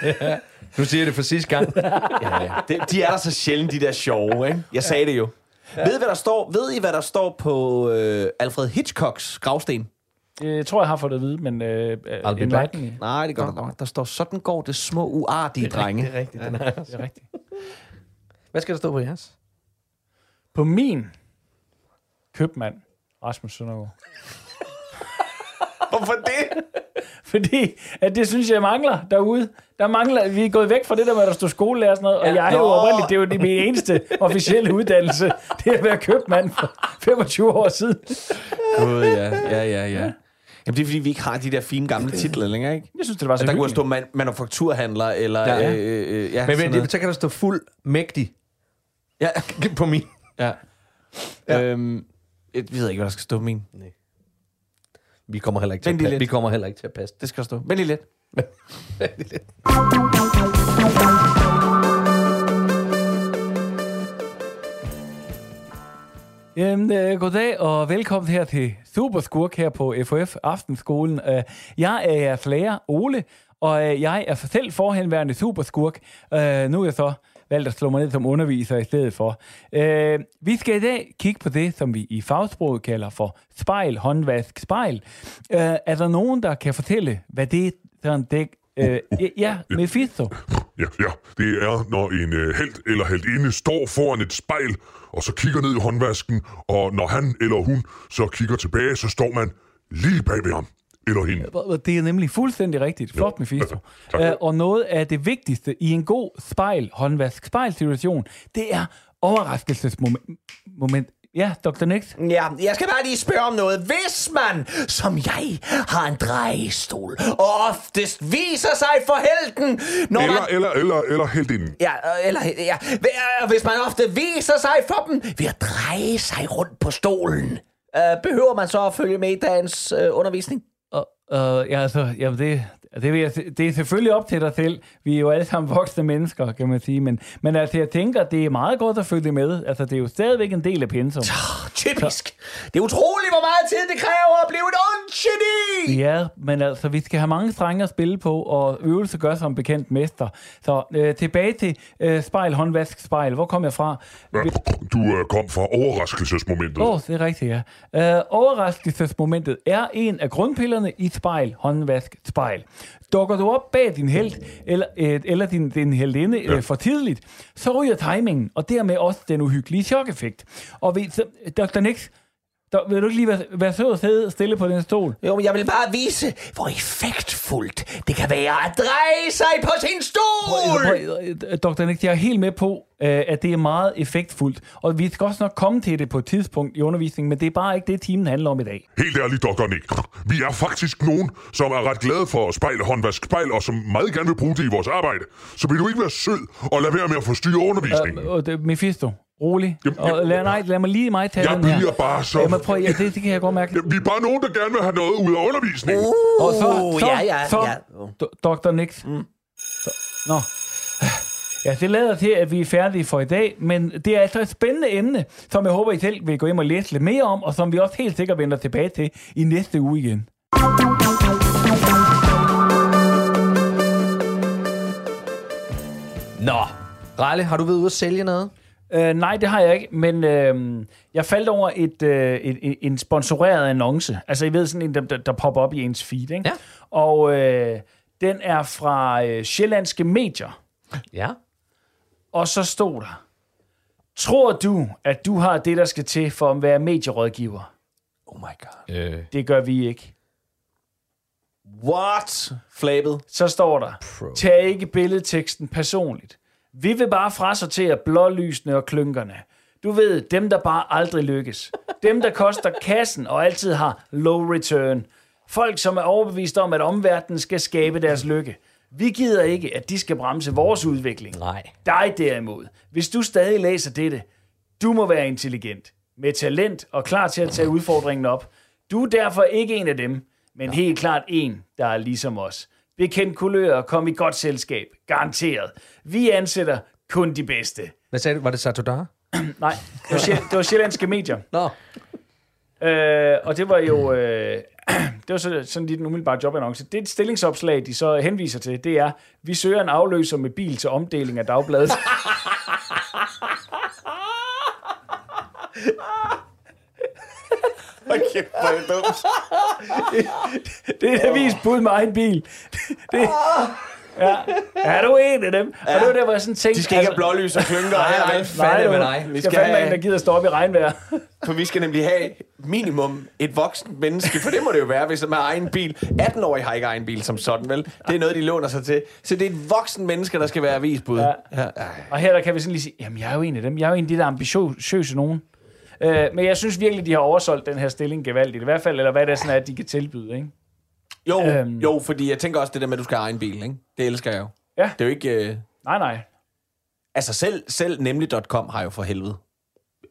Nu 0.78 0.86
siger 0.86 1.02
jeg 1.02 1.08
det 1.08 1.16
for 1.16 1.22
sidste 1.22 1.50
gang. 1.50 1.74
Ja, 2.22 2.44
ja. 2.44 2.54
Det, 2.68 2.92
de 2.92 3.02
er 3.04 3.10
der 3.10 3.18
så 3.18 3.32
sjældent, 3.32 3.72
de 3.72 3.80
der 3.80 3.92
sjove, 3.92 4.48
ikke? 4.48 4.64
Jeg 4.74 4.84
sagde 4.84 5.06
det 5.06 5.18
jo. 5.18 5.30
Ja. 5.78 5.84
Ved, 5.84 5.96
I, 5.96 5.98
hvad 5.98 6.08
der 6.08 6.14
står, 6.14 6.52
ved 6.52 6.72
I, 6.72 6.80
hvad 6.80 6.94
der 6.94 7.02
står 7.02 7.36
på 7.38 7.90
øh, 7.90 8.30
Alfred 8.40 8.68
Hitchcocks 8.68 9.40
gravsten? 9.40 9.90
Jeg 10.42 10.66
tror, 10.66 10.82
jeg 10.82 10.88
har 10.88 10.96
fået 10.96 11.12
det 11.12 11.18
at 11.18 11.22
vide, 11.22 11.38
men 11.38 11.62
øh, 11.62 11.98
I'll 12.08 12.34
be 12.36 12.46
me. 12.46 12.98
Nej, 13.00 13.28
det 13.28 13.36
gør 13.36 13.46
der 13.46 13.54
nok. 13.54 13.80
Der 13.80 13.86
står, 13.86 14.04
sådan 14.04 14.40
går 14.40 14.62
det 14.62 14.76
små, 14.76 15.08
uartige 15.08 15.70
drenge. 15.70 16.04
Det 16.04 16.16
er 16.16 16.20
rigtigt. 16.20 16.44
Den 16.44 16.56
er. 16.56 16.72
Det 16.72 16.94
er 16.94 17.00
rigtigt. 17.04 17.26
Hvad 18.52 18.62
skal 18.62 18.74
der 18.74 18.78
stå 18.78 18.92
på 18.92 19.00
jeres? 19.00 19.34
På 20.54 20.64
min 20.64 21.06
købmand, 22.34 22.76
Rasmus 23.26 23.54
Søndergaard. 23.54 23.90
Hvorfor 25.90 26.14
det? 26.14 26.64
Fordi 27.32 27.72
at 28.02 28.16
det 28.16 28.28
synes 28.28 28.50
jeg 28.50 28.62
mangler 28.62 29.00
derude. 29.12 29.50
Der 29.80 29.88
mangler, 29.88 30.28
vi 30.30 30.46
er 30.46 30.50
gået 30.50 30.70
væk 30.70 30.86
fra 30.86 30.96
det 30.96 31.08
der 31.08 31.14
med, 31.14 31.22
at 31.22 31.28
der 31.28 31.34
står 31.34 31.48
skolelærer 31.48 31.92
og 31.92 31.98
sådan 31.98 32.04
noget, 32.06 32.20
og 32.20 32.28
jeg 32.36 32.54
er 32.54 32.58
jo 32.58 32.64
oprindeligt, 32.64 33.10
det 33.10 33.16
er 33.16 33.20
jo 33.20 33.26
det- 33.26 33.42
min 33.42 33.68
eneste 33.68 34.02
officielle 34.20 34.74
uddannelse, 34.74 35.26
det 35.64 35.74
er 35.74 35.78
at 35.78 35.84
være 35.84 35.98
købmand 35.98 36.50
for 36.60 36.72
25 37.02 37.52
år 37.52 37.70
siden. 37.70 37.96
Gud, 38.78 39.04
ja, 39.04 39.30
ja, 39.36 39.64
ja, 39.64 39.88
ja. 39.88 40.12
Jamen, 40.68 40.78
det 40.78 40.82
er 40.82 40.86
fordi, 40.86 41.00
vi 41.00 41.10
ikke 41.10 41.22
har 41.22 41.38
de 41.38 41.52
der 41.52 41.62
fine 41.62 41.88
gamle 41.88 42.12
titler 42.12 42.48
længere, 42.48 42.76
ikke? 42.76 42.92
Jeg 42.98 43.06
synes, 43.06 43.18
det 43.18 43.28
var 43.28 43.36
så 43.36 43.44
Der 43.46 43.52
kunne 43.52 43.56
hyggeligt. 43.58 43.76
stå 43.76 43.84
man- 43.84 44.06
manufakturhandler, 44.14 45.06
eller... 45.08 45.40
Ja, 45.40 45.56
ja. 45.58 45.74
Øh, 45.76 46.26
øh, 46.26 46.34
ja 46.34 46.46
Men, 46.48 46.56
sådan 46.56 46.72
men 46.72 46.76
noget. 46.78 46.92
så 46.92 47.00
kan 47.00 47.08
der 47.08 47.14
stå 47.14 47.30
fuld 47.30 47.62
mægtig 47.86 48.32
Ja, 49.22 49.30
på 49.76 49.86
min. 49.86 50.04
ja. 50.40 50.52
ja. 51.50 51.62
Øhm, 51.62 52.06
jeg 52.56 52.64
ved 52.72 52.90
ikke, 52.90 53.00
hvad 53.00 53.06
der 53.06 53.12
skal 53.12 53.22
stå 53.22 53.40
min. 53.40 53.64
Vi 55.28 55.40
kommer 55.40 55.60
heller 55.60 55.74
ikke 55.74 55.84
til, 55.84 55.90
Vent 55.92 56.02
at, 56.02 56.08
pa- 56.08 56.10
lidt. 56.10 56.20
vi 56.20 56.26
kommer 56.26 56.50
heller 56.50 56.68
ikke 56.68 56.80
til 56.80 56.88
at 56.88 56.94
passe 56.94 57.14
det. 57.16 57.22
Det 57.22 57.30
skal 57.30 57.42
der 57.42 57.46
stå. 57.46 57.58
Vent 57.68 57.76
lige 57.80 57.88
lidt. 57.88 58.02
Jamen, 66.58 66.92
øh, 66.92 67.20
goddag 67.20 67.60
og 67.60 67.90
velkommen 67.90 68.32
her 68.32 68.44
til 68.44 68.74
Superskurk 68.96 69.56
her 69.56 69.70
på 69.70 69.96
FOF 70.06 70.36
Aftenskolen. 70.44 71.20
Øh, 71.28 71.44
jeg 71.78 72.06
er 72.10 72.14
jeres 72.14 72.46
lærer, 72.46 72.78
Ole, 72.88 73.24
og 73.62 73.84
øh, 73.94 74.02
jeg 74.02 74.26
er 74.28 74.36
selv 74.36 74.72
forhenværende 74.72 75.34
superskurk. 75.34 76.00
Øh, 76.34 76.70
nu 76.70 76.82
er 76.82 76.86
jeg 76.86 76.94
så 76.94 77.14
valgt 77.50 77.68
at 77.68 77.74
slå 77.74 77.90
mig 77.90 78.02
ned 78.02 78.12
som 78.12 78.26
underviser 78.26 78.78
i 78.78 78.84
stedet 78.84 79.14
for. 79.14 79.42
Øh, 79.74 80.20
vi 80.42 80.58
skal 80.58 80.76
i 80.76 80.80
dag 80.80 81.16
kigge 81.20 81.40
på 81.40 81.50
det, 81.50 81.78
som 81.78 81.94
vi 81.94 82.08
i 82.10 82.22
fagsproget 82.22 82.82
kalder 82.82 83.10
for 83.10 83.38
spejl, 83.58 83.98
håndvask, 83.98 84.60
spejl. 84.60 85.02
Øh, 85.52 85.60
er 85.86 85.96
der 85.96 86.08
nogen, 86.08 86.44
der 86.44 86.56
kan 86.56 86.74
fortælle, 86.74 87.22
hvad 87.30 87.48
det 87.48 87.68
er 87.68 87.72
sådan 88.04 88.28
det... 88.32 88.50
Øh, 88.78 89.00
ja, 89.20 89.28
ja, 89.38 89.58
Mephisto. 89.70 90.30
Ja, 90.80 90.86
ja, 91.00 91.12
det 91.38 91.64
er, 91.64 91.90
når 91.90 92.10
en 92.10 92.34
øh, 92.34 92.56
held 92.56 92.74
eller 92.88 93.06
heldinde 93.06 93.52
står 93.52 93.88
foran 93.88 94.22
et 94.22 94.34
spejl, 94.34 94.76
og 95.12 95.24
så 95.24 95.34
kigger 95.34 95.62
ned 95.62 95.76
i 95.76 95.80
håndvasken, 95.80 96.42
og 96.68 96.94
når 96.94 97.08
han 97.08 97.36
eller 97.42 97.64
hun 97.64 97.84
så 98.10 98.28
kigger 98.28 98.56
tilbage, 98.56 98.96
så 98.96 99.08
står 99.08 99.32
man 99.36 99.52
lige 99.92 100.24
bag 100.24 100.44
ved 100.44 100.54
ham. 100.54 100.68
Eller 101.08 101.26
hende. 101.26 101.80
Det 101.86 101.98
er 101.98 102.02
nemlig 102.02 102.30
fuldstændig 102.30 102.82
rigtigt. 102.82 103.14
Flot, 103.14 103.40
Mephisto. 103.40 103.78
Tak. 104.12 104.22
Uh, 104.22 104.48
og 104.48 104.56
noget 104.56 104.84
af 104.84 105.08
det 105.08 105.26
vigtigste 105.26 105.84
i 105.84 105.92
en 105.92 106.04
god 106.06 106.30
spejl, 106.40 106.90
håndvask, 106.94 107.46
spejlsituation, 107.46 108.26
det 108.56 108.74
er 108.74 108.86
overraskelsesmoment. 109.22 110.24
Moment. 110.80 111.10
Ja, 111.36 111.54
Dr. 111.64 111.86
Nix. 111.86 112.16
Ja, 112.30 112.48
jeg 112.62 112.76
skal 112.76 112.88
bare 112.88 113.04
lige 113.04 113.18
spørge 113.18 113.42
om 113.42 113.54
noget. 113.54 113.80
Hvis 113.80 114.30
man, 114.34 114.68
som 114.88 115.18
jeg, 115.18 115.60
har 115.64 116.08
en 116.08 116.16
drejestol, 116.16 117.18
og 117.40 117.50
oftest 117.70 118.32
viser 118.32 118.76
sig 118.76 118.96
for 119.06 119.18
helten, 119.30 119.80
når 120.10 120.22
Eller, 120.22 120.34
man... 120.34 120.50
eller, 120.50 120.72
eller, 120.72 121.02
eller 121.02 121.26
heldinden. 121.26 121.76
Ja, 121.80 121.92
øh, 121.94 122.28
eller, 122.28 122.42
ja, 122.58 122.78
øh, 123.42 123.50
hvis 123.50 123.64
man 123.64 123.74
ofte 123.88 124.04
viser 124.10 124.60
sig 124.62 124.76
for 124.88 125.08
dem 125.10 125.22
ved 125.38 125.48
at 125.48 125.62
dreje 125.62 126.18
sig 126.18 126.58
rundt 126.58 126.80
på 126.80 126.92
stolen. 126.92 127.60
Øh, 127.98 128.02
behøver 128.24 128.56
man 128.56 128.68
så 128.68 128.86
at 128.86 128.94
følge 128.94 129.18
med 129.18 129.30
i 129.32 129.40
dagens 129.40 129.92
øh, 129.92 130.10
undervisning? 130.12 130.62
Uh, 131.32 131.38
ja, 131.70 131.82
altså, 131.82 132.14
jamen 132.18 132.40
det, 132.40 132.64
det, 133.02 133.14
vil 133.14 133.22
jeg, 133.22 133.32
det 133.58 133.68
er 133.68 133.72
selvfølgelig 133.74 134.14
op 134.14 134.28
til 134.28 134.42
dig 134.42 134.52
selv. 134.56 134.82
Vi 135.04 135.16
er 135.16 135.20
jo 135.20 135.30
alle 135.30 135.46
sammen 135.46 135.70
voksne 135.76 136.04
mennesker, 136.04 136.52
kan 136.52 136.70
man 136.70 136.80
sige. 136.80 137.02
Men, 137.02 137.20
men 137.42 137.56
altså, 137.56 137.78
jeg 137.78 137.90
tænker, 137.90 138.24
det 138.24 138.46
er 138.46 138.50
meget 138.50 138.80
godt 138.80 138.98
at 138.98 139.06
følge 139.06 139.32
med. 139.32 139.66
Altså, 139.66 139.86
det 139.86 139.94
er 139.94 139.98
jo 139.98 140.08
stadigvæk 140.08 140.54
en 140.54 140.64
del 140.64 140.82
af 140.82 140.90
pensum. 140.90 141.24
Typisk. 141.76 142.36
Det 142.74 142.80
er 142.80 142.84
utroligt, 142.84 143.32
hvor 143.32 143.42
meget 143.42 143.70
tid 143.70 143.78
det 143.94 144.02
kræver 144.02 144.42
at 144.44 144.48
blive 144.48 144.60
et 144.60 144.76
ondt 144.88 145.14
geni. 145.14 146.00
Ja, 146.02 146.26
men 146.38 146.62
altså, 146.62 146.90
vi 146.90 147.02
skal 147.02 147.20
have 147.20 147.28
mange 147.28 147.52
strenge 147.52 147.84
at 147.84 147.90
spille 147.90 148.18
på, 148.18 148.42
og 148.42 148.78
øvelse 148.82 149.18
gør 149.18 149.36
som 149.36 149.56
bekendt 149.56 149.92
mester. 149.92 150.28
Så 150.66 150.84
øh, 150.94 151.16
tilbage 151.16 151.54
til 151.54 151.78
øh, 152.00 152.24
spejl, 152.24 152.54
håndvask, 152.54 153.00
spejl. 153.00 153.34
Hvor 153.34 153.46
kom 153.46 153.64
jeg 153.64 153.74
fra? 153.74 153.96
Ja, 154.34 154.40
du 154.94 155.00
øh, 155.00 155.26
kom 155.30 155.50
fra 155.50 155.62
overraskelsesmomentet. 155.62 156.84
Åh, 156.84 156.90
oh, 156.90 157.00
det 157.08 157.22
er 157.22 157.26
rigtigt, 157.26 157.52
ja. 157.94 158.18
Øh, 158.18 158.24
overraskelsesmomentet 158.30 159.58
er 159.66 159.88
en 159.94 160.20
af 160.20 160.30
grundpillerne 160.30 160.92
i 160.98 161.10
spejl, 161.10 161.56
håndvask, 161.60 162.16
spejl. 162.28 162.64
Dukker 163.14 163.38
du 163.38 163.50
op 163.50 163.72
bag 163.72 163.96
din 163.96 164.10
held, 164.10 164.32
eller, 164.66 164.86
øh, 164.98 165.20
eller 165.26 165.46
din, 165.46 165.70
din 165.70 165.94
heldinde 165.94 166.40
øh, 166.40 166.64
for 166.64 166.76
tidligt, 166.76 167.20
så 167.56 167.82
ryger 167.82 167.96
timingen, 167.96 168.52
og 168.56 168.70
dermed 168.70 168.98
også 168.98 169.20
den 169.28 169.42
uhyggelige 169.42 169.84
chok-effekt. 169.84 170.46
Og 170.82 170.96
ved, 170.96 171.10
så, 171.10 171.24
Dr. 171.58 171.80
Nix, 171.80 172.10
der, 172.76 172.90
vil 172.90 173.02
du 173.02 173.08
ikke 173.08 173.18
lige 173.18 173.28
være, 173.28 173.44
være 173.52 173.74
sød 173.74 173.86
og 173.86 174.00
sidde 174.00 174.32
stille 174.32 174.58
på 174.58 174.68
den 174.68 174.82
stol? 174.82 175.16
Jo, 175.24 175.36
men 175.36 175.46
jeg 175.46 175.54
vil 175.54 175.66
bare 175.66 175.92
vise, 175.92 176.34
hvor 176.54 176.68
effektfuldt 176.68 178.04
det 178.08 178.16
kan 178.16 178.30
være 178.30 178.66
at 178.66 178.72
dreje 178.78 179.32
sig 179.32 179.56
på 179.64 179.72
sin 179.80 180.02
stol. 180.02 180.82
Prøv, 180.84 181.74
Dr. 181.74 181.86
Nix, 181.86 182.04
jeg 182.04 182.12
er 182.12 182.16
helt 182.16 182.40
med 182.40 182.52
på, 182.52 182.82
øh, 183.02 183.24
at 183.28 183.42
det 183.42 183.54
er 183.54 183.58
meget 183.58 183.94
effektfuldt, 183.96 184.60
og 184.76 185.00
vi 185.00 185.10
skal 185.10 185.26
også 185.26 185.44
nok 185.44 185.54
komme 185.56 185.82
til 185.82 186.00
det 186.00 186.10
på 186.10 186.18
et 186.18 186.26
tidspunkt 186.26 186.78
i 186.78 186.82
undervisningen, 186.82 187.30
men 187.30 187.40
det 187.40 187.46
er 187.46 187.52
bare 187.52 187.76
ikke 187.76 187.92
det, 187.92 188.02
timen 188.02 188.28
handler 188.28 188.50
om 188.50 188.60
i 188.60 188.64
dag. 188.64 188.90
Helt 188.98 189.18
ærligt, 189.18 189.44
Dr. 189.44 189.68
Nick. 189.68 189.86
Vi 190.30 190.36
er 190.48 190.52
faktisk 190.52 191.04
nogen, 191.04 191.30
som 191.54 191.72
er 191.72 191.90
ret 191.90 192.00
glade 192.00 192.28
for 192.28 192.52
spejl, 192.52 192.82
håndvask, 192.82 193.26
spejl, 193.26 193.52
og 193.52 193.64
som 193.64 193.76
meget 193.76 194.14
gerne 194.14 194.28
vil 194.28 194.36
bruge 194.36 194.56
det 194.56 194.64
i 194.64 194.70
vores 194.72 194.88
arbejde. 194.88 195.26
Så 195.56 195.68
vil 195.68 195.80
du 195.80 195.88
ikke 195.88 196.00
være 196.00 196.10
sød 196.10 196.40
og 196.72 196.82
lade 196.82 196.94
være 196.94 197.08
med 197.08 197.18
at 197.18 197.24
forstyrre 197.24 197.58
undervisningen? 197.70 198.20
Øh, 198.20 198.32
og 198.32 198.46
det, 198.46 198.66
Mephisto, 198.66 199.12
rolig. 199.42 199.78
Jamen, 199.86 200.00
og 200.00 200.26
lad, 200.26 200.44
nej, 200.44 200.62
lad 200.66 200.80
mig 200.80 200.90
lige 200.90 201.10
mig 201.12 201.32
tage 201.32 201.50
Jeg 201.52 201.58
den 201.58 201.66
her. 201.66 201.78
bliver 201.78 201.92
bare 201.92 202.24
så- 202.24 202.40
Jamen, 202.40 202.60
prøv, 202.60 202.78
ja, 202.82 202.88
det, 202.88 203.14
det 203.16 203.24
kan 203.24 203.32
jeg 203.32 203.42
godt 203.42 203.56
mærke. 203.56 203.74
Ja, 203.76 203.80
vi 203.86 203.96
er 203.96 204.02
bare 204.02 204.22
nogen, 204.22 204.42
der 204.42 204.48
gerne 204.60 204.72
vil 204.72 204.82
have 204.82 204.96
noget 204.96 205.12
ud 205.12 205.36
af 205.36 205.48
undervisningen. 205.48 206.06
Og 206.40 206.54
så, 206.54 206.98
så, 207.00 207.06
ja, 207.06 207.20
ja, 207.24 207.48
så, 207.50 207.60
ja. 207.66 207.76
Dr. 208.44 208.72
Nix. 208.72 209.04
Mm. 209.06 209.24
Så, 209.84 209.90
nå. 210.28 210.36
Ja, 211.66 211.76
det 211.80 211.90
lader 211.92 212.16
til, 212.16 212.30
at 212.30 212.52
vi 212.52 212.62
er 212.62 212.66
færdige 212.66 213.06
for 213.06 213.20
i 213.20 213.26
dag, 213.26 213.56
men 213.60 213.90
det 214.06 214.08
er 214.08 214.20
altså 214.20 214.42
et 214.42 214.50
spændende 214.50 214.92
emne, 214.94 215.26
som 215.52 215.66
jeg 215.66 215.74
håber, 215.74 215.92
I 215.92 216.00
selv 216.00 216.28
vil 216.28 216.38
gå 216.40 216.46
hjem 216.46 216.58
og 216.58 216.66
læse 216.66 216.92
lidt 216.92 217.04
mere 217.04 217.24
om, 217.24 217.44
og 217.44 217.54
som 217.54 217.72
vi 217.72 217.78
også 217.80 217.96
helt 217.98 218.18
sikkert 218.18 218.38
vender 218.38 218.58
tilbage 218.58 218.90
til 218.90 219.10
i 219.36 219.44
næste 219.44 219.82
uge 219.82 220.00
igen. 220.00 220.30
Nå, 226.40 226.60
Ralle, 227.20 227.44
har 227.44 227.58
du 227.58 227.64
været 227.64 227.78
ude 227.78 227.86
at 227.86 227.92
sælge 227.92 228.24
noget? 228.24 228.50
Uh, 228.96 229.02
nej, 229.02 229.38
det 229.38 229.50
har 229.50 229.60
jeg 229.60 229.74
ikke, 229.74 229.96
men 229.96 230.16
uh, 230.16 230.86
jeg 231.14 231.26
faldt 231.26 231.50
over 231.50 231.72
et, 231.76 232.02
uh, 232.02 232.10
et, 232.10 232.60
et, 232.62 232.78
en 232.82 232.98
sponsoreret 232.98 233.70
annonce. 233.70 234.20
Altså, 234.28 234.46
I 234.46 234.54
ved, 234.54 234.68
sådan 234.68 234.88
en, 234.88 234.96
der, 234.96 235.02
der, 235.02 235.18
der 235.18 235.32
popper 235.32 235.62
op 235.62 235.74
i 235.74 235.82
ens 235.82 236.04
feed, 236.04 236.32
ikke? 236.32 236.42
Ja. 236.46 236.52
Og 236.92 237.20
uh, 237.20 237.80
den 238.22 238.40
er 238.42 238.64
fra 238.64 239.26
uh, 239.26 239.42
Sjællandske 239.44 240.04
Medier. 240.04 240.62
Ja. 241.14 241.30
Og 242.32 242.48
så 242.48 242.64
stod 242.64 243.02
der, 243.02 243.24
tror 244.16 244.52
du, 244.52 244.88
at 245.04 245.26
du 245.26 245.38
har 245.38 245.58
det, 245.58 245.78
der 245.78 245.86
skal 245.86 246.06
til 246.06 246.32
for 246.32 246.52
at 246.52 246.62
være 246.62 246.80
medierådgiver? 246.80 247.74
Oh 248.28 248.40
my 248.40 248.44
god. 248.60 248.96
Øh. 248.96 249.24
Det 249.34 249.48
gør 249.48 249.62
vi 249.62 249.88
ikke. 249.88 250.16
What? 251.84 252.52
Flabet. 252.72 253.22
Så 253.28 253.48
står 253.48 253.80
der, 253.80 253.94
tag 254.36 254.62
ikke 254.64 254.86
billedteksten 254.86 255.68
personligt. 255.68 256.40
Vi 256.82 256.94
vil 256.94 257.10
bare 257.10 257.32
frasortere 257.32 257.98
blålysene 258.06 258.76
og 258.76 258.86
klynkerne. 258.86 259.36
Du 259.84 259.92
ved, 259.92 260.22
dem 260.22 260.50
der 260.50 260.60
bare 260.60 260.84
aldrig 260.90 261.24
lykkes. 261.24 261.72
Dem 262.04 262.22
der 262.22 262.30
koster 262.30 262.72
kassen 262.82 263.28
og 263.28 263.46
altid 263.46 263.74
har 263.74 264.08
low 264.12 264.54
return. 264.54 265.06
Folk 265.48 265.78
som 265.78 265.98
er 265.98 266.02
overbevist 266.02 266.58
om, 266.58 266.74
at 266.74 266.82
omverdenen 266.82 267.40
skal 267.40 267.60
skabe 267.60 268.00
deres 268.00 268.26
lykke. 268.26 268.58
Vi 268.92 269.10
gider 269.10 269.44
ikke, 269.44 269.76
at 269.76 269.90
de 269.90 270.00
skal 270.00 270.16
bremse 270.16 270.52
vores 270.52 270.86
udvikling. 270.86 271.38
Nej. 271.40 271.64
Dig 271.86 272.14
derimod, 272.18 272.66
hvis 272.92 273.10
du 273.10 273.22
stadig 273.22 273.60
læser 273.60 273.92
dette, 273.92 274.22
du 274.82 274.94
må 274.94 275.08
være 275.08 275.28
intelligent, 275.28 275.94
med 276.18 276.34
talent 276.34 276.86
og 276.92 277.04
klar 277.04 277.28
til 277.28 277.42
at 277.42 277.50
tage 277.50 277.70
udfordringen 277.70 278.26
op. 278.26 278.50
Du 278.92 279.04
er 279.04 279.10
derfor 279.10 279.44
ikke 279.44 279.76
en 279.76 279.88
af 279.88 279.98
dem, 279.98 280.26
men 280.56 280.74
helt 280.74 281.00
klart 281.00 281.24
en, 281.28 281.64
der 281.78 281.86
er 281.86 281.98
ligesom 281.98 282.38
os. 282.38 282.70
Bekendt 282.98 283.36
kulør 283.38 283.76
og 283.76 283.86
kom 283.86 284.08
i 284.08 284.14
godt 284.14 284.36
selskab. 284.36 284.86
Garanteret. 285.08 285.72
Vi 286.04 286.30
ansætter 286.30 286.78
kun 287.12 287.34
de 287.34 287.44
bedste. 287.44 287.92
Hvad 288.10 288.20
sagde 288.20 288.38
du? 288.38 288.44
Var 288.44 288.52
det 288.52 288.60
Satodar? 288.60 289.06
Nej, 289.60 289.74
det 290.04 290.12
var, 290.12 290.18
sjæl- 290.18 290.50
det 290.50 290.58
var 290.58 290.62
sjællandske 290.62 291.08
medier. 291.08 291.38
Nå. 291.52 291.70
Øh, 292.88 293.38
og 293.44 293.58
det 293.58 293.70
var 293.70 293.78
jo 293.78 294.14
øh, 294.14 294.62
det 295.28 295.30
var 295.30 295.38
så, 295.38 295.64
sådan 295.66 295.86
lidt 295.86 296.00
en 296.00 296.06
umiddelbar 296.06 296.40
jobannonce. 296.44 296.86
Det 296.86 297.10
stillingsopslag, 297.10 297.86
de 297.86 297.94
så 297.94 298.18
henviser 298.18 298.60
til, 298.60 298.84
det 298.84 298.98
er, 299.00 299.12
vi 299.44 299.54
søger 299.54 299.82
en 299.84 299.90
afløser 299.90 300.38
med 300.38 300.50
bil 300.50 300.78
til 300.78 300.90
omdeling 300.90 301.40
af 301.40 301.46
dagbladet. 301.46 301.92
Okay, 308.16 308.44
hvor 308.62 308.70
er 308.70 308.76
det 308.80 308.90
dumt. 308.90 309.26
Det 311.02 311.10
er 311.10 311.14
et 311.16 311.20
avisbud 311.20 311.82
med 311.82 311.92
egen 311.92 312.14
bil. 312.14 312.46
Det, 313.12 313.30
ja. 314.20 314.36
Er 314.76 315.02
du 315.08 315.18
en 315.18 315.44
af 315.44 315.52
dem? 315.52 315.74
Ja. 315.88 315.94
Og 315.96 316.00
det 316.00 316.08
var 316.08 316.14
der, 316.14 316.24
hvor 316.24 316.32
jeg 316.34 316.42
sådan 316.42 316.56
tænkte... 316.56 316.80
De 316.80 316.84
skal 316.84 316.98
ikke 316.98 317.08
have 317.12 317.16
blålys 317.16 317.56
og 317.56 317.64
klynker 317.64 317.88
vel? 317.88 317.96
Nej, 317.98 318.44
Fandme 318.44 318.96
du, 318.98 319.00
nej. 319.04 319.24
Vi 319.28 319.40
skal 319.42 319.52
skal 319.52 319.60
fandme 319.64 319.76
have- 319.76 319.86
en, 319.88 319.92
der 319.92 319.98
gider 319.98 320.18
stå 320.18 320.32
op 320.32 320.46
i 320.46 320.48
regnvejr. 320.50 320.92
For 321.46 321.54
vi 321.54 321.66
skal 321.66 321.82
nemlig 321.82 322.04
have 322.04 322.30
minimum 322.60 323.28
et 323.40 323.56
voksen 323.56 323.96
menneske, 324.00 324.40
for 324.40 324.50
det 324.50 324.60
må 324.64 324.72
det 324.72 324.80
jo 324.80 324.86
være, 324.86 325.06
hvis 325.08 325.22
man 325.28 325.34
har 325.40 325.46
egen 325.52 325.70
bil. 325.70 325.98
18-årige 326.22 326.64
har 326.64 326.74
ikke 326.74 326.88
egen 326.88 327.06
bil 327.06 327.24
som 327.24 327.38
sådan, 327.38 327.70
vel? 327.70 327.86
Det 328.08 328.16
er 328.16 328.20
noget, 328.20 328.36
de 328.36 328.42
låner 328.42 328.68
sig 328.68 328.84
til. 328.86 329.04
Så 329.24 329.36
det 329.36 329.46
er 329.46 329.50
et 329.50 329.70
voksen 329.70 330.08
menneske, 330.08 330.40
der 330.40 330.48
skal 330.48 330.62
være 330.62 330.76
avisbud. 330.76 331.20
Ja. 331.20 331.62
Ja. 331.62 331.68
Og 332.12 332.18
her 332.18 332.34
der 332.34 332.42
kan 332.42 332.56
vi 332.56 332.60
sådan 332.60 332.72
lige 332.72 332.82
sige, 332.82 332.94
jamen 333.00 333.20
jeg 333.20 333.30
er 333.32 333.36
jo 333.36 333.42
en 333.42 333.56
af 333.56 333.62
dem. 333.62 333.78
Jeg 333.78 333.86
er 333.86 333.90
jo 333.90 333.96
en 333.96 334.04
af 334.04 334.08
de 334.08 334.18
der 334.18 334.26
ambitiøse 334.26 335.16
nogen. 335.16 335.42
Øh, 336.02 336.30
men 336.34 336.46
jeg 336.46 336.58
synes 336.58 336.80
virkelig, 336.80 337.06
de 337.06 337.12
har 337.12 337.20
oversolgt 337.20 337.66
den 337.66 337.78
her 337.78 337.88
stilling 337.88 338.26
gevaldigt. 338.26 338.62
I 338.62 338.66
hvert 338.66 338.82
fald, 338.82 339.00
eller 339.00 339.12
hvad 339.12 339.26
det 339.26 339.32
er 339.32 339.36
sådan, 339.36 339.56
at 339.62 339.68
de 339.68 339.76
kan 339.76 339.86
tilbyde, 339.86 340.36
ikke? 340.36 340.48
Jo, 341.30 341.42
Øhm. 341.46 341.80
jo, 341.80 342.00
fordi 342.06 342.30
jeg 342.30 342.38
tænker 342.40 342.60
også 342.60 342.72
det 342.74 342.82
der 342.82 342.88
med, 342.88 342.94
at 342.94 343.00
du 343.00 343.04
skal 343.04 343.18
have 343.18 343.24
egen 343.24 343.40
bil, 343.40 343.64
ikke? 343.64 343.76
Det 343.98 344.08
elsker 344.08 344.32
jeg 344.32 344.40
jo. 344.40 344.48
Ja. 344.78 344.92
Det 345.00 345.02
er 345.02 345.06
jo 345.06 345.12
ikke... 345.12 345.50
Øh... 345.50 345.56
Nej, 345.86 345.98
nej. 345.98 346.20
Altså 347.16 347.34
selv, 347.34 347.64
selv 347.68 348.02
nemlig.com 348.02 348.70
har 348.70 348.84
jo 348.84 348.90
for 348.90 349.04
helvede 349.04 349.36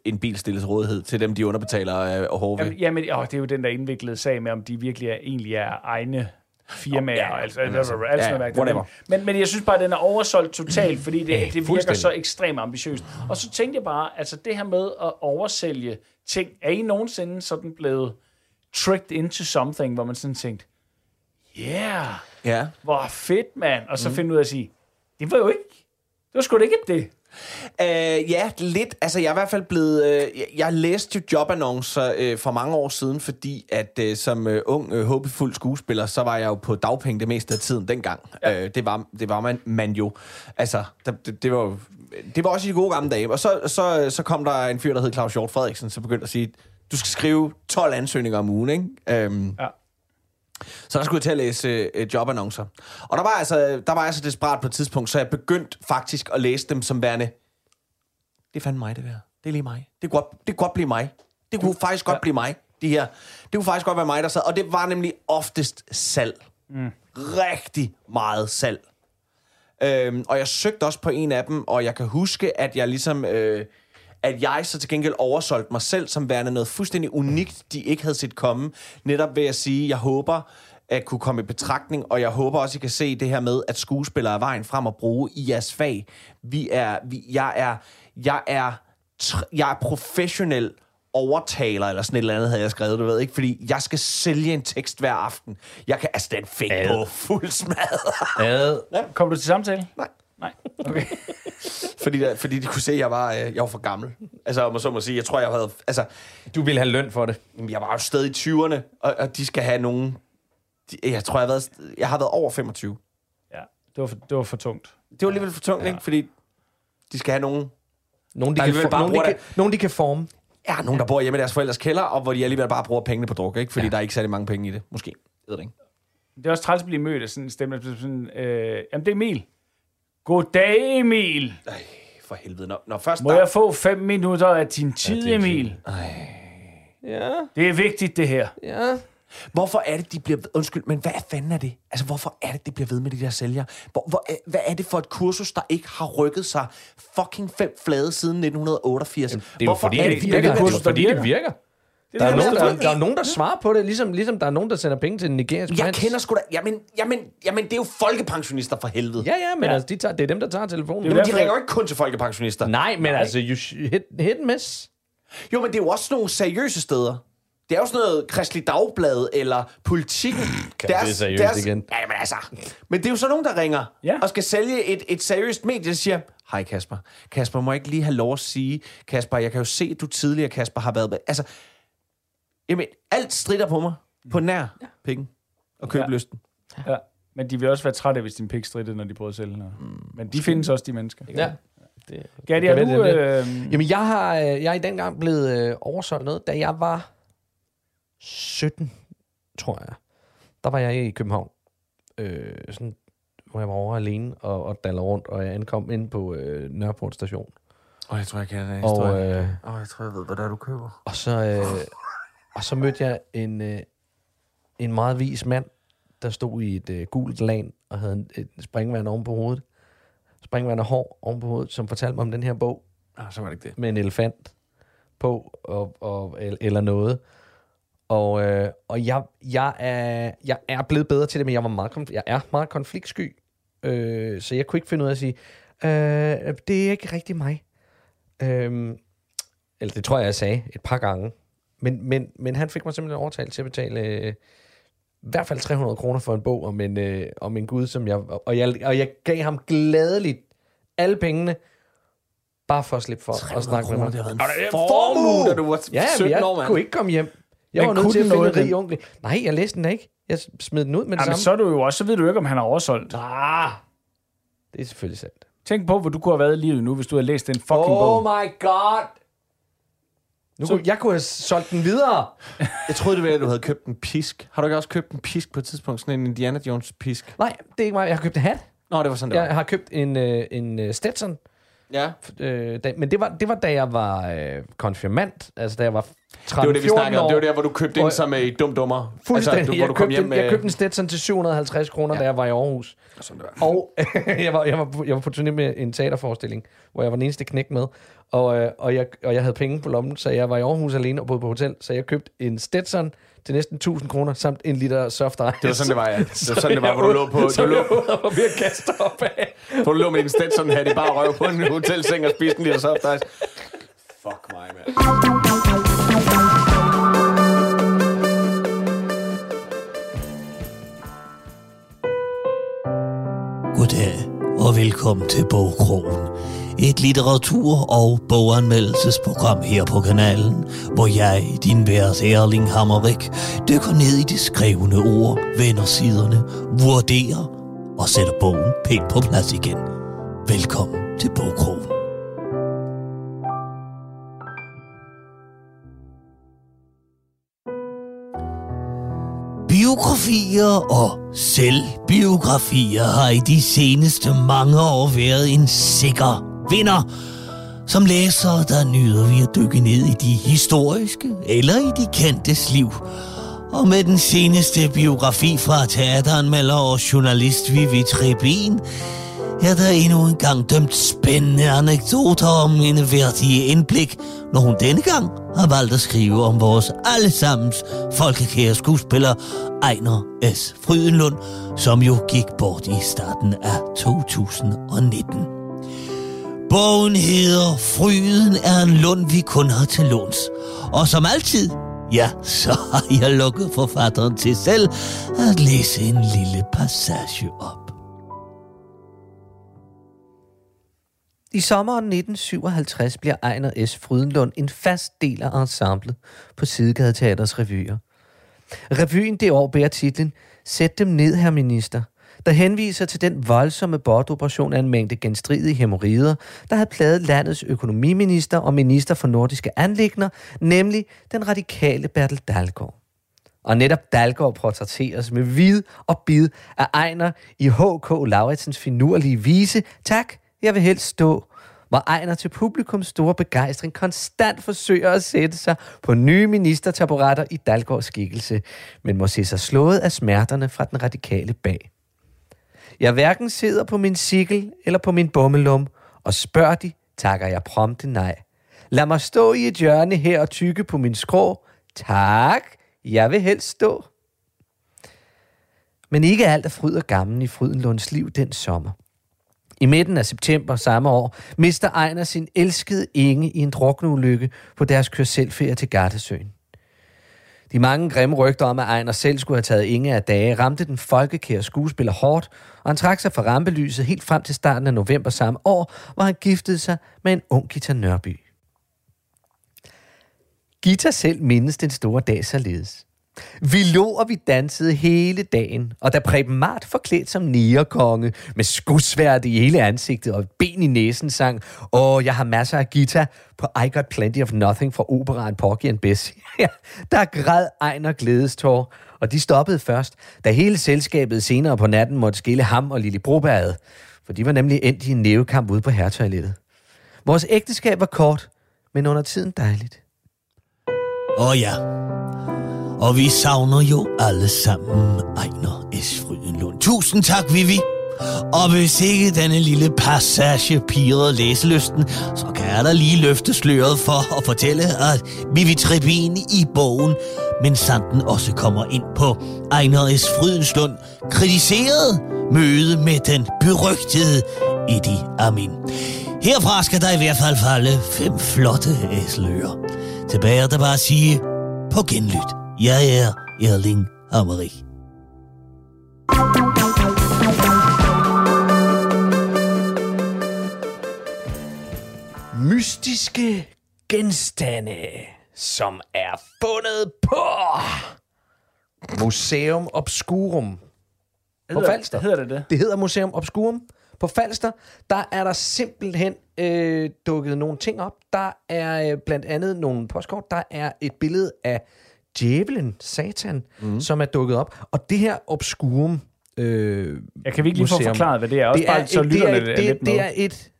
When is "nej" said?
99.96-100.08, 100.38-100.52, 162.66-162.96, 259.22-259.40, 277.38-277.56, 448.08-448.34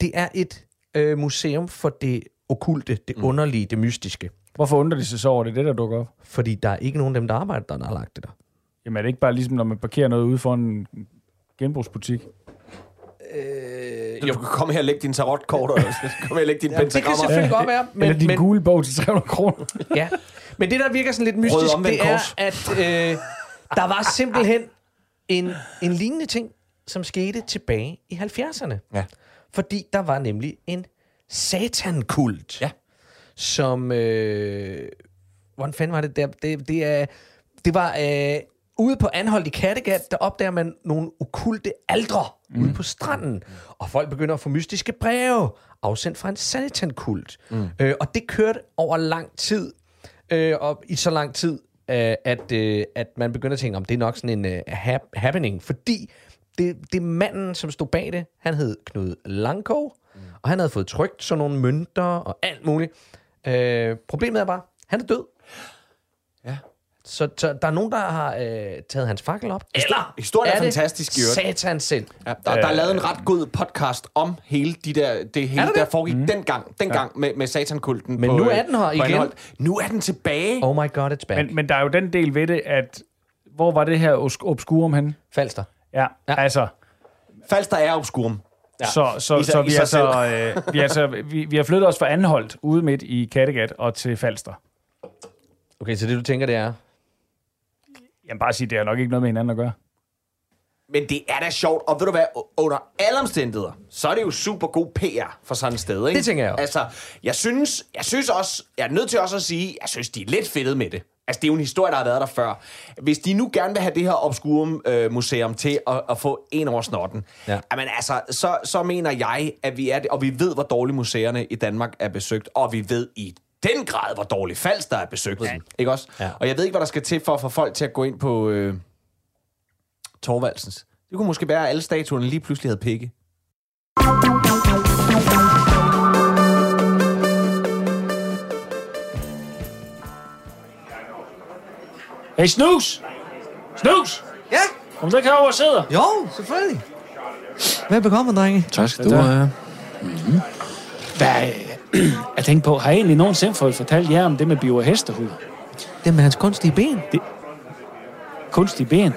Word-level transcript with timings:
det 0.00 0.10
er 0.14 0.28
et 0.34 0.64
øh, 0.94 1.18
museum 1.18 1.68
for 1.68 1.88
det 1.88 2.22
okulte, 2.48 2.98
det 3.08 3.18
mm. 3.18 3.24
underlige, 3.24 3.66
det 3.66 3.78
mystiske. 3.78 4.30
Hvorfor 4.54 4.76
undrer 4.76 4.98
de 4.98 5.04
sig 5.04 5.20
så 5.20 5.28
over 5.28 5.44
det, 5.44 5.50
er 5.50 5.54
det 5.54 5.64
der 5.64 5.72
dukker 5.72 5.98
op? 5.98 6.08
Fordi 6.22 6.54
der 6.54 6.68
er 6.68 6.76
ikke 6.76 6.98
nogen 6.98 7.16
af 7.16 7.20
dem, 7.20 7.28
der 7.28 7.34
arbejder 7.34 7.64
der, 7.68 7.76
der 7.76 7.84
har 7.86 7.94
lagt 7.94 8.16
det 8.16 8.24
der. 8.24 8.30
Jamen 8.86 8.96
er 8.96 9.02
det 9.02 9.08
ikke 9.08 9.20
bare 9.20 9.32
ligesom, 9.32 9.54
når 9.54 9.64
man 9.64 9.78
parkerer 9.78 10.08
noget 10.08 10.24
ude 10.24 10.38
for 10.38 10.54
en 10.54 10.86
genbrugsbutik? 11.58 12.20
Øh, 13.34 14.22
du 14.22 14.26
kan 14.26 14.34
komme 14.42 14.72
her 14.72 14.80
og 14.80 14.84
lægge 14.84 15.00
dine 15.00 15.14
tarotkort, 15.14 15.70
og 15.74 15.80
så 15.80 15.86
komme 16.28 16.34
her 16.38 16.42
og 16.42 16.46
lægge 16.46 16.60
dine 16.60 16.74
Jamen, 16.74 16.86
det 16.86 16.92
kan 16.92 17.02
pentagrammer. 17.02 17.16
selvfølgelig 17.16 17.50
godt 17.50 17.66
være, 17.68 17.86
Men, 17.94 18.02
Eller 18.02 18.18
din 18.18 18.26
men, 18.26 18.36
gule 18.36 18.60
bog 18.60 18.84
til 18.84 18.94
300 18.94 19.26
kroner. 19.28 19.66
ja. 19.96 20.08
Men 20.58 20.70
det, 20.70 20.80
der 20.80 20.92
virker 20.92 21.12
sådan 21.12 21.24
lidt 21.24 21.38
mystisk, 21.38 21.76
det 21.84 22.00
er, 22.00 22.12
kors. 22.12 22.34
at 22.38 22.70
øh, 22.70 23.18
der 23.76 23.84
var 23.84 24.12
simpelthen 24.16 24.62
en, 25.28 25.50
en 25.82 25.92
lignende 25.92 26.26
ting, 26.26 26.50
som 26.86 27.04
skete 27.04 27.40
tilbage 27.40 28.00
i 28.08 28.14
70'erne. 28.16 28.74
Ja. 28.94 29.04
Fordi 29.54 29.86
der 29.92 29.98
var 29.98 30.18
nemlig 30.18 30.56
en 30.66 30.86
satankult, 31.28 32.60
Ja. 32.60 32.70
som... 33.34 33.92
Øh, 33.92 34.88
hvordan 35.56 35.74
fanden 35.74 35.92
var 35.92 36.00
det 36.00 36.16
der? 36.16 36.26
Det, 36.26 36.68
det, 36.68 36.84
er, 36.84 37.06
det 37.64 37.74
var... 37.74 37.96
Øh, 38.00 38.40
ude 38.78 38.96
på 38.96 39.08
Anholdt 39.12 39.46
i 39.46 39.50
Kattegat, 39.50 40.10
der 40.10 40.16
opdager 40.16 40.50
man 40.50 40.74
nogle 40.84 41.10
okulte 41.20 41.72
aldre 41.88 42.24
mm. 42.50 42.62
ude 42.62 42.72
på 42.74 42.82
stranden. 42.82 43.42
Og 43.68 43.90
folk 43.90 44.10
begynder 44.10 44.34
at 44.34 44.40
få 44.40 44.48
mystiske 44.48 44.92
breve, 44.92 45.50
afsendt 45.82 46.18
fra 46.18 46.28
en 46.28 46.36
satankult. 46.36 47.38
Mm. 47.50 47.68
Øh, 47.78 47.94
og 48.00 48.14
det 48.14 48.26
kørte 48.28 48.60
over 48.76 48.96
lang 48.96 49.36
tid. 49.36 49.72
Øh, 50.34 50.56
og 50.60 50.82
i 50.88 50.96
så 50.96 51.10
lang 51.10 51.34
tid, 51.34 51.58
øh, 51.90 52.14
at, 52.24 52.52
øh, 52.52 52.84
at 52.94 53.08
man 53.16 53.32
begynder 53.32 53.52
at 53.54 53.60
tænke, 53.60 53.76
om 53.76 53.84
det 53.84 53.94
er 53.94 53.98
nok 53.98 54.16
sådan 54.16 54.38
en 54.38 54.44
øh, 54.44 54.62
hap- 54.68 55.10
happening. 55.14 55.62
Fordi 55.62 56.10
det, 56.58 56.76
det 56.92 57.02
manden, 57.02 57.54
som 57.54 57.70
stod 57.70 57.86
bag 57.86 58.12
det, 58.12 58.26
han 58.38 58.54
hed 58.54 58.76
Knud 58.84 59.14
Langkov, 59.24 59.96
mm. 60.14 60.20
og 60.42 60.50
han 60.50 60.58
havde 60.58 60.70
fået 60.70 60.86
trygt 60.86 61.22
sådan 61.22 61.38
nogle 61.38 61.60
mønter 61.60 62.02
og 62.02 62.38
alt 62.42 62.66
muligt. 62.66 62.92
Øh, 63.46 63.96
problemet 64.08 64.40
er 64.40 64.44
bare, 64.44 64.60
han 64.86 65.00
er 65.00 65.06
død. 65.06 65.24
Ja. 66.44 66.56
Så, 67.06 67.28
så 67.36 67.52
der 67.62 67.68
er 67.68 67.72
nogen, 67.72 67.92
der 67.92 67.98
har 67.98 68.34
øh, 68.34 68.82
taget 68.88 69.06
hans 69.06 69.22
fakkel 69.22 69.50
op. 69.50 69.64
Eller 69.74 70.14
historien 70.18 70.52
er 70.52 70.60
det 70.60 70.64
fantastisk 70.74 71.18
øvrigt. 71.18 71.58
Satan 71.58 71.80
selv. 71.80 72.06
Ja, 72.26 72.34
der, 72.46 72.54
der 72.54 72.66
er 72.68 72.72
lavet 72.72 72.90
en 72.90 73.04
ret 73.04 73.24
god 73.24 73.46
podcast 73.46 74.06
om 74.14 74.36
hele 74.44 74.72
de 74.72 74.92
der, 74.92 75.24
det 75.24 75.48
hele, 75.48 75.62
Er 75.62 75.66
der 75.66 75.72
det? 75.72 75.88
foregik 75.90 76.16
mm. 76.16 76.26
dengang, 76.26 76.80
dengang 76.80 77.12
ja. 77.14 77.20
med, 77.20 77.34
med 77.36 77.46
satankulten. 77.46 78.20
Men 78.20 78.30
på, 78.30 78.36
nu 78.36 78.50
øh, 78.50 78.58
er 78.58 78.62
den 78.62 78.74
her 78.74 78.90
igen. 78.90 79.04
Anholt. 79.04 79.32
Nu 79.58 79.78
er 79.78 79.86
den 79.88 80.00
tilbage. 80.00 80.64
Oh 80.64 80.76
my 80.76 80.92
god, 80.92 81.10
it's 81.12 81.26
back. 81.28 81.36
Men, 81.46 81.54
Men, 81.54 81.68
der 81.68 81.74
er 81.74 81.80
jo 81.82 81.88
den 81.88 82.12
del 82.12 82.34
ved 82.34 82.46
det, 82.46 82.62
at... 82.66 83.02
Hvor 83.54 83.72
var 83.72 83.84
det 83.84 83.98
her 83.98 84.16
obs- 84.16 84.46
obskurum 84.48 84.92
henne? 84.92 85.14
Falster. 85.34 85.64
Ja, 85.92 86.06
Ja. 86.28 86.34
altså... 86.38 86.66
Falster 87.50 87.76
er 87.76 87.96
obskurum. 87.96 88.40
Ja. 88.80 88.86
Så, 88.86 89.12
så, 89.18 89.38
I 89.38 89.42
sig- 89.44 89.52
så, 89.52 89.62
i 89.62 89.66
vi, 89.66 89.74
altså, 89.74 90.24
øh, 90.66 90.74
vi, 90.74 90.80
altså, 90.80 91.06
vi, 91.06 91.44
vi 91.44 91.56
har 91.56 91.64
flyttet 91.64 91.88
os 91.88 91.98
fra 91.98 92.08
Anholdt 92.12 92.56
ude 92.62 92.82
midt 92.82 93.02
i 93.02 93.28
Kattegat 93.32 93.72
og 93.78 93.94
til 93.94 94.16
Falster. 94.16 94.52
Okay, 95.80 95.94
så 95.94 96.06
det 96.06 96.16
du 96.16 96.22
tænker, 96.22 96.46
det 96.46 96.54
er... 96.54 96.72
Jamen 98.28 98.38
bare 98.38 98.52
sige, 98.52 98.70
det 98.70 98.78
har 98.78 98.84
nok 98.84 98.98
ikke 98.98 99.10
noget 99.10 99.22
med 99.22 99.28
hinanden 99.28 99.50
at 99.50 99.56
gøre. 99.56 99.72
Men 100.92 101.08
det 101.08 101.24
er 101.28 101.40
da 101.40 101.50
sjovt, 101.50 101.82
og 101.88 102.00
ved 102.00 102.06
du 102.06 102.10
hvad, 102.10 102.24
under 102.56 102.78
alle 102.98 103.20
omstændigheder, 103.20 103.72
så 103.90 104.08
er 104.08 104.14
det 104.14 104.22
jo 104.22 104.30
super 104.30 104.66
god 104.66 104.86
PR 104.94 105.38
for 105.44 105.54
sådan 105.54 105.74
et 105.74 105.80
sted, 105.80 106.08
ikke? 106.08 106.18
Det 106.18 106.24
tænker 106.24 106.44
jeg 106.44 106.52
også. 106.52 106.60
Altså, 106.62 106.84
jeg 107.22 107.34
synes, 107.34 107.84
jeg 107.94 108.04
synes 108.04 108.28
også, 108.28 108.64
jeg 108.78 108.84
er 108.86 108.90
nødt 108.90 109.10
til 109.10 109.20
også 109.20 109.36
at 109.36 109.42
sige, 109.42 109.76
jeg 109.80 109.88
synes, 109.88 110.08
de 110.08 110.22
er 110.22 110.26
lidt 110.26 110.48
fedtet 110.48 110.76
med 110.76 110.90
det. 110.90 111.02
Altså, 111.28 111.40
det 111.40 111.46
er 111.46 111.48
jo 111.48 111.54
en 111.54 111.60
historie, 111.60 111.90
der 111.90 111.96
har 111.98 112.04
været 112.04 112.20
der 112.20 112.26
før. 112.26 112.62
Hvis 113.02 113.18
de 113.18 113.32
nu 113.34 113.50
gerne 113.52 113.74
vil 113.74 113.82
have 113.82 113.94
det 113.94 114.02
her 114.02 114.24
Obscurum 114.26 114.82
øh, 114.86 115.12
museum 115.12 115.54
til 115.54 115.80
at, 115.86 116.02
at 116.10 116.18
få 116.18 116.46
en 116.52 116.68
over 116.68 116.82
snotten, 116.82 117.24
Ja. 117.48 117.60
jamen 117.72 117.88
altså, 117.96 118.20
så, 118.30 118.58
så 118.64 118.82
mener 118.82 119.10
jeg, 119.10 119.52
at 119.62 119.76
vi 119.76 119.90
er 119.90 119.98
det, 119.98 120.10
og 120.10 120.22
vi 120.22 120.38
ved, 120.38 120.54
hvor 120.54 120.62
dårligt 120.62 120.96
museerne 120.96 121.44
i 121.44 121.54
Danmark 121.54 121.92
er 121.98 122.08
besøgt, 122.08 122.48
og 122.54 122.72
vi 122.72 122.84
ved 122.88 123.08
i 123.16 123.34
den 123.64 123.86
grad, 123.86 124.14
hvor 124.14 124.22
dårligt 124.24 124.58
Falster 124.58 124.96
er 124.96 125.06
besøgt. 125.06 125.40
Ja. 125.40 125.56
Ikke 125.78 125.90
også? 125.90 126.08
Ja. 126.20 126.30
Og 126.40 126.48
jeg 126.48 126.56
ved 126.56 126.64
ikke, 126.64 126.72
hvad 126.72 126.80
der 126.80 126.86
skal 126.86 127.02
til 127.02 127.20
for 127.24 127.34
at 127.34 127.40
få 127.40 127.48
folk 127.48 127.74
til 127.74 127.84
at 127.84 127.92
gå 127.92 128.04
ind 128.04 128.18
på... 128.18 128.50
Øh, 128.50 128.74
Torvaldsens. 130.22 130.86
Det 131.10 131.16
kunne 131.16 131.26
måske 131.26 131.48
være, 131.48 131.62
at 131.62 131.68
alle 131.68 131.82
statuerne 131.82 132.26
lige 132.26 132.40
pludselig 132.40 132.70
havde 132.70 132.80
pikke. 132.80 133.12
Hey, 142.38 142.46
Snus! 142.46 143.02
Snus! 143.76 144.24
Ja, 144.52 144.58
Kom 145.00 145.10
så 145.10 145.20
herover 145.20 145.46
og 145.46 145.54
sidder. 145.54 145.82
jo, 145.92 146.28
selvfølgelig. 146.36 146.80
Velbekomme, 147.90 148.32
drenge. 148.32 148.66
Tak 148.72 148.88
skal 148.88 149.04
du 149.10 149.14
have. 149.14 149.50
Hvad, 151.18 151.48
øh, 151.48 151.73
jeg 152.36 152.44
tænkte 152.44 152.66
på, 152.68 152.78
har 152.78 152.90
jeg 152.90 152.96
egentlig 152.96 153.16
nogensinde 153.16 153.54
fået 153.54 153.74
fortalt 153.74 154.10
jer 154.10 154.24
om 154.24 154.36
det 154.36 154.48
med 154.48 154.56
biver 154.56 154.82
hestehud? 154.82 155.28
Det 156.04 156.14
med 156.14 156.22
hans 156.22 156.36
kunstige 156.36 156.72
ben. 156.72 157.00
Kunstig 158.50 158.88
ben. 158.88 159.14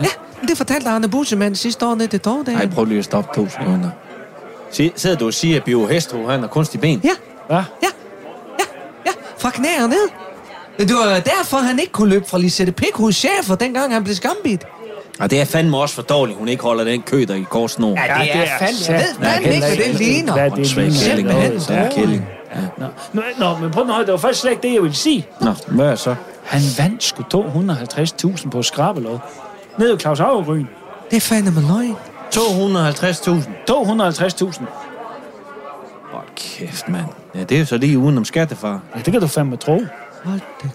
Ja, 0.00 0.06
det 0.48 0.56
fortalte 0.56 0.88
Arne 0.90 1.08
Bussemann 1.08 1.54
sidste 1.54 1.86
år 1.86 1.94
nede 1.94 2.08
til 2.08 2.20
Torvdagen. 2.20 2.58
Ej, 2.60 2.66
prøv 2.66 2.84
lige 2.84 2.98
at 2.98 3.04
stoppe 3.04 3.30
to 3.34 3.48
sekunder. 3.48 3.90
Si- 4.70 4.92
Sidder 4.96 5.16
du 5.16 5.26
og 5.26 5.34
siger, 5.34 5.56
at 5.56 5.64
Bio 5.64 5.86
Hestro, 5.86 6.26
han 6.28 6.40
har 6.40 6.46
kunstig 6.46 6.80
ben? 6.80 7.00
Ja, 7.04 7.10
Hvad? 7.46 7.56
ja, 7.56 7.62
ja, 8.58 8.64
ja, 9.06 9.10
fra 9.38 9.50
knæ 9.50 9.68
og 9.82 9.88
ned. 9.88 10.08
Det 10.78 10.94
var 10.96 11.20
derfor, 11.20 11.56
han 11.56 11.78
ikke 11.78 11.92
kunne 11.92 12.08
løbe 12.10 12.24
fra 12.28 12.38
Lisette 12.38 12.72
Pikhus 12.72 13.14
chefer, 13.14 13.54
dengang 13.54 13.92
han 13.92 14.04
blev 14.04 14.14
skambit. 14.14 14.64
Og 15.20 15.30
det 15.30 15.40
er 15.40 15.44
fandme 15.44 15.78
også 15.78 15.94
for 15.94 16.02
dårligt, 16.02 16.38
hun 16.38 16.48
ikke 16.48 16.62
holder 16.62 16.84
den 16.84 17.02
køder 17.02 17.34
i 17.34 17.44
korsnår. 17.50 17.90
Ja, 17.90 18.22
det 18.22 18.30
er 18.34 18.46
fandme... 18.58 18.94
Jeg 18.96 19.04
ved 19.04 19.26
fandme 19.26 19.54
ikke, 19.54 19.66
hvad 19.66 19.76
det 19.76 19.94
ligner. 20.00 20.32
Hvad 20.32 20.50
det 20.50 20.76
ligner. 20.76 20.92
Simpelthen. 20.92 21.52
det 21.52 21.70
er 21.70 21.90
kælling. 21.90 22.26
Nå, 22.78 22.86
nå, 23.12 23.22
nå, 23.38 23.58
men 23.58 23.70
prøv 23.70 23.84
nu 23.84 23.90
at 23.90 23.96
høre, 23.96 24.06
det 24.06 24.12
var 24.12 24.18
faktisk 24.18 24.40
slet 24.40 24.50
ikke 24.50 24.62
det, 24.62 24.74
jeg 24.74 24.82
ville 24.82 24.96
sige. 24.96 25.26
Nå, 25.40 25.54
hvad 25.68 25.86
er 25.86 25.94
så? 25.94 26.14
Han 26.44 26.60
vandt 26.78 27.02
sgu 27.02 27.22
250.000 27.34 28.50
på 28.50 28.62
skrabelod. 28.62 29.18
Nede 29.78 29.94
i 29.94 29.98
Claus 29.98 30.18
Havregryn. 30.18 30.64
Det 31.10 31.16
er 31.16 31.20
fandme 31.20 31.60
løgn. 31.60 31.96
250.000. 32.34 33.30
250.000. 33.70 34.64
Hold 36.12 36.26
kæft, 36.36 36.88
mand. 36.88 37.04
Ja, 37.34 37.40
det 37.40 37.54
er 37.54 37.58
jo 37.58 37.64
så 37.64 37.76
lige 37.76 37.98
udenom 37.98 38.24
skattefar. 38.24 38.80
Ja, 38.94 39.00
det 39.00 39.12
kan 39.12 39.20
du 39.20 39.26
fandme 39.26 39.56
tro. 39.56 39.80
Hold 40.24 40.40
da. 40.62 40.68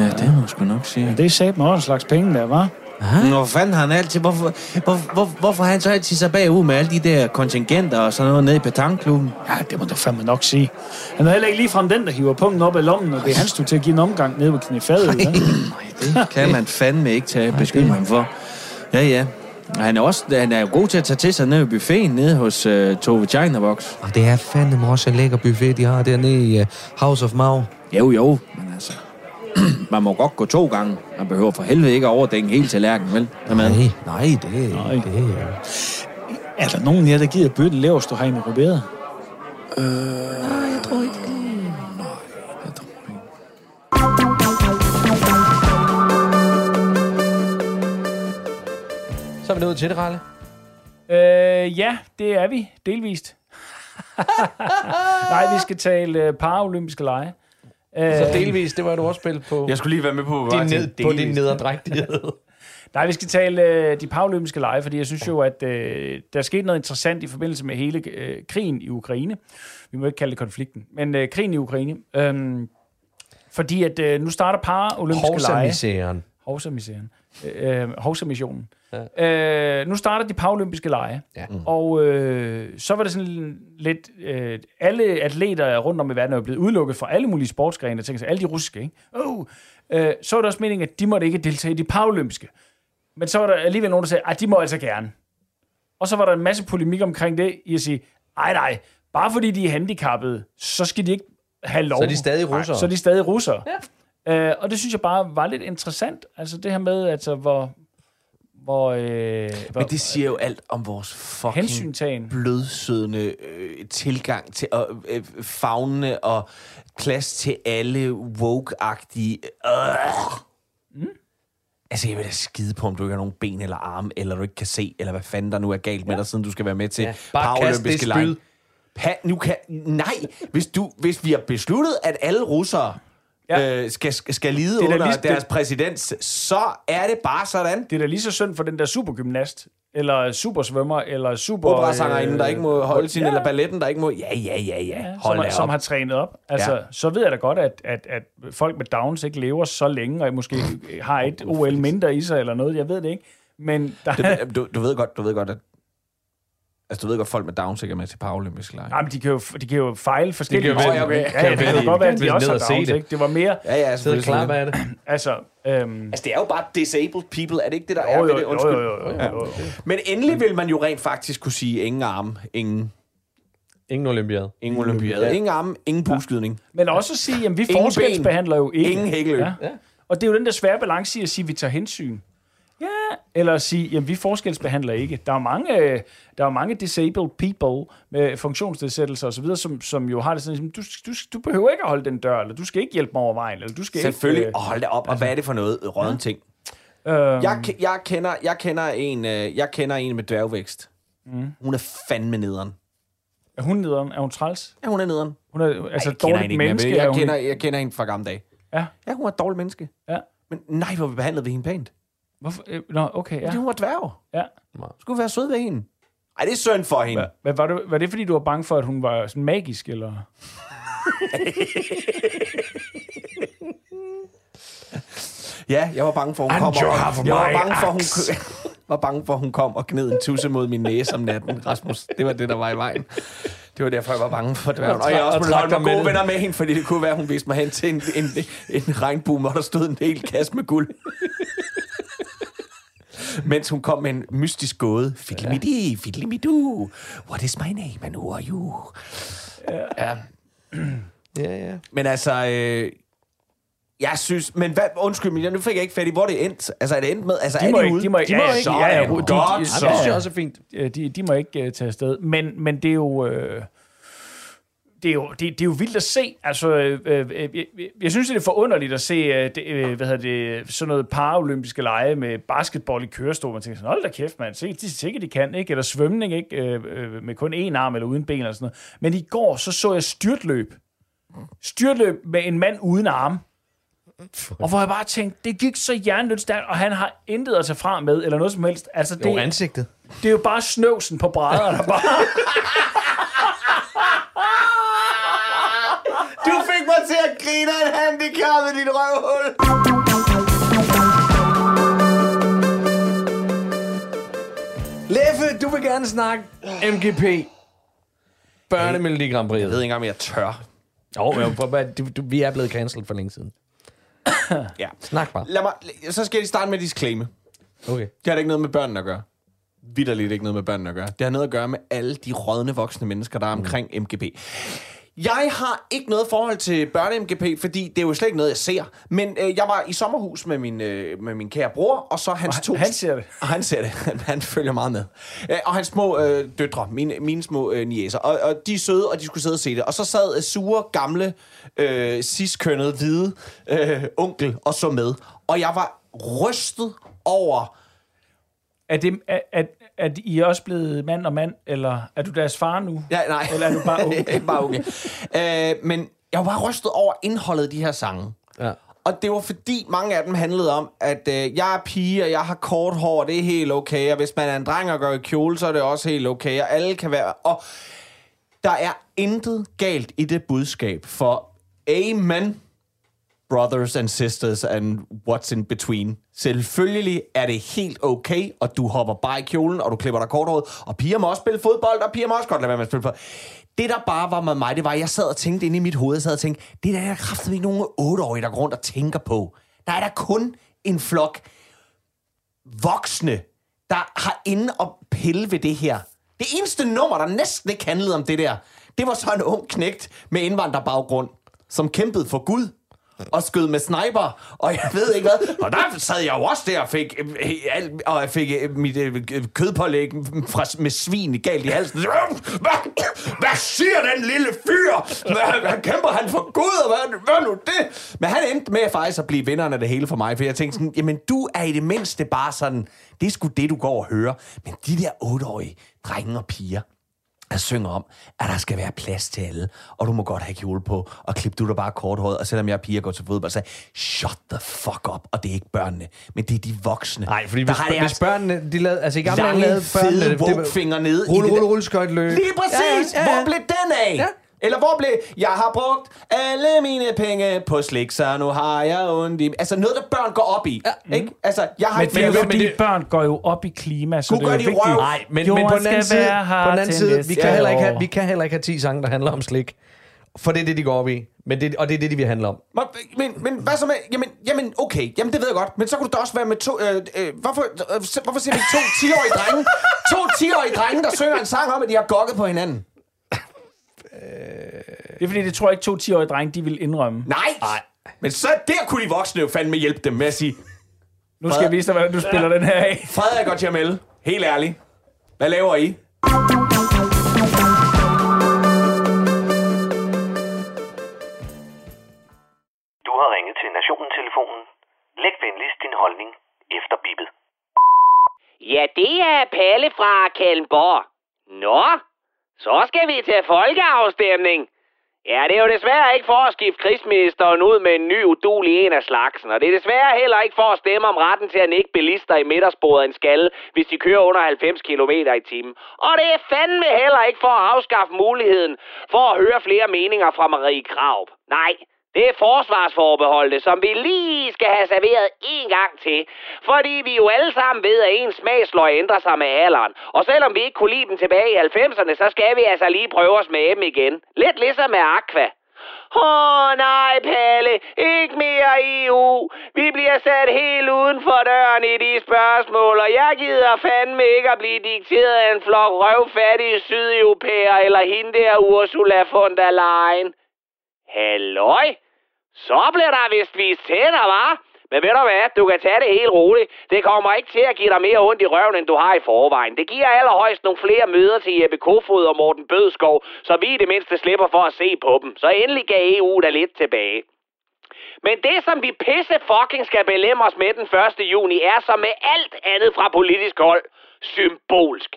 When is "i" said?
8.56-8.58, 21.62-21.64, 26.46-26.60, 67.22-67.26, 68.82-68.88, 71.54-71.56, 86.10-86.16, 91.72-91.76, 97.66-97.74, 152.14-152.20, 181.18-181.22, 232.70-232.76, 256.06-256.10, 273.04-273.06, 279.14-279.26, 329.88-329.92, 350.16-350.40, 365.12-365.18, 370.16-370.24, 379.40-379.42, 385.76-385.80, 411.64-411.68, 421.62-421.72, 439.18-439.22, 441.26-441.30, 449.40-449.50, 450.66-450.82, 453.64-453.68, 461.08-461.24, 485.84-485.86, 512.36-512.42, 515.10-515.40, 531.52-531.56, 541.84-541.96, 558.42-558.46, 559.14-559.20, 563.74-563.76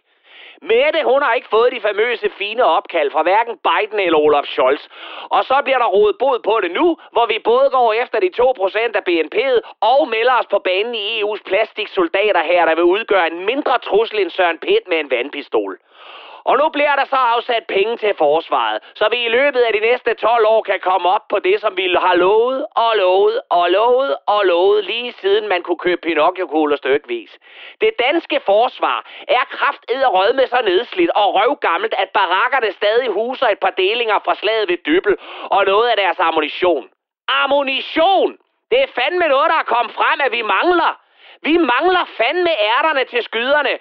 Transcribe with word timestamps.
Mette, 0.61 1.03
hun 1.03 1.21
har 1.21 1.33
ikke 1.33 1.47
fået 1.49 1.71
de 1.71 1.81
famøse 1.81 2.29
fine 2.29 2.63
opkald 2.63 3.11
fra 3.11 3.23
hverken 3.23 3.55
Biden 3.67 3.99
eller 3.99 4.19
Olaf 4.19 4.45
Scholz. 4.45 4.83
Og 5.29 5.43
så 5.43 5.61
bliver 5.63 5.77
der 5.77 5.85
rodet 5.85 6.17
bod 6.17 6.39
på 6.39 6.59
det 6.63 6.71
nu, 6.71 6.97
hvor 7.11 7.25
vi 7.25 7.39
både 7.43 7.69
går 7.69 7.93
efter 7.93 8.19
de 8.19 8.29
2% 8.41 8.97
af 8.99 9.03
BNP'et 9.09 9.59
og 9.81 10.07
melder 10.07 10.33
os 10.39 10.45
på 10.45 10.59
banen 10.59 10.95
i 10.95 11.21
EU's 11.21 11.43
plastiksoldater 11.45 12.43
her, 12.43 12.65
der 12.65 12.75
vil 12.75 12.83
udgøre 12.83 13.27
en 13.31 13.45
mindre 13.45 13.79
trussel 13.79 14.19
end 14.19 14.29
Søren 14.29 14.57
Pitt 14.57 14.87
med 14.87 14.99
en 14.99 15.11
vandpistol. 15.11 15.79
Og 16.45 16.57
nu 16.57 16.69
bliver 16.69 16.95
der 16.95 17.05
så 17.05 17.15
afsat 17.15 17.63
penge 17.67 17.97
til 17.97 18.13
forsvaret, 18.17 18.83
så 18.95 19.05
vi 19.11 19.25
i 19.25 19.29
løbet 19.29 19.59
af 19.59 19.73
de 19.73 19.79
næste 19.79 20.13
12 20.13 20.45
år 20.47 20.61
kan 20.61 20.79
komme 20.79 21.09
op 21.09 21.27
på 21.27 21.39
det, 21.39 21.61
som 21.61 21.77
vi 21.77 21.95
har 22.05 22.15
lovet 22.15 22.65
og 22.75 22.91
lovet 22.95 23.41
og 23.49 23.69
lovet 23.69 24.15
og 24.27 24.45
lovet, 24.45 24.85
lige 24.85 25.11
siden 25.11 25.47
man 25.47 25.63
kunne 25.63 25.77
købe 25.77 26.01
Pinocchio-kugler 26.01 26.77
stykvis. 26.77 27.31
Det 27.81 27.91
danske 28.05 28.39
forsvar 28.45 28.97
er 29.27 29.45
kraft 29.49 29.83
rød 30.15 30.33
med 30.33 30.47
så 30.47 30.61
nedslidt 30.61 31.11
og 31.15 31.35
røvgammelt, 31.35 31.93
at 31.97 32.09
barakkerne 32.09 32.71
stadig 32.71 33.09
huser 33.09 33.47
et 33.47 33.59
par 33.59 33.73
delinger 33.77 34.19
fra 34.25 34.35
slaget 34.35 34.69
ved 34.69 34.77
Dybbel 34.85 35.15
og 35.45 35.65
noget 35.65 35.87
af 35.89 35.97
deres 35.97 36.19
ammunition. 36.19 36.89
Ammunition! 37.27 38.37
Det 38.71 38.79
er 38.81 38.87
fandme 38.99 39.27
noget, 39.27 39.49
der 39.49 39.59
er 39.59 39.73
kommet 39.75 39.93
frem, 39.93 40.19
at 40.25 40.31
vi 40.31 40.41
mangler. 40.41 40.99
Vi 41.41 41.57
mangler 41.57 42.05
fandme 42.17 42.51
ærterne 42.71 43.03
til 43.03 43.23
skyderne, 43.23 43.73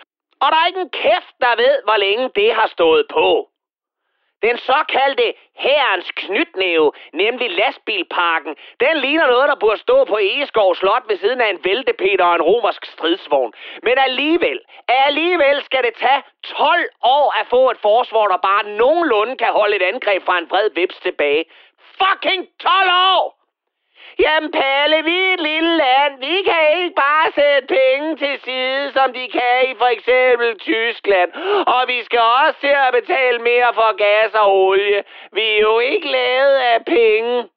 og 0.42 0.46
der 0.52 0.58
er 0.58 0.66
ikke 0.66 0.80
en 0.80 0.90
kæft, 0.90 1.34
der 1.40 1.56
ved, 1.56 1.74
hvor 1.84 1.96
længe 1.96 2.30
det 2.36 2.54
har 2.54 2.66
stået 2.66 3.06
på. 3.10 3.48
Den 4.46 4.58
såkaldte 4.58 5.34
herrens 5.54 6.10
knytnæve, 6.10 6.92
nemlig 7.12 7.50
lastbilparken, 7.50 8.56
den 8.80 8.96
ligner 8.96 9.26
noget, 9.26 9.48
der 9.48 9.54
burde 9.54 9.80
stå 9.80 10.04
på 10.04 10.18
Egeskov 10.18 10.74
Slot 10.74 11.04
ved 11.08 11.16
siden 11.16 11.40
af 11.40 11.50
en 11.50 11.64
væltepeter 11.64 12.24
og 12.24 12.34
en 12.34 12.42
romersk 12.42 12.84
stridsvogn. 12.84 13.52
Men 13.82 13.98
alligevel, 13.98 14.60
alligevel 14.88 15.62
skal 15.64 15.82
det 15.82 15.94
tage 15.94 16.22
12 16.44 16.88
år 17.02 17.40
at 17.40 17.46
få 17.46 17.70
et 17.70 17.78
forsvar, 17.78 18.26
der 18.28 18.36
bare 18.36 18.64
nogenlunde 18.64 19.36
kan 19.36 19.52
holde 19.52 19.76
et 19.76 19.82
angreb 19.82 20.22
fra 20.26 20.38
en 20.38 20.48
bred 20.48 20.70
vips 20.74 20.96
tilbage. 20.96 21.44
Fucking 21.98 22.48
12 22.60 22.90
år! 22.92 23.43
Jamen 24.18 24.50
Palle, 24.52 25.04
vi 25.04 25.16
er 25.26 25.34
et 25.34 25.40
lille 25.40 25.76
land. 25.76 26.12
Vi 26.20 26.42
kan 26.42 26.62
ikke 26.78 26.94
bare 26.94 27.32
sætte 27.34 27.66
penge 27.66 28.16
til 28.16 28.40
side, 28.44 28.92
som 28.92 29.12
de 29.12 29.28
kan 29.28 29.70
i 29.70 29.74
for 29.78 29.90
eksempel 29.96 30.58
Tyskland. 30.58 31.30
Og 31.66 31.88
vi 31.88 32.02
skal 32.04 32.20
også 32.20 32.60
til 32.60 32.74
at 32.86 32.94
betale 33.00 33.38
mere 33.38 33.70
for 33.74 33.96
gas 33.96 34.34
og 34.34 34.46
olie. 34.66 35.04
Vi 35.32 35.42
er 35.42 35.60
jo 35.60 35.78
ikke 35.78 36.08
lavet 36.08 36.56
af 36.56 36.84
penge. 36.84 37.48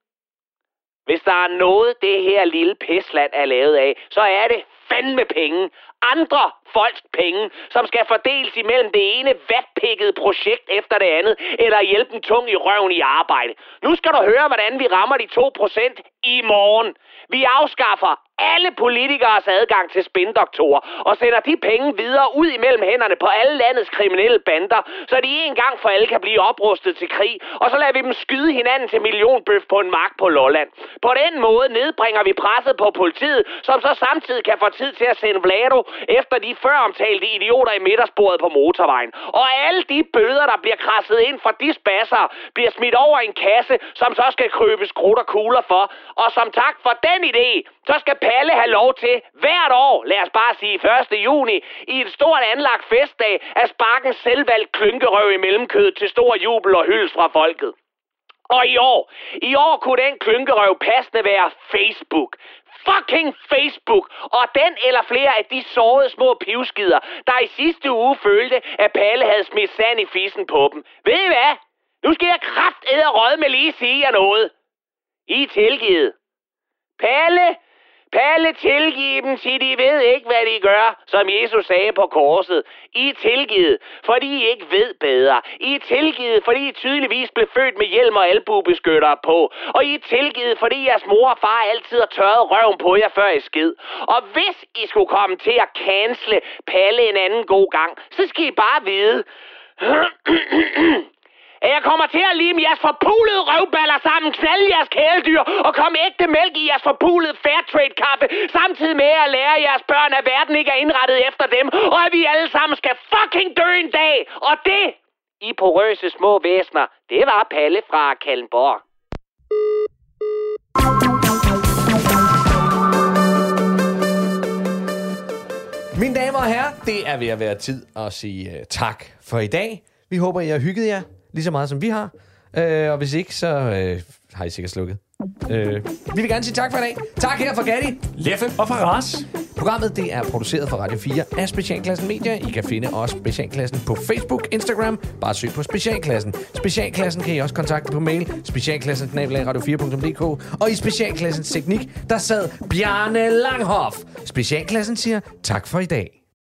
Hvis 1.05 1.21
der 1.21 1.43
er 1.43 1.47
noget, 1.47 2.01
det 2.01 2.23
her 2.23 2.45
lille 2.45 2.75
pisland 2.75 3.31
er 3.33 3.45
lavet 3.45 3.75
af, 3.75 3.97
så 4.09 4.21
er 4.21 4.47
det 4.47 4.63
fandme 4.89 5.25
penge. 5.25 5.69
Andre 6.01 6.51
folks 6.73 7.01
penge, 7.13 7.49
som 7.69 7.87
skal 7.87 8.05
fordeles 8.07 8.57
imellem 8.57 8.91
det 8.91 9.19
ene 9.19 9.33
vatpikkede 9.49 10.13
projekt 10.13 10.65
efter 10.69 10.97
det 10.97 11.09
andet, 11.19 11.35
eller 11.59 11.81
hjælpe 11.81 12.13
en 12.15 12.21
tung 12.21 12.49
i 12.49 12.55
røven 12.55 12.91
i 12.91 12.99
arbejde. 12.99 13.53
Nu 13.83 13.95
skal 13.95 14.11
du 14.11 14.17
høre, 14.17 14.47
hvordan 14.47 14.79
vi 14.79 14.87
rammer 14.87 15.17
de 15.17 15.27
2% 15.39 16.23
i 16.23 16.41
morgen. 16.41 16.95
Vi 17.29 17.43
afskaffer 17.43 18.13
alle 18.37 18.71
politikers 18.71 19.47
adgang 19.47 19.91
til 19.91 20.03
spindoktorer 20.03 20.79
og 21.07 21.17
sender 21.17 21.39
de 21.39 21.57
penge 21.57 21.97
videre 21.97 22.27
ud 22.35 22.47
imellem 22.47 22.83
hænderne 22.83 23.15
på 23.15 23.25
alle 23.25 23.57
landets 23.57 23.89
kriminelle 23.89 24.39
bander, 24.39 24.81
så 25.09 25.15
de 25.23 25.27
en 25.27 25.55
gang 25.55 25.79
for 25.79 25.89
alle 25.89 26.07
kan 26.07 26.21
blive 26.21 26.39
oprustet 26.39 26.97
til 26.97 27.09
krig, 27.09 27.39
og 27.61 27.69
så 27.71 27.77
lader 27.77 27.93
vi 27.93 28.01
dem 28.01 28.13
skyde 28.13 28.51
hinanden 28.53 28.89
til 28.89 29.01
millionbøf 29.01 29.63
på 29.69 29.79
en 29.79 29.91
mark 29.91 30.11
på 30.17 30.29
Lolland. 30.29 30.69
På 31.01 31.11
den 31.21 31.41
måde 31.41 31.73
nedbringer 31.73 32.23
vi 32.23 32.33
presset 32.33 32.77
på 32.77 32.91
politiet, 32.91 33.43
som 33.63 33.81
så 33.81 33.91
samtidig 34.05 34.43
kan 34.43 34.57
få 34.59 34.69
tid 34.69 34.93
til 34.93 35.05
at 35.05 35.17
sende 35.17 35.41
Vlado 35.41 35.83
efter 36.09 36.37
de 36.37 36.55
før 36.55 36.77
omtalte 36.87 37.27
idioter 37.37 37.73
i 37.73 37.79
midtersporet 37.79 38.39
på 38.39 38.49
motorvejen. 38.49 39.11
Og 39.27 39.47
alle 39.67 39.83
de 39.83 40.03
bøder, 40.13 40.45
der 40.45 40.57
bliver 40.61 40.75
krasset 40.75 41.19
ind 41.19 41.39
fra 41.39 41.51
de 41.61 41.73
spasser, 41.73 42.23
bliver 42.53 42.71
smidt 42.71 42.95
over 42.95 43.19
i 43.19 43.25
en 43.25 43.33
kasse, 43.33 43.75
som 43.95 44.15
så 44.15 44.25
skal 44.31 44.49
krybes 44.49 44.91
krudt 44.91 45.19
og 45.19 45.25
kugler 45.25 45.61
for. 45.67 45.83
Og 46.15 46.31
som 46.31 46.51
tak 46.51 46.75
for 46.83 46.93
den 47.07 47.19
idé, 47.31 47.49
så 47.87 47.95
skal 47.99 48.15
Palle 48.21 48.53
have 48.61 48.71
lov 48.79 48.93
til 48.93 49.21
hvert 49.33 49.71
år, 49.71 50.03
lad 50.05 50.21
os 50.25 50.29
bare 50.39 50.53
sige 50.59 50.75
1. 51.11 51.23
juni, 51.25 51.57
i 51.87 52.01
et 52.01 52.11
stort 52.17 52.41
anlagt 52.53 52.85
festdag, 52.93 53.33
at 53.55 53.69
sparke 53.69 54.07
en 54.07 54.13
selvvalgt 54.13 54.71
klynkerøv 54.71 55.31
i 55.31 55.37
mellemkødet 55.37 55.97
til 55.97 56.09
stor 56.09 56.35
jubel 56.35 56.75
og 56.75 56.85
hyldes 56.85 57.13
fra 57.13 57.27
folket. 57.27 57.73
Og 58.49 58.67
i 58.67 58.77
år, 58.77 59.11
i 59.41 59.55
år 59.55 59.77
kunne 59.77 60.03
den 60.03 60.19
klynkerøv 60.19 60.79
passende 60.79 61.23
være 61.23 61.51
Facebook 61.71 62.35
fucking 62.87 63.35
Facebook 63.53 64.05
og 64.37 64.45
den 64.55 64.73
eller 64.87 65.03
flere 65.03 65.37
af 65.39 65.45
de 65.45 65.63
sårede 65.63 66.09
små 66.09 66.37
pivskider, 66.45 66.99
der 67.27 67.39
i 67.43 67.47
sidste 67.47 67.91
uge 67.91 68.15
følte, 68.15 68.61
at 68.79 68.91
Palle 68.91 69.25
havde 69.25 69.43
smidt 69.43 69.71
sand 69.71 69.99
i 69.99 70.05
fissen 70.05 70.47
på 70.47 70.69
dem. 70.73 70.85
Ved 71.05 71.19
I 71.25 71.27
hvad? 71.27 71.53
Nu 72.03 72.13
skal 72.13 72.27
jeg 72.27 72.41
kraft 72.41 72.85
med 73.39 73.49
lige 73.49 73.71
sige 73.71 73.99
jer 73.99 74.11
noget. 74.11 74.51
I 75.27 75.43
er 75.43 75.47
tilgivet. 75.47 76.13
Palle, 76.99 77.55
Palle, 78.11 78.53
tilgiv 78.53 79.21
dem, 79.21 79.37
sig 79.37 79.61
de 79.61 79.77
ved 79.77 79.99
ikke, 80.01 80.27
hvad 80.27 80.43
de 80.45 80.59
gør, 80.61 81.03
som 81.07 81.29
Jesus 81.29 81.65
sagde 81.65 81.91
på 81.93 82.07
korset. 82.07 82.63
I 82.95 83.09
er 83.09 83.13
tilgivet, 83.13 83.77
fordi 84.05 84.27
I 84.27 84.49
ikke 84.49 84.65
ved 84.71 84.93
bedre. 84.99 85.41
I 85.59 85.75
er 85.75 85.79
tilgivet, 85.79 86.43
fordi 86.45 86.67
I 86.69 86.71
tydeligvis 86.71 87.31
blev 87.31 87.47
født 87.53 87.77
med 87.77 87.85
hjelm 87.85 88.15
og 88.15 88.29
albuebeskyttere 88.29 89.17
på. 89.23 89.51
Og 89.75 89.85
I 89.85 89.95
er 89.95 89.99
tilgivet, 89.99 90.59
fordi 90.59 90.87
jeres 90.87 91.05
mor 91.05 91.29
og 91.29 91.37
far 91.37 91.61
altid 91.71 91.99
har 91.99 92.11
tørret 92.17 92.51
røven 92.51 92.77
på 92.77 92.95
jer, 92.95 93.09
før 93.09 93.29
I 93.29 93.39
skid. 93.39 93.73
Og 94.01 94.21
hvis 94.33 94.65
I 94.83 94.87
skulle 94.87 95.07
komme 95.07 95.35
til 95.35 95.57
at 95.65 95.69
cancele 95.77 96.41
Palle 96.67 97.09
en 97.09 97.17
anden 97.17 97.45
god 97.45 97.71
gang, 97.71 97.97
så 98.11 98.27
skal 98.27 98.45
I 98.45 98.51
bare 98.51 98.83
vide... 98.85 99.23
at 101.63 101.69
jeg 101.75 101.81
kommer 101.89 102.07
til 102.15 102.23
at 102.31 102.37
lime 102.41 102.61
jeres 102.67 102.81
forpulede 102.87 103.41
røvballer 103.49 103.99
sammen, 104.07 104.29
knalde 104.39 104.67
jeres 104.75 104.89
kæledyr 104.97 105.41
og 105.67 105.71
komme 105.79 105.95
ægte 106.07 106.27
mælk 106.37 106.53
i 106.61 106.63
jeres 106.69 106.85
forpulede 106.89 107.35
fairtrade 107.45 107.95
kaffe, 108.03 108.25
samtidig 108.57 108.95
med 109.03 109.13
at 109.23 109.31
lære 109.35 109.55
jeres 109.67 109.83
børn, 109.91 110.11
at 110.19 110.25
verden 110.33 110.55
ikke 110.59 110.71
er 110.75 110.79
indrettet 110.83 111.17
efter 111.29 111.45
dem, 111.57 111.65
og 111.95 111.99
at 112.05 112.11
vi 112.17 112.21
alle 112.33 112.49
sammen 112.55 112.75
skal 112.81 112.95
fucking 113.13 113.49
dø 113.59 113.69
en 113.83 113.91
dag. 114.01 114.15
Og 114.49 114.55
det, 114.69 114.85
I 115.47 115.49
porøse 115.61 116.09
små 116.17 116.31
væsner, 116.47 116.85
det 117.11 117.23
var 117.31 117.47
Palle 117.55 117.81
fra 117.89 118.03
Kallenborg. 118.23 118.77
Mine 126.01 126.15
damer 126.15 126.39
og 126.39 126.45
herrer, 126.45 126.71
det 126.85 127.09
er 127.09 127.17
ved 127.17 127.27
at 127.27 127.39
være 127.39 127.55
tid 127.55 127.85
at 127.95 128.13
sige 128.13 128.51
øh, 128.51 128.65
tak 128.69 129.03
for 129.21 129.39
i 129.39 129.47
dag. 129.47 129.83
Vi 130.09 130.17
håber, 130.17 130.41
I 130.41 130.47
har 130.47 130.59
hygget 130.59 130.87
jer 130.87 131.01
lige 131.37 131.43
så 131.43 131.51
meget, 131.51 131.69
som 131.69 131.81
vi 131.81 131.89
har. 131.89 132.09
Øh, 132.57 132.91
og 132.91 132.97
hvis 132.97 133.13
ikke, 133.13 133.35
så 133.35 133.47
øh, 133.47 134.01
har 134.33 134.45
I 134.45 134.49
sikkert 134.49 134.71
slukket. 134.71 134.97
Øh, 135.49 135.85
vi 136.15 136.21
vil 136.21 136.29
gerne 136.29 136.43
sige 136.43 136.53
tak 136.53 136.71
for 136.71 136.77
i 136.77 136.81
dag. 136.81 136.97
Tak 137.15 137.39
her 137.39 137.55
fra 137.55 137.63
Gatti. 137.63 137.99
Leffe 138.15 138.45
og 138.45 138.67
fra 138.67 138.85
Ras. 138.85 139.15
Programmet 139.57 139.95
det 139.95 140.13
er 140.13 140.23
produceret 140.23 140.69
for 140.69 140.77
Radio 140.77 140.97
4 140.97 141.23
af 141.37 141.49
Specialklassen 141.49 142.07
Media. 142.07 142.33
I 142.33 142.51
kan 142.51 142.63
finde 142.63 142.89
også 142.93 143.17
Specialklassen 143.17 143.79
på 143.85 143.95
Facebook, 143.95 144.47
Instagram. 144.51 144.99
Bare 145.21 145.33
søg 145.33 145.49
på 145.49 145.63
Specialklassen. 145.63 146.33
Specialklassen 146.53 147.23
kan 147.23 147.35
I 147.35 147.37
også 147.37 147.55
kontakte 147.55 147.91
på 147.91 147.99
mail. 147.99 148.41
Specialklassen 148.43 149.09
radio4.dk 149.09 150.21
Og 150.61 150.71
i 150.71 150.75
Specialklassens 150.75 151.51
teknik, 151.51 151.79
der 152.09 152.17
sad 152.17 152.49
Bjarne 152.69 153.29
Langhoff. 153.29 153.97
Specialklassen 154.25 154.95
siger 154.95 155.19
tak 155.43 155.67
for 155.67 155.79
i 155.79 155.85
dag. 155.85 156.26